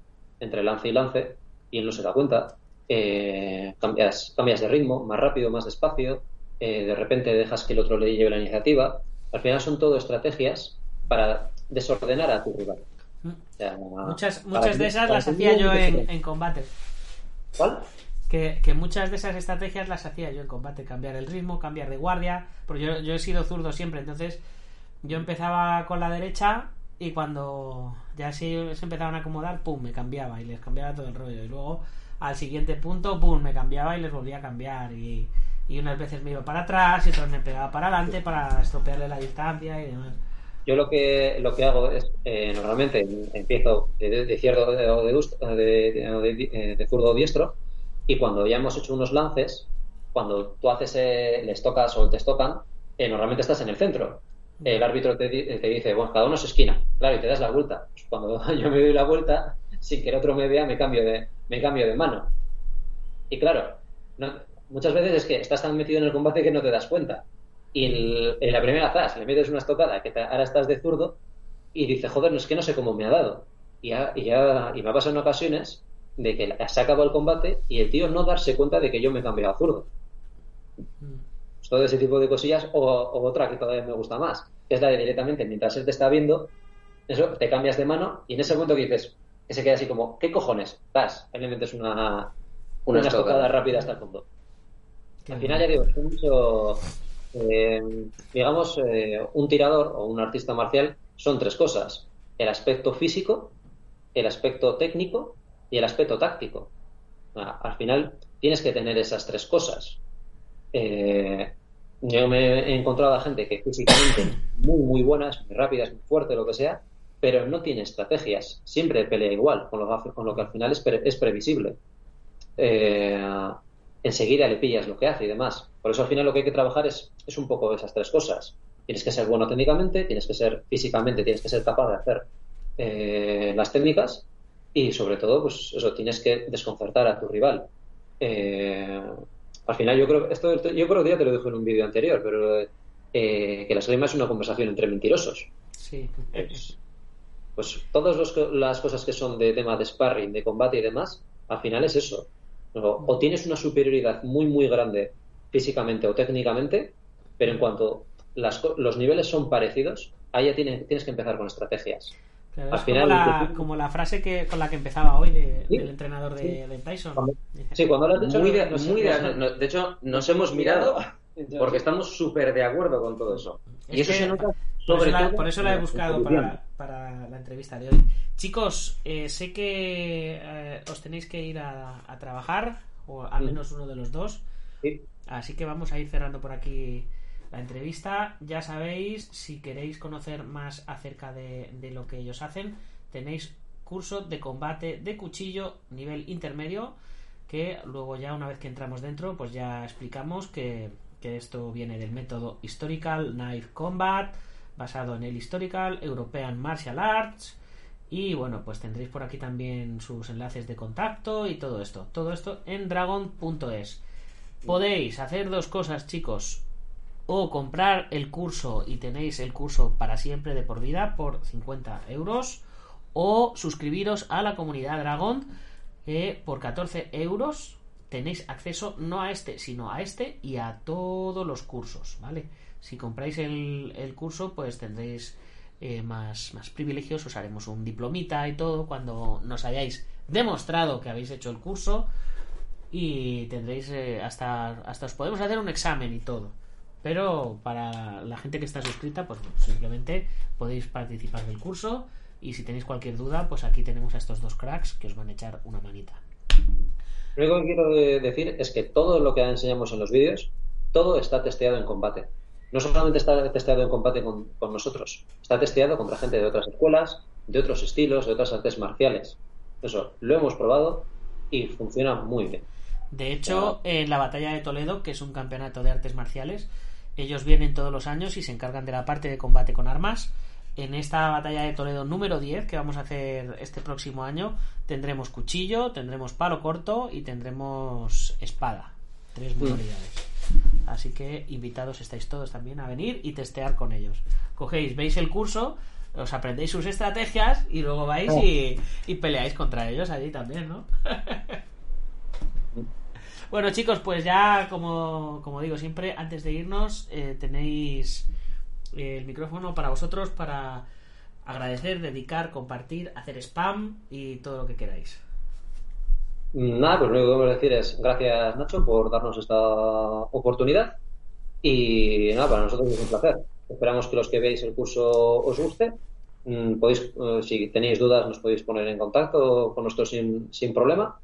entre 0.40 0.62
lance 0.62 0.88
y 0.88 0.92
lance 0.92 1.36
y 1.70 1.78
él 1.78 1.86
no 1.86 1.92
se 1.92 2.02
da 2.02 2.12
cuenta. 2.12 2.56
Eh, 2.88 3.74
cambias, 3.80 4.32
cambias 4.36 4.60
de 4.60 4.68
ritmo, 4.68 5.04
más 5.04 5.18
rápido, 5.18 5.50
más 5.50 5.64
despacio. 5.64 6.22
eh, 6.60 6.84
de 6.84 6.94
repente 6.94 7.32
dejas 7.34 7.64
que 7.64 7.72
el 7.72 7.80
otro 7.80 7.98
le 7.98 8.14
lleve 8.14 8.30
la 8.30 8.38
iniciativa. 8.38 9.00
Al 9.32 9.40
final 9.40 9.60
son 9.60 9.78
todo 9.78 9.96
estrategias 9.96 10.78
para 11.08 11.50
desordenar 11.70 12.30
a 12.30 12.44
tu 12.44 12.52
rival. 12.56 12.78
Mm. 13.22 13.28
O 13.30 13.56
sea, 13.56 13.76
Muchas, 13.78 14.44
muchas 14.46 14.78
de 14.78 14.86
esas 14.86 15.08
las 15.10 15.26
hacía 15.26 15.56
yo 15.56 15.72
en, 15.72 16.08
en 16.10 16.22
combate. 16.22 16.64
¿Cuál? 17.56 17.80
Que, 18.32 18.60
que 18.64 18.72
muchas 18.72 19.10
de 19.10 19.16
esas 19.16 19.36
estrategias 19.36 19.88
las 19.90 20.06
hacía 20.06 20.32
yo 20.32 20.40
en 20.40 20.46
combate. 20.46 20.84
Cambiar 20.84 21.16
el 21.16 21.26
ritmo, 21.26 21.58
cambiar 21.58 21.90
de 21.90 21.98
guardia. 21.98 22.46
Porque 22.66 22.82
yo, 22.82 22.98
yo 23.00 23.12
he 23.14 23.18
sido 23.18 23.44
zurdo 23.44 23.72
siempre, 23.72 24.00
entonces 24.00 24.40
yo 25.02 25.18
empezaba 25.18 25.84
con 25.86 26.00
la 26.00 26.08
derecha 26.08 26.70
y 26.98 27.10
cuando 27.10 27.94
ya 28.16 28.32
se, 28.32 28.74
se 28.74 28.84
empezaban 28.86 29.14
a 29.16 29.18
acomodar, 29.18 29.60
pum, 29.62 29.82
me 29.82 29.92
cambiaba 29.92 30.40
y 30.40 30.46
les 30.46 30.60
cambiaba 30.60 30.94
todo 30.94 31.08
el 31.08 31.14
rollo. 31.14 31.44
Y 31.44 31.48
luego 31.48 31.82
al 32.20 32.34
siguiente 32.34 32.74
punto, 32.74 33.20
pum, 33.20 33.42
me 33.42 33.52
cambiaba 33.52 33.98
y 33.98 34.00
les 34.00 34.10
volvía 34.10 34.38
a 34.38 34.40
cambiar. 34.40 34.92
Y, 34.92 35.28
y 35.68 35.78
unas 35.78 35.98
veces 35.98 36.22
me 36.22 36.30
iba 36.30 36.42
para 36.42 36.60
atrás 36.62 37.06
y 37.06 37.10
otras 37.10 37.28
me 37.30 37.40
pegaba 37.40 37.70
para 37.70 37.88
adelante 37.88 38.22
para 38.22 38.62
estropearle 38.62 39.08
la 39.08 39.18
distancia 39.18 39.78
y 39.82 39.86
demás. 39.90 40.14
Yo 40.66 40.74
lo 40.76 40.88
que 40.88 41.38
lo 41.40 41.54
que 41.54 41.64
hago 41.64 41.90
es, 41.90 42.10
eh, 42.24 42.52
normalmente 42.54 43.06
empiezo 43.34 43.88
de, 43.98 44.08
de 44.24 44.90
o 44.90 45.04
de, 45.04 45.14
dust- 45.14 45.38
de, 45.38 45.92
de- 45.92 46.10
o 46.14 46.20
de- 46.20 46.48
eh, 46.50 46.76
de 46.76 46.86
zurdo 46.86 47.10
o 47.10 47.14
diestro 47.14 47.56
y 48.12 48.18
cuando 48.18 48.46
ya 48.46 48.56
hemos 48.56 48.76
hecho 48.78 48.94
unos 48.94 49.12
lances, 49.12 49.70
cuando 50.12 50.54
tú 50.56 50.70
haces, 50.70 50.94
eh, 50.96 51.42
les 51.44 51.62
tocas 51.62 51.96
o 51.96 52.08
te 52.10 52.18
tocan, 52.18 52.60
eh, 52.98 53.08
normalmente 53.08 53.42
estás 53.42 53.60
en 53.62 53.68
el 53.70 53.76
centro. 53.76 54.24
El 54.62 54.82
árbitro 54.82 55.16
te, 55.16 55.28
di- 55.28 55.46
te 55.60 55.68
dice, 55.68 55.94
bueno, 55.94 56.12
cada 56.12 56.26
uno 56.26 56.34
es 56.36 56.44
esquina, 56.44 56.84
claro, 56.98 57.16
y 57.16 57.20
te 57.20 57.26
das 57.26 57.40
la 57.40 57.50
vuelta. 57.50 57.88
Pues 57.92 58.06
cuando 58.08 58.54
yo 58.54 58.70
me 58.70 58.80
doy 58.80 58.92
la 58.92 59.04
vuelta, 59.04 59.58
sin 59.80 60.02
que 60.02 60.10
el 60.10 60.16
otro 60.16 60.34
me 60.34 60.48
vea, 60.48 60.66
me 60.66 60.78
cambio 60.78 61.04
de, 61.04 61.30
me 61.48 61.60
cambio 61.62 61.86
de 61.86 61.94
mano. 61.96 62.32
Y 63.28 63.38
claro, 63.40 63.80
no- 64.16 64.42
muchas 64.68 64.94
veces 64.94 65.12
es 65.14 65.24
que 65.26 65.36
estás 65.40 65.62
tan 65.62 65.76
metido 65.76 65.98
en 65.98 66.04
el 66.04 66.12
combate 66.12 66.42
que 66.42 66.50
no 66.50 66.62
te 66.62 66.70
das 66.70 66.86
cuenta. 66.86 67.26
Y 67.72 67.86
el- 67.86 68.38
en 68.40 68.52
la 68.52 68.60
primera 68.62 68.92
zas 68.92 69.16
le 69.16 69.26
metes 69.26 69.48
una 69.48 69.58
estocada 69.58 70.02
que 70.02 70.10
te- 70.10 70.22
ahora 70.22 70.42
estás 70.44 70.68
de 70.68 70.80
zurdo 70.80 71.20
y 71.72 71.86
dice, 71.86 72.08
joder, 72.08 72.32
no 72.32 72.38
es 72.38 72.46
que 72.46 72.56
no 72.56 72.62
sé 72.62 72.74
cómo 72.74 72.94
me 72.94 73.04
ha 73.06 73.10
dado. 73.10 73.50
Y, 73.80 73.90
ya, 73.90 74.12
y, 74.16 74.24
ya- 74.24 74.72
y 74.74 74.82
me 74.82 74.90
ha 74.90 74.92
pasado 74.92 75.14
en 75.16 75.20
ocasiones 75.22 75.86
de 76.16 76.36
que 76.36 76.68
se 76.68 76.80
ha 76.80 76.82
acabado 76.82 77.04
el 77.04 77.12
combate 77.12 77.58
y 77.68 77.80
el 77.80 77.90
tío 77.90 78.08
no 78.08 78.24
darse 78.24 78.56
cuenta 78.56 78.80
de 78.80 78.90
que 78.90 79.00
yo 79.00 79.10
me 79.10 79.20
he 79.20 79.22
cambiado 79.22 79.54
a 79.54 79.58
zurdo. 79.58 79.86
Pues 80.76 81.68
todo 81.68 81.84
ese 81.84 81.98
tipo 81.98 82.18
de 82.18 82.28
cosillas 82.28 82.68
o, 82.72 82.80
o 82.80 83.22
otra 83.22 83.48
que 83.48 83.56
todavía 83.56 83.84
me 83.84 83.92
gusta 83.92 84.18
más, 84.18 84.44
que 84.68 84.74
es 84.74 84.80
la 84.80 84.88
de 84.88 84.98
directamente, 84.98 85.44
mientras 85.44 85.76
él 85.76 85.84
te 85.84 85.90
está 85.90 86.08
viendo, 86.08 86.48
eso, 87.08 87.28
te 87.38 87.48
cambias 87.48 87.76
de 87.76 87.84
mano 87.84 88.24
y 88.26 88.34
en 88.34 88.40
ese 88.40 88.54
momento 88.54 88.74
que 88.74 88.82
dices, 88.82 89.16
que 89.46 89.54
se 89.54 89.62
queda 89.62 89.74
así 89.74 89.86
como, 89.86 90.18
¿qué 90.18 90.30
cojones? 90.30 90.80
Das, 90.92 91.28
ahí 91.32 91.40
le 91.40 91.48
metes 91.48 91.74
una, 91.74 91.92
una, 92.84 93.00
Una 93.00 93.08
estocada 93.08 93.48
rápida 93.48 93.78
hasta 93.78 93.92
el 93.92 93.98
fondo. 93.98 94.24
Qué 95.24 95.32
Al 95.32 95.40
final 95.40 95.60
ya 95.60 95.66
digo, 95.66 95.84
es 95.84 95.96
mucho, 95.96 96.78
eh, 97.34 97.80
digamos, 98.32 98.78
eh, 98.84 99.20
un 99.34 99.48
tirador 99.48 99.92
o 99.96 100.06
un 100.06 100.20
artista 100.20 100.54
marcial 100.54 100.96
son 101.16 101.38
tres 101.38 101.56
cosas. 101.56 102.06
El 102.38 102.48
aspecto 102.48 102.92
físico, 102.92 103.52
el 104.14 104.26
aspecto 104.26 104.76
técnico 104.76 105.36
y 105.72 105.78
el 105.78 105.84
aspecto 105.84 106.18
táctico. 106.18 106.70
Al 107.34 107.76
final 107.78 108.12
tienes 108.38 108.60
que 108.60 108.72
tener 108.72 108.96
esas 108.98 109.26
tres 109.26 109.46
cosas. 109.46 109.98
Eh, 110.72 111.50
yo 112.02 112.28
me 112.28 112.60
he 112.60 112.74
encontrado 112.74 113.14
a 113.14 113.20
gente 113.20 113.48
que 113.48 113.62
físicamente 113.62 114.20
es 114.22 114.66
muy, 114.66 114.80
muy 114.80 115.02
buena, 115.02 115.30
muy 115.48 115.56
rápida, 115.56 115.86
muy 115.86 116.02
fuerte, 116.04 116.36
lo 116.36 116.44
que 116.46 116.52
sea, 116.52 116.82
pero 117.20 117.46
no 117.46 117.62
tiene 117.62 117.82
estrategias. 117.82 118.60
Siempre 118.64 119.06
pelea 119.06 119.32
igual, 119.32 119.68
con 119.70 119.80
lo, 119.80 120.14
con 120.14 120.26
lo 120.26 120.34
que 120.34 120.42
al 120.42 120.52
final 120.52 120.72
es, 120.72 120.80
pre- 120.80 121.00
es 121.04 121.16
previsible. 121.16 121.76
Eh, 122.58 123.18
enseguida 124.02 124.48
le 124.48 124.56
pillas 124.56 124.86
lo 124.86 124.98
que 124.98 125.06
hace 125.06 125.24
y 125.24 125.28
demás. 125.28 125.70
Por 125.80 125.92
eso 125.92 126.02
al 126.02 126.08
final 126.08 126.26
lo 126.26 126.34
que 126.34 126.40
hay 126.40 126.44
que 126.44 126.52
trabajar 126.52 126.86
es, 126.86 127.10
es 127.26 127.38
un 127.38 127.48
poco 127.48 127.74
esas 127.74 127.94
tres 127.94 128.10
cosas. 128.10 128.56
Tienes 128.84 129.04
que 129.04 129.12
ser 129.12 129.26
bueno 129.26 129.48
técnicamente, 129.48 130.04
tienes 130.04 130.26
que 130.26 130.34
ser 130.34 130.64
físicamente, 130.68 131.24
tienes 131.24 131.40
que 131.40 131.48
ser 131.48 131.64
capaz 131.64 131.88
de 131.88 131.96
hacer 131.96 132.22
eh, 132.76 133.54
las 133.56 133.72
técnicas 133.72 134.26
y 134.74 134.92
sobre 134.92 135.16
todo, 135.16 135.42
pues 135.42 135.72
eso, 135.76 135.94
tienes 135.94 136.20
que 136.20 136.46
desconcertar 136.48 137.06
a 137.06 137.20
tu 137.20 137.28
rival. 137.28 137.66
Eh, 138.20 139.02
al 139.66 139.74
final 139.74 139.98
yo 139.98 140.06
creo, 140.06 140.30
esto 140.30 140.54
yo 140.72 140.88
creo 140.88 141.04
que 141.04 141.10
ya 141.10 141.18
te 141.18 141.24
lo 141.24 141.32
dije 141.32 141.48
en 141.48 141.54
un 141.54 141.64
vídeo 141.64 141.84
anterior, 141.84 142.20
pero 142.22 142.60
eh, 142.60 143.64
que 143.66 143.74
la 143.74 143.80
esgrima 143.80 144.06
es 144.06 144.14
una 144.14 144.28
conversación 144.28 144.68
entre 144.68 144.86
mentirosos. 144.86 145.46
Sí. 145.72 146.08
Pues, 146.32 146.78
pues 147.54 147.80
todas 147.92 148.16
los 148.16 148.36
las 148.52 148.80
cosas 148.80 149.04
que 149.04 149.12
son 149.12 149.38
de 149.38 149.52
tema 149.52 149.76
de 149.76 149.84
sparring, 149.84 150.32
de 150.32 150.42
combate 150.42 150.78
y 150.78 150.82
demás, 150.82 151.22
al 151.48 151.60
final 151.60 151.84
es 151.84 151.96
eso. 151.96 152.28
O, 152.74 153.04
o 153.06 153.18
tienes 153.18 153.46
una 153.46 153.56
superioridad 153.56 154.22
muy, 154.22 154.46
muy 154.46 154.66
grande 154.68 155.12
físicamente 155.50 156.06
o 156.06 156.14
técnicamente, 156.14 156.94
pero 157.36 157.52
en 157.52 157.58
cuanto 157.58 158.06
las 158.34 158.62
los 158.78 158.96
niveles 158.96 159.26
son 159.26 159.50
parecidos, 159.50 160.14
ahí 160.32 160.46
ya 160.46 160.54
tiene- 160.54 160.84
tienes 160.84 161.04
que 161.04 161.10
empezar 161.10 161.36
con 161.36 161.46
estrategias. 161.46 162.14
Claro, 162.54 162.72
Al 162.74 162.78
final, 162.80 163.02
como, 163.56 163.76
la, 163.76 163.86
como 163.86 163.90
frase 163.90 164.20
que 164.20 164.46
con 164.46 164.58
la 164.58 164.68
que 164.68 164.76
empezaba 164.76 165.18
hoy 165.18 165.30
de- 165.30 165.64
Sí, 165.68 165.78
del 165.78 165.88
entrenador 165.88 166.34
de, 166.34 166.40
sí. 166.42 166.70
de 166.70 166.78
Tyson. 166.78 167.14
Cuando- 167.14 167.34
Sí, 167.72 167.86
cuando 167.86 168.08
lo 168.08 168.14
has 168.14 168.20
dicho, 168.20 168.40
Muy 168.40 168.50
de, 168.50 168.66
muy 168.66 169.02
de, 169.02 169.12
sé- 169.14 169.34
no- 169.34 169.50
de 169.50 169.64
hecho, 169.66 169.96
nos 170.02 170.28
hemos 170.28 170.54
mirado 170.54 170.96
porque 171.58 171.78
estamos 171.78 172.14
súper 172.14 172.52
de 172.52 172.62
acuerdo 172.62 173.00
con 173.00 173.16
todo 173.16 173.36
eso. 173.36 173.58
Es 173.88 173.96
Y 173.96 174.00
eso 174.02 174.12
que- 174.12 174.18
se 174.18 174.26
nota 174.28 174.44
Por 174.86 174.98
eso, 175.00 175.10
la, 175.10 175.18
todo 175.28 175.36
por 175.36 175.48
eso 175.48 175.62
la 175.62 175.74
he 175.74 175.78
buscado 175.78 176.22
para, 176.22 176.62
para 176.76 177.28
la 177.28 177.36
entrevista 177.38 177.78
de 177.78 177.88
hoy. 177.88 178.04
Chicos, 178.36 178.98
eh, 179.04 179.28
sé 179.30 179.52
que 179.52 180.40
eh, 180.42 180.80
os 180.90 181.00
tenéis 181.00 181.26
que 181.26 181.40
ir 181.40 181.58
a, 181.58 182.02
a 182.06 182.18
trabajar, 182.18 182.80
o 183.06 183.22
al 183.22 183.44
menos 183.44 183.72
uno 183.72 183.86
de 183.86 183.96
los 183.96 184.12
dos. 184.12 184.42
Sí. 184.82 185.00
Así 185.28 185.54
que 185.54 185.64
vamos 185.64 185.92
a 185.92 185.98
ir 185.98 186.08
cerrando 186.10 186.40
por 186.40 186.50
aquí 186.52 187.06
la 187.52 187.60
entrevista. 187.60 188.36
Ya 188.40 188.62
sabéis, 188.62 189.28
si 189.30 189.60
queréis 189.60 189.98
conocer 189.98 190.42
más 190.42 190.82
acerca 190.88 191.32
de, 191.32 191.70
de 191.80 191.90
lo 191.90 192.06
que 192.06 192.18
ellos 192.18 192.42
hacen, 192.42 192.74
tenéis 193.12 193.54
curso 193.84 194.22
de 194.22 194.40
combate 194.40 194.98
de 195.02 195.16
cuchillo 195.16 195.76
nivel 195.90 196.28
intermedio 196.28 196.94
que 197.46 197.78
luego 197.84 198.16
ya 198.16 198.32
una 198.32 198.48
vez 198.48 198.58
que 198.58 198.68
entramos 198.68 199.02
dentro 199.02 199.36
pues 199.36 199.52
ya 199.52 199.84
explicamos 199.84 200.46
que, 200.46 200.88
que 201.20 201.36
esto 201.36 201.70
viene 201.70 201.98
del 201.98 202.10
método 202.10 202.58
Historical 202.62 203.32
Knife 203.34 203.68
Combat 203.74 204.34
basado 204.78 205.14
en 205.14 205.22
el 205.24 205.36
Historical 205.36 205.98
European 206.00 206.58
Martial 206.58 206.98
Arts. 206.98 207.58
Y 208.08 208.32
bueno 208.32 208.62
pues 208.64 208.80
tendréis 208.80 209.10
por 209.10 209.22
aquí 209.22 209.36
también 209.36 210.00
sus 210.00 210.30
enlaces 210.30 210.66
de 210.66 210.76
contacto 210.76 211.46
y 211.46 211.56
todo 211.56 211.82
esto. 211.82 212.06
Todo 212.12 212.32
esto 212.32 212.62
en 212.64 212.88
dragon.es 212.88 214.02
podéis 214.64 215.18
hacer 215.18 215.50
dos 215.50 215.68
cosas 215.68 216.06
chicos 216.06 216.62
o 217.26 217.50
comprar 217.50 218.08
el 218.10 218.30
curso 218.30 218.84
y 218.86 218.96
tenéis 218.96 219.40
el 219.40 219.52
curso 219.52 219.94
para 219.96 220.16
siempre 220.16 220.54
de 220.54 220.62
por 220.62 220.80
vida 220.80 221.14
por 221.16 221.44
50 221.44 222.02
euros 222.08 222.62
o 223.12 223.52
suscribiros 223.56 224.26
a 224.28 224.42
la 224.42 224.56
comunidad 224.56 224.98
Dragon 224.98 225.46
por 226.44 226.58
14 226.58 227.10
euros 227.12 227.76
tenéis 228.08 228.44
acceso 228.48 228.96
no 228.98 229.22
a 229.22 229.30
este 229.30 229.58
sino 229.58 229.92
a 229.92 230.02
este 230.02 230.38
y 230.42 230.56
a 230.56 230.80
todos 230.84 231.46
los 231.46 231.62
cursos 231.62 232.18
vale 232.20 232.46
si 232.80 232.96
compráis 232.96 233.38
el, 233.38 233.92
el 233.96 234.14
curso 234.14 234.54
pues 234.54 234.78
tendréis 234.78 235.36
eh, 235.80 236.02
más, 236.02 236.54
más 236.54 236.70
privilegios 236.70 237.24
os 237.24 237.36
haremos 237.36 237.68
un 237.68 237.84
diplomita 237.84 238.46
y 238.48 238.56
todo 238.56 238.86
cuando 238.86 239.40
nos 239.44 239.64
hayáis 239.64 240.06
demostrado 240.28 241.00
que 241.00 241.10
habéis 241.10 241.30
hecho 241.30 241.50
el 241.50 241.58
curso 241.58 242.08
y 242.90 243.46
tendréis 243.46 243.88
eh, 243.90 244.20
hasta 244.22 244.80
hasta 244.82 245.06
os 245.06 245.14
podemos 245.14 245.40
hacer 245.40 245.58
un 245.58 245.68
examen 245.68 246.12
y 246.12 246.18
todo 246.18 246.52
pero 247.02 247.58
para 247.62 248.22
la 248.22 248.36
gente 248.36 248.58
que 248.58 248.64
está 248.64 248.82
suscrita 248.82 249.26
pues 249.26 249.40
simplemente 249.58 250.28
podéis 250.58 250.86
participar 250.86 251.44
del 251.46 251.58
curso 251.58 252.06
y 252.40 252.54
si 252.54 252.62
tenéis 252.64 252.84
cualquier 252.84 253.16
duda 253.16 253.48
pues 253.48 253.64
aquí 253.64 253.82
tenemos 253.82 254.14
a 254.14 254.18
estos 254.18 254.40
dos 254.40 254.54
cracks 254.54 254.94
que 254.94 255.06
os 255.08 255.14
van 255.14 255.28
a 255.28 255.32
echar 255.32 255.60
una 255.64 255.80
manita 255.80 256.12
Lo 257.36 257.44
único 257.44 257.60
que 257.60 257.66
quiero 257.66 257.88
de- 257.94 258.20
decir 258.20 258.56
es 258.58 258.70
que 258.70 258.82
todo 258.82 259.18
lo 259.20 259.34
que 259.34 259.42
enseñamos 259.42 259.92
en 259.92 259.98
los 260.00 260.10
vídeos, 260.10 260.50
todo 260.92 261.18
está 261.18 261.42
testeado 261.42 261.78
en 261.78 261.84
combate. 261.84 262.26
No 262.72 262.80
solamente 262.80 263.18
está 263.18 263.50
testeado 263.52 263.82
en 263.82 263.88
combate 263.88 264.22
con, 264.22 264.48
con 264.58 264.72
nosotros, 264.72 265.24
está 265.40 265.58
testeado 265.58 265.96
contra 265.96 266.16
gente 266.18 266.38
de 266.38 266.44
otras 266.46 266.66
escuelas, 266.68 267.22
de 267.46 267.58
otros 267.58 267.82
estilos, 267.82 268.26
de 268.26 268.32
otras 268.32 268.52
artes 268.52 268.78
marciales. 268.78 269.36
Eso, 269.82 270.12
lo 270.20 270.36
hemos 270.36 270.54
probado 270.56 271.04
y 271.50 271.68
funciona 271.68 272.14
muy 272.16 272.44
bien. 272.46 272.62
De 273.10 273.32
hecho, 273.32 273.80
en 273.84 274.08
la 274.10 274.16
batalla 274.18 274.52
de 274.52 274.60
Toledo, 274.60 275.02
que 275.02 275.10
es 275.10 275.20
un 275.22 275.32
campeonato 275.32 275.82
de 275.82 275.90
artes 275.90 276.14
marciales, 276.14 276.68
ellos 277.16 277.44
vienen 277.44 277.74
todos 277.74 277.92
los 277.92 278.06
años 278.06 278.36
y 278.36 278.42
se 278.42 278.52
encargan 278.52 278.84
de 278.84 278.92
la 278.92 279.04
parte 279.04 279.28
de 279.28 279.38
combate 279.38 279.72
con 279.72 279.88
armas. 279.88 280.32
En 280.76 280.94
esta 280.94 281.28
batalla 281.28 281.62
de 281.62 281.74
Toledo 281.74 282.04
número 282.04 282.40
10, 282.40 282.66
que 282.66 282.76
vamos 282.76 282.96
a 282.96 283.00
hacer 283.00 283.56
este 283.60 283.82
próximo 283.82 284.24
año, 284.24 284.56
tendremos 284.86 285.28
cuchillo, 285.28 285.92
tendremos 285.92 286.32
palo 286.32 286.62
corto 286.62 287.10
y 287.12 287.20
tendremos 287.20 288.36
espada. 288.40 288.92
Tres 289.34 289.56
modalidades. 289.56 290.28
Así 290.86 291.10
que 291.12 291.44
invitados 291.48 292.00
estáis 292.00 292.28
todos 292.28 292.50
también 292.50 292.80
a 292.80 292.88
venir 292.88 293.20
y 293.22 293.32
testear 293.32 293.76
con 293.76 293.92
ellos. 293.92 294.18
Cogéis, 294.54 294.96
veis 294.96 295.16
el 295.18 295.28
curso, 295.28 295.76
os 296.14 296.32
aprendéis 296.32 296.70
sus 296.70 296.86
estrategias 296.86 297.66
y 297.70 297.82
luego 297.82 298.06
vais 298.06 298.32
y, 298.42 298.78
y 299.06 299.14
peleáis 299.16 299.52
contra 299.54 299.90
ellos 299.90 300.08
allí 300.10 300.30
también, 300.30 300.68
¿no? 300.68 300.84
Bueno, 303.52 303.68
chicos, 303.70 303.98
pues 303.98 304.24
ya, 304.24 304.66
como, 304.70 305.42
como 305.44 305.60
digo 305.60 305.76
siempre, 305.76 306.14
antes 306.16 306.42
de 306.42 306.52
irnos, 306.52 307.06
eh, 307.10 307.36
tenéis 307.38 308.26
eh, 308.96 309.18
el 309.18 309.26
micrófono 309.26 309.74
para 309.74 309.90
vosotros 309.90 310.30
para 310.30 310.86
agradecer, 311.44 312.00
dedicar, 312.00 312.50
compartir, 312.50 313.12
hacer 313.14 313.36
spam 313.36 313.98
y 314.10 314.36
todo 314.36 314.56
lo 314.56 314.66
que 314.66 314.74
queráis. 314.74 315.20
Nada, 316.54 317.00
pues 317.00 317.10
lo 317.10 317.18
único 317.18 317.30
que 317.30 317.36
podemos 317.36 317.54
decir 317.56 317.72
es 317.74 318.00
gracias 318.00 318.56
Nacho 318.56 318.86
por 318.86 319.10
darnos 319.10 319.36
esta 319.36 319.58
oportunidad 319.58 320.96
y 321.60 322.30
nada, 322.34 322.48
para 322.48 322.62
nosotros 322.62 322.90
es 322.90 323.00
un 323.00 323.08
placer. 323.08 323.36
Esperamos 323.68 324.06
que 324.06 324.16
los 324.16 324.30
que 324.30 324.40
veáis 324.40 324.62
el 324.62 324.72
curso 324.72 325.10
os 325.44 325.58
guste 325.58 325.92
mm, 326.46 326.76
podéis, 326.76 327.12
eh, 327.20 327.42
si 327.42 327.68
tenéis 327.68 327.98
dudas, 327.98 328.26
nos 328.26 328.38
podéis 328.38 328.62
poner 328.62 328.88
en 328.88 328.96
contacto 328.96 329.74
con 329.74 329.84
nosotros 329.84 330.08
sin, 330.08 330.48
sin 330.50 330.72
problema. 330.72 331.20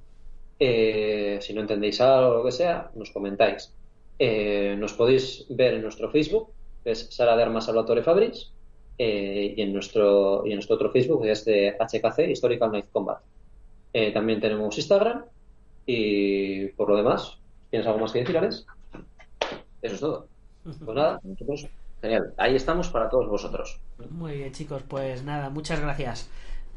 Eh, 0.59 1.39
si 1.41 1.55
no 1.55 1.61
entendéis 1.61 2.01
algo 2.01 2.31
o 2.31 2.35
lo 2.39 2.45
que 2.45 2.53
sea, 2.53 2.91
nos 2.95 3.11
comentáis. 3.11 3.73
Eh, 4.19 4.75
nos 4.79 4.93
podéis 4.95 5.47
ver 5.51 5.75
en 5.75 5.83
nuestro 5.83 6.11
Facebook, 6.11 6.51
que 6.83 6.93
es 6.93 7.09
Sara 7.15 7.37
de 7.37 7.43
Armas 7.43 7.67
Salvatore 7.67 8.03
Fabris, 8.03 8.53
eh, 8.99 9.55
y, 9.57 9.63
en 9.63 9.73
nuestro, 9.73 10.45
y 10.45 10.51
en 10.51 10.57
nuestro 10.57 10.77
otro 10.77 10.91
Facebook, 10.91 11.23
que 11.23 11.31
es 11.31 11.45
de 11.45 11.77
HKC, 11.79 12.31
Historical 12.31 12.73
Night 12.73 12.87
Combat. 12.93 13.21
También 14.13 14.41
tenemos 14.41 14.77
Instagram, 14.77 15.25
y 15.85 16.67
por 16.69 16.91
lo 16.91 16.97
demás, 16.97 17.39
¿tienes 17.71 17.87
algo 17.87 17.99
más 17.99 18.13
que 18.13 18.21
decir, 18.21 18.39
Alex? 18.39 18.65
Eso 19.83 19.95
es 19.95 20.01
todo. 20.01 20.29
Pues 20.63 20.95
nada, 20.95 21.21
nosotros 21.25 21.69
Genial. 22.01 22.33
Ahí 22.37 22.55
estamos 22.55 22.89
para 22.89 23.09
todos 23.09 23.29
vosotros. 23.29 23.81
Muy 24.11 24.37
bien, 24.37 24.53
chicos, 24.53 24.83
pues 24.87 25.25
nada, 25.25 25.51
muchas 25.51 25.81
gracias. 25.81 26.31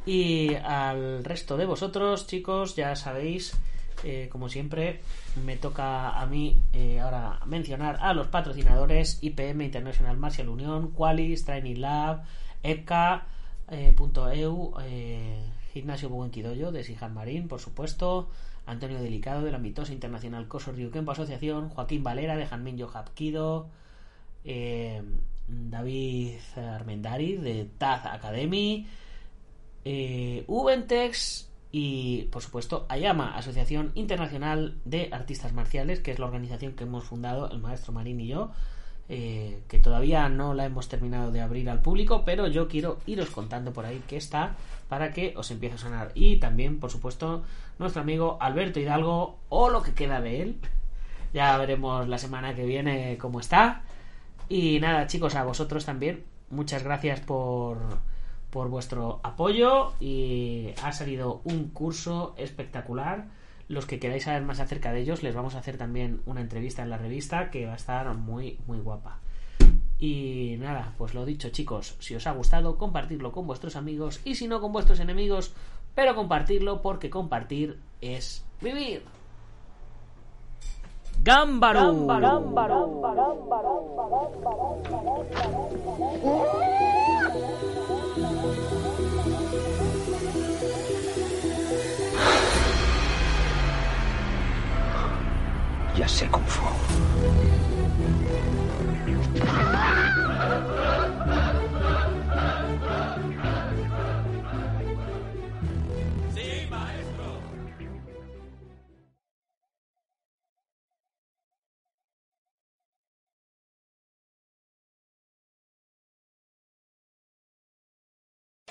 Y 0.05 0.55
al 0.55 1.23
resto 1.23 1.57
de 1.57 1.65
vosotros, 1.65 2.25
chicos, 2.25 2.75
ya 2.75 2.95
sabéis, 2.95 3.55
eh, 4.03 4.29
como 4.31 4.49
siempre, 4.49 5.01
me 5.45 5.57
toca 5.57 6.19
a 6.19 6.25
mí 6.25 6.61
eh, 6.73 6.99
ahora 6.99 7.39
mencionar 7.45 7.97
a 8.01 8.13
los 8.13 8.27
patrocinadores 8.27 9.19
IPM 9.21 9.61
International 9.61 10.17
Martial 10.17 10.49
Union, 10.49 10.91
Qualis, 10.91 11.45
Training 11.45 11.79
Lab, 11.79 12.23
EPCA, 12.63 13.25
eh, 13.69 13.93
.eu, 14.33 14.73
eh, 14.81 15.43
Gimnasio 15.73 16.09
Buenquidoyo 16.09 16.71
de 16.71 16.83
Sijan 16.83 17.13
Marín, 17.13 17.47
por 17.47 17.59
supuesto, 17.59 18.29
Antonio 18.65 19.01
Delicado 19.01 19.43
de 19.43 19.51
la 19.51 19.57
Mitosa 19.57 19.93
Internacional 19.93 20.47
Coso 20.47 20.71
Ryukempo 20.71 21.11
Asociación, 21.11 21.69
Joaquín 21.69 22.03
Valera 22.03 22.35
de 22.35 22.47
Janmin 22.47 22.81
Hapkido, 22.93 23.69
eh, 24.43 25.01
David 25.47 26.39
Armendari 26.55 27.37
de 27.37 27.69
Taz 27.77 28.05
Academy, 28.05 28.87
Ubentex 30.47 31.50
y, 31.71 32.23
por 32.31 32.41
supuesto, 32.41 32.85
Ayama, 32.89 33.37
Asociación 33.37 33.91
Internacional 33.95 34.77
de 34.83 35.09
Artistas 35.11 35.53
Marciales, 35.53 36.01
que 36.01 36.11
es 36.11 36.19
la 36.19 36.25
organización 36.25 36.73
que 36.73 36.83
hemos 36.83 37.05
fundado 37.05 37.49
el 37.49 37.59
maestro 37.59 37.93
Marín 37.93 38.19
y 38.19 38.27
yo, 38.27 38.51
eh, 39.07 39.63
que 39.67 39.79
todavía 39.79 40.27
no 40.29 40.53
la 40.53 40.65
hemos 40.65 40.89
terminado 40.89 41.31
de 41.31 41.41
abrir 41.41 41.69
al 41.69 41.81
público, 41.81 42.23
pero 42.25 42.47
yo 42.47 42.67
quiero 42.67 42.99
iros 43.05 43.29
contando 43.29 43.73
por 43.73 43.85
ahí 43.85 44.01
que 44.07 44.17
está 44.17 44.55
para 44.89 45.11
que 45.11 45.33
os 45.37 45.49
empiece 45.51 45.75
a 45.75 45.77
sonar. 45.77 46.11
Y 46.13 46.37
también, 46.37 46.79
por 46.79 46.91
supuesto, 46.91 47.43
nuestro 47.79 48.01
amigo 48.01 48.37
Alberto 48.41 48.79
Hidalgo, 48.79 49.39
o 49.49 49.69
lo 49.69 49.81
que 49.81 49.93
queda 49.93 50.21
de 50.21 50.41
él. 50.41 50.59
Ya 51.33 51.57
veremos 51.57 52.09
la 52.09 52.17
semana 52.17 52.55
que 52.55 52.65
viene 52.65 53.17
cómo 53.17 53.39
está. 53.39 53.83
Y 54.49 54.81
nada, 54.81 55.07
chicos, 55.07 55.35
a 55.35 55.45
vosotros 55.45 55.85
también. 55.85 56.25
Muchas 56.49 56.83
gracias 56.83 57.21
por, 57.21 57.77
por 58.51 58.69
vuestro 58.69 59.19
apoyo. 59.23 59.93
Y 59.99 60.69
ha 60.83 60.91
salido 60.91 61.41
un 61.43 61.69
curso 61.69 62.35
espectacular. 62.37 63.29
Los 63.67 63.85
que 63.85 63.99
queráis 63.99 64.25
saber 64.25 64.43
más 64.43 64.59
acerca 64.59 64.91
de 64.91 65.01
ellos, 65.01 65.23
les 65.23 65.33
vamos 65.33 65.55
a 65.55 65.59
hacer 65.59 65.77
también 65.77 66.21
una 66.25 66.41
entrevista 66.41 66.83
en 66.83 66.89
la 66.89 66.97
revista 66.97 67.49
que 67.49 67.65
va 67.65 67.73
a 67.73 67.77
estar 67.77 68.13
muy, 68.13 68.59
muy 68.67 68.79
guapa. 68.79 69.19
Y 69.97 70.55
nada, 70.59 70.93
pues 70.97 71.13
lo 71.13 71.25
dicho, 71.25 71.49
chicos, 71.49 71.95
si 71.99 72.15
os 72.15 72.25
ha 72.27 72.31
gustado, 72.31 72.77
compartirlo 72.77 73.31
con 73.31 73.45
vuestros 73.47 73.75
amigos 73.75 74.19
y 74.25 74.35
si 74.35 74.47
no 74.47 74.59
con 74.59 74.73
vuestros 74.73 74.99
enemigos, 74.99 75.53
pero 75.93 76.15
compartirlo 76.15 76.81
porque 76.81 77.09
compartir 77.09 77.79
es 78.01 78.43
vivir. 78.61 79.03
¡Gámbaro! 81.23 82.07
Ya 95.95 96.07
sé 96.07 96.25
Kung 96.27 96.45
Fu. 96.47 96.63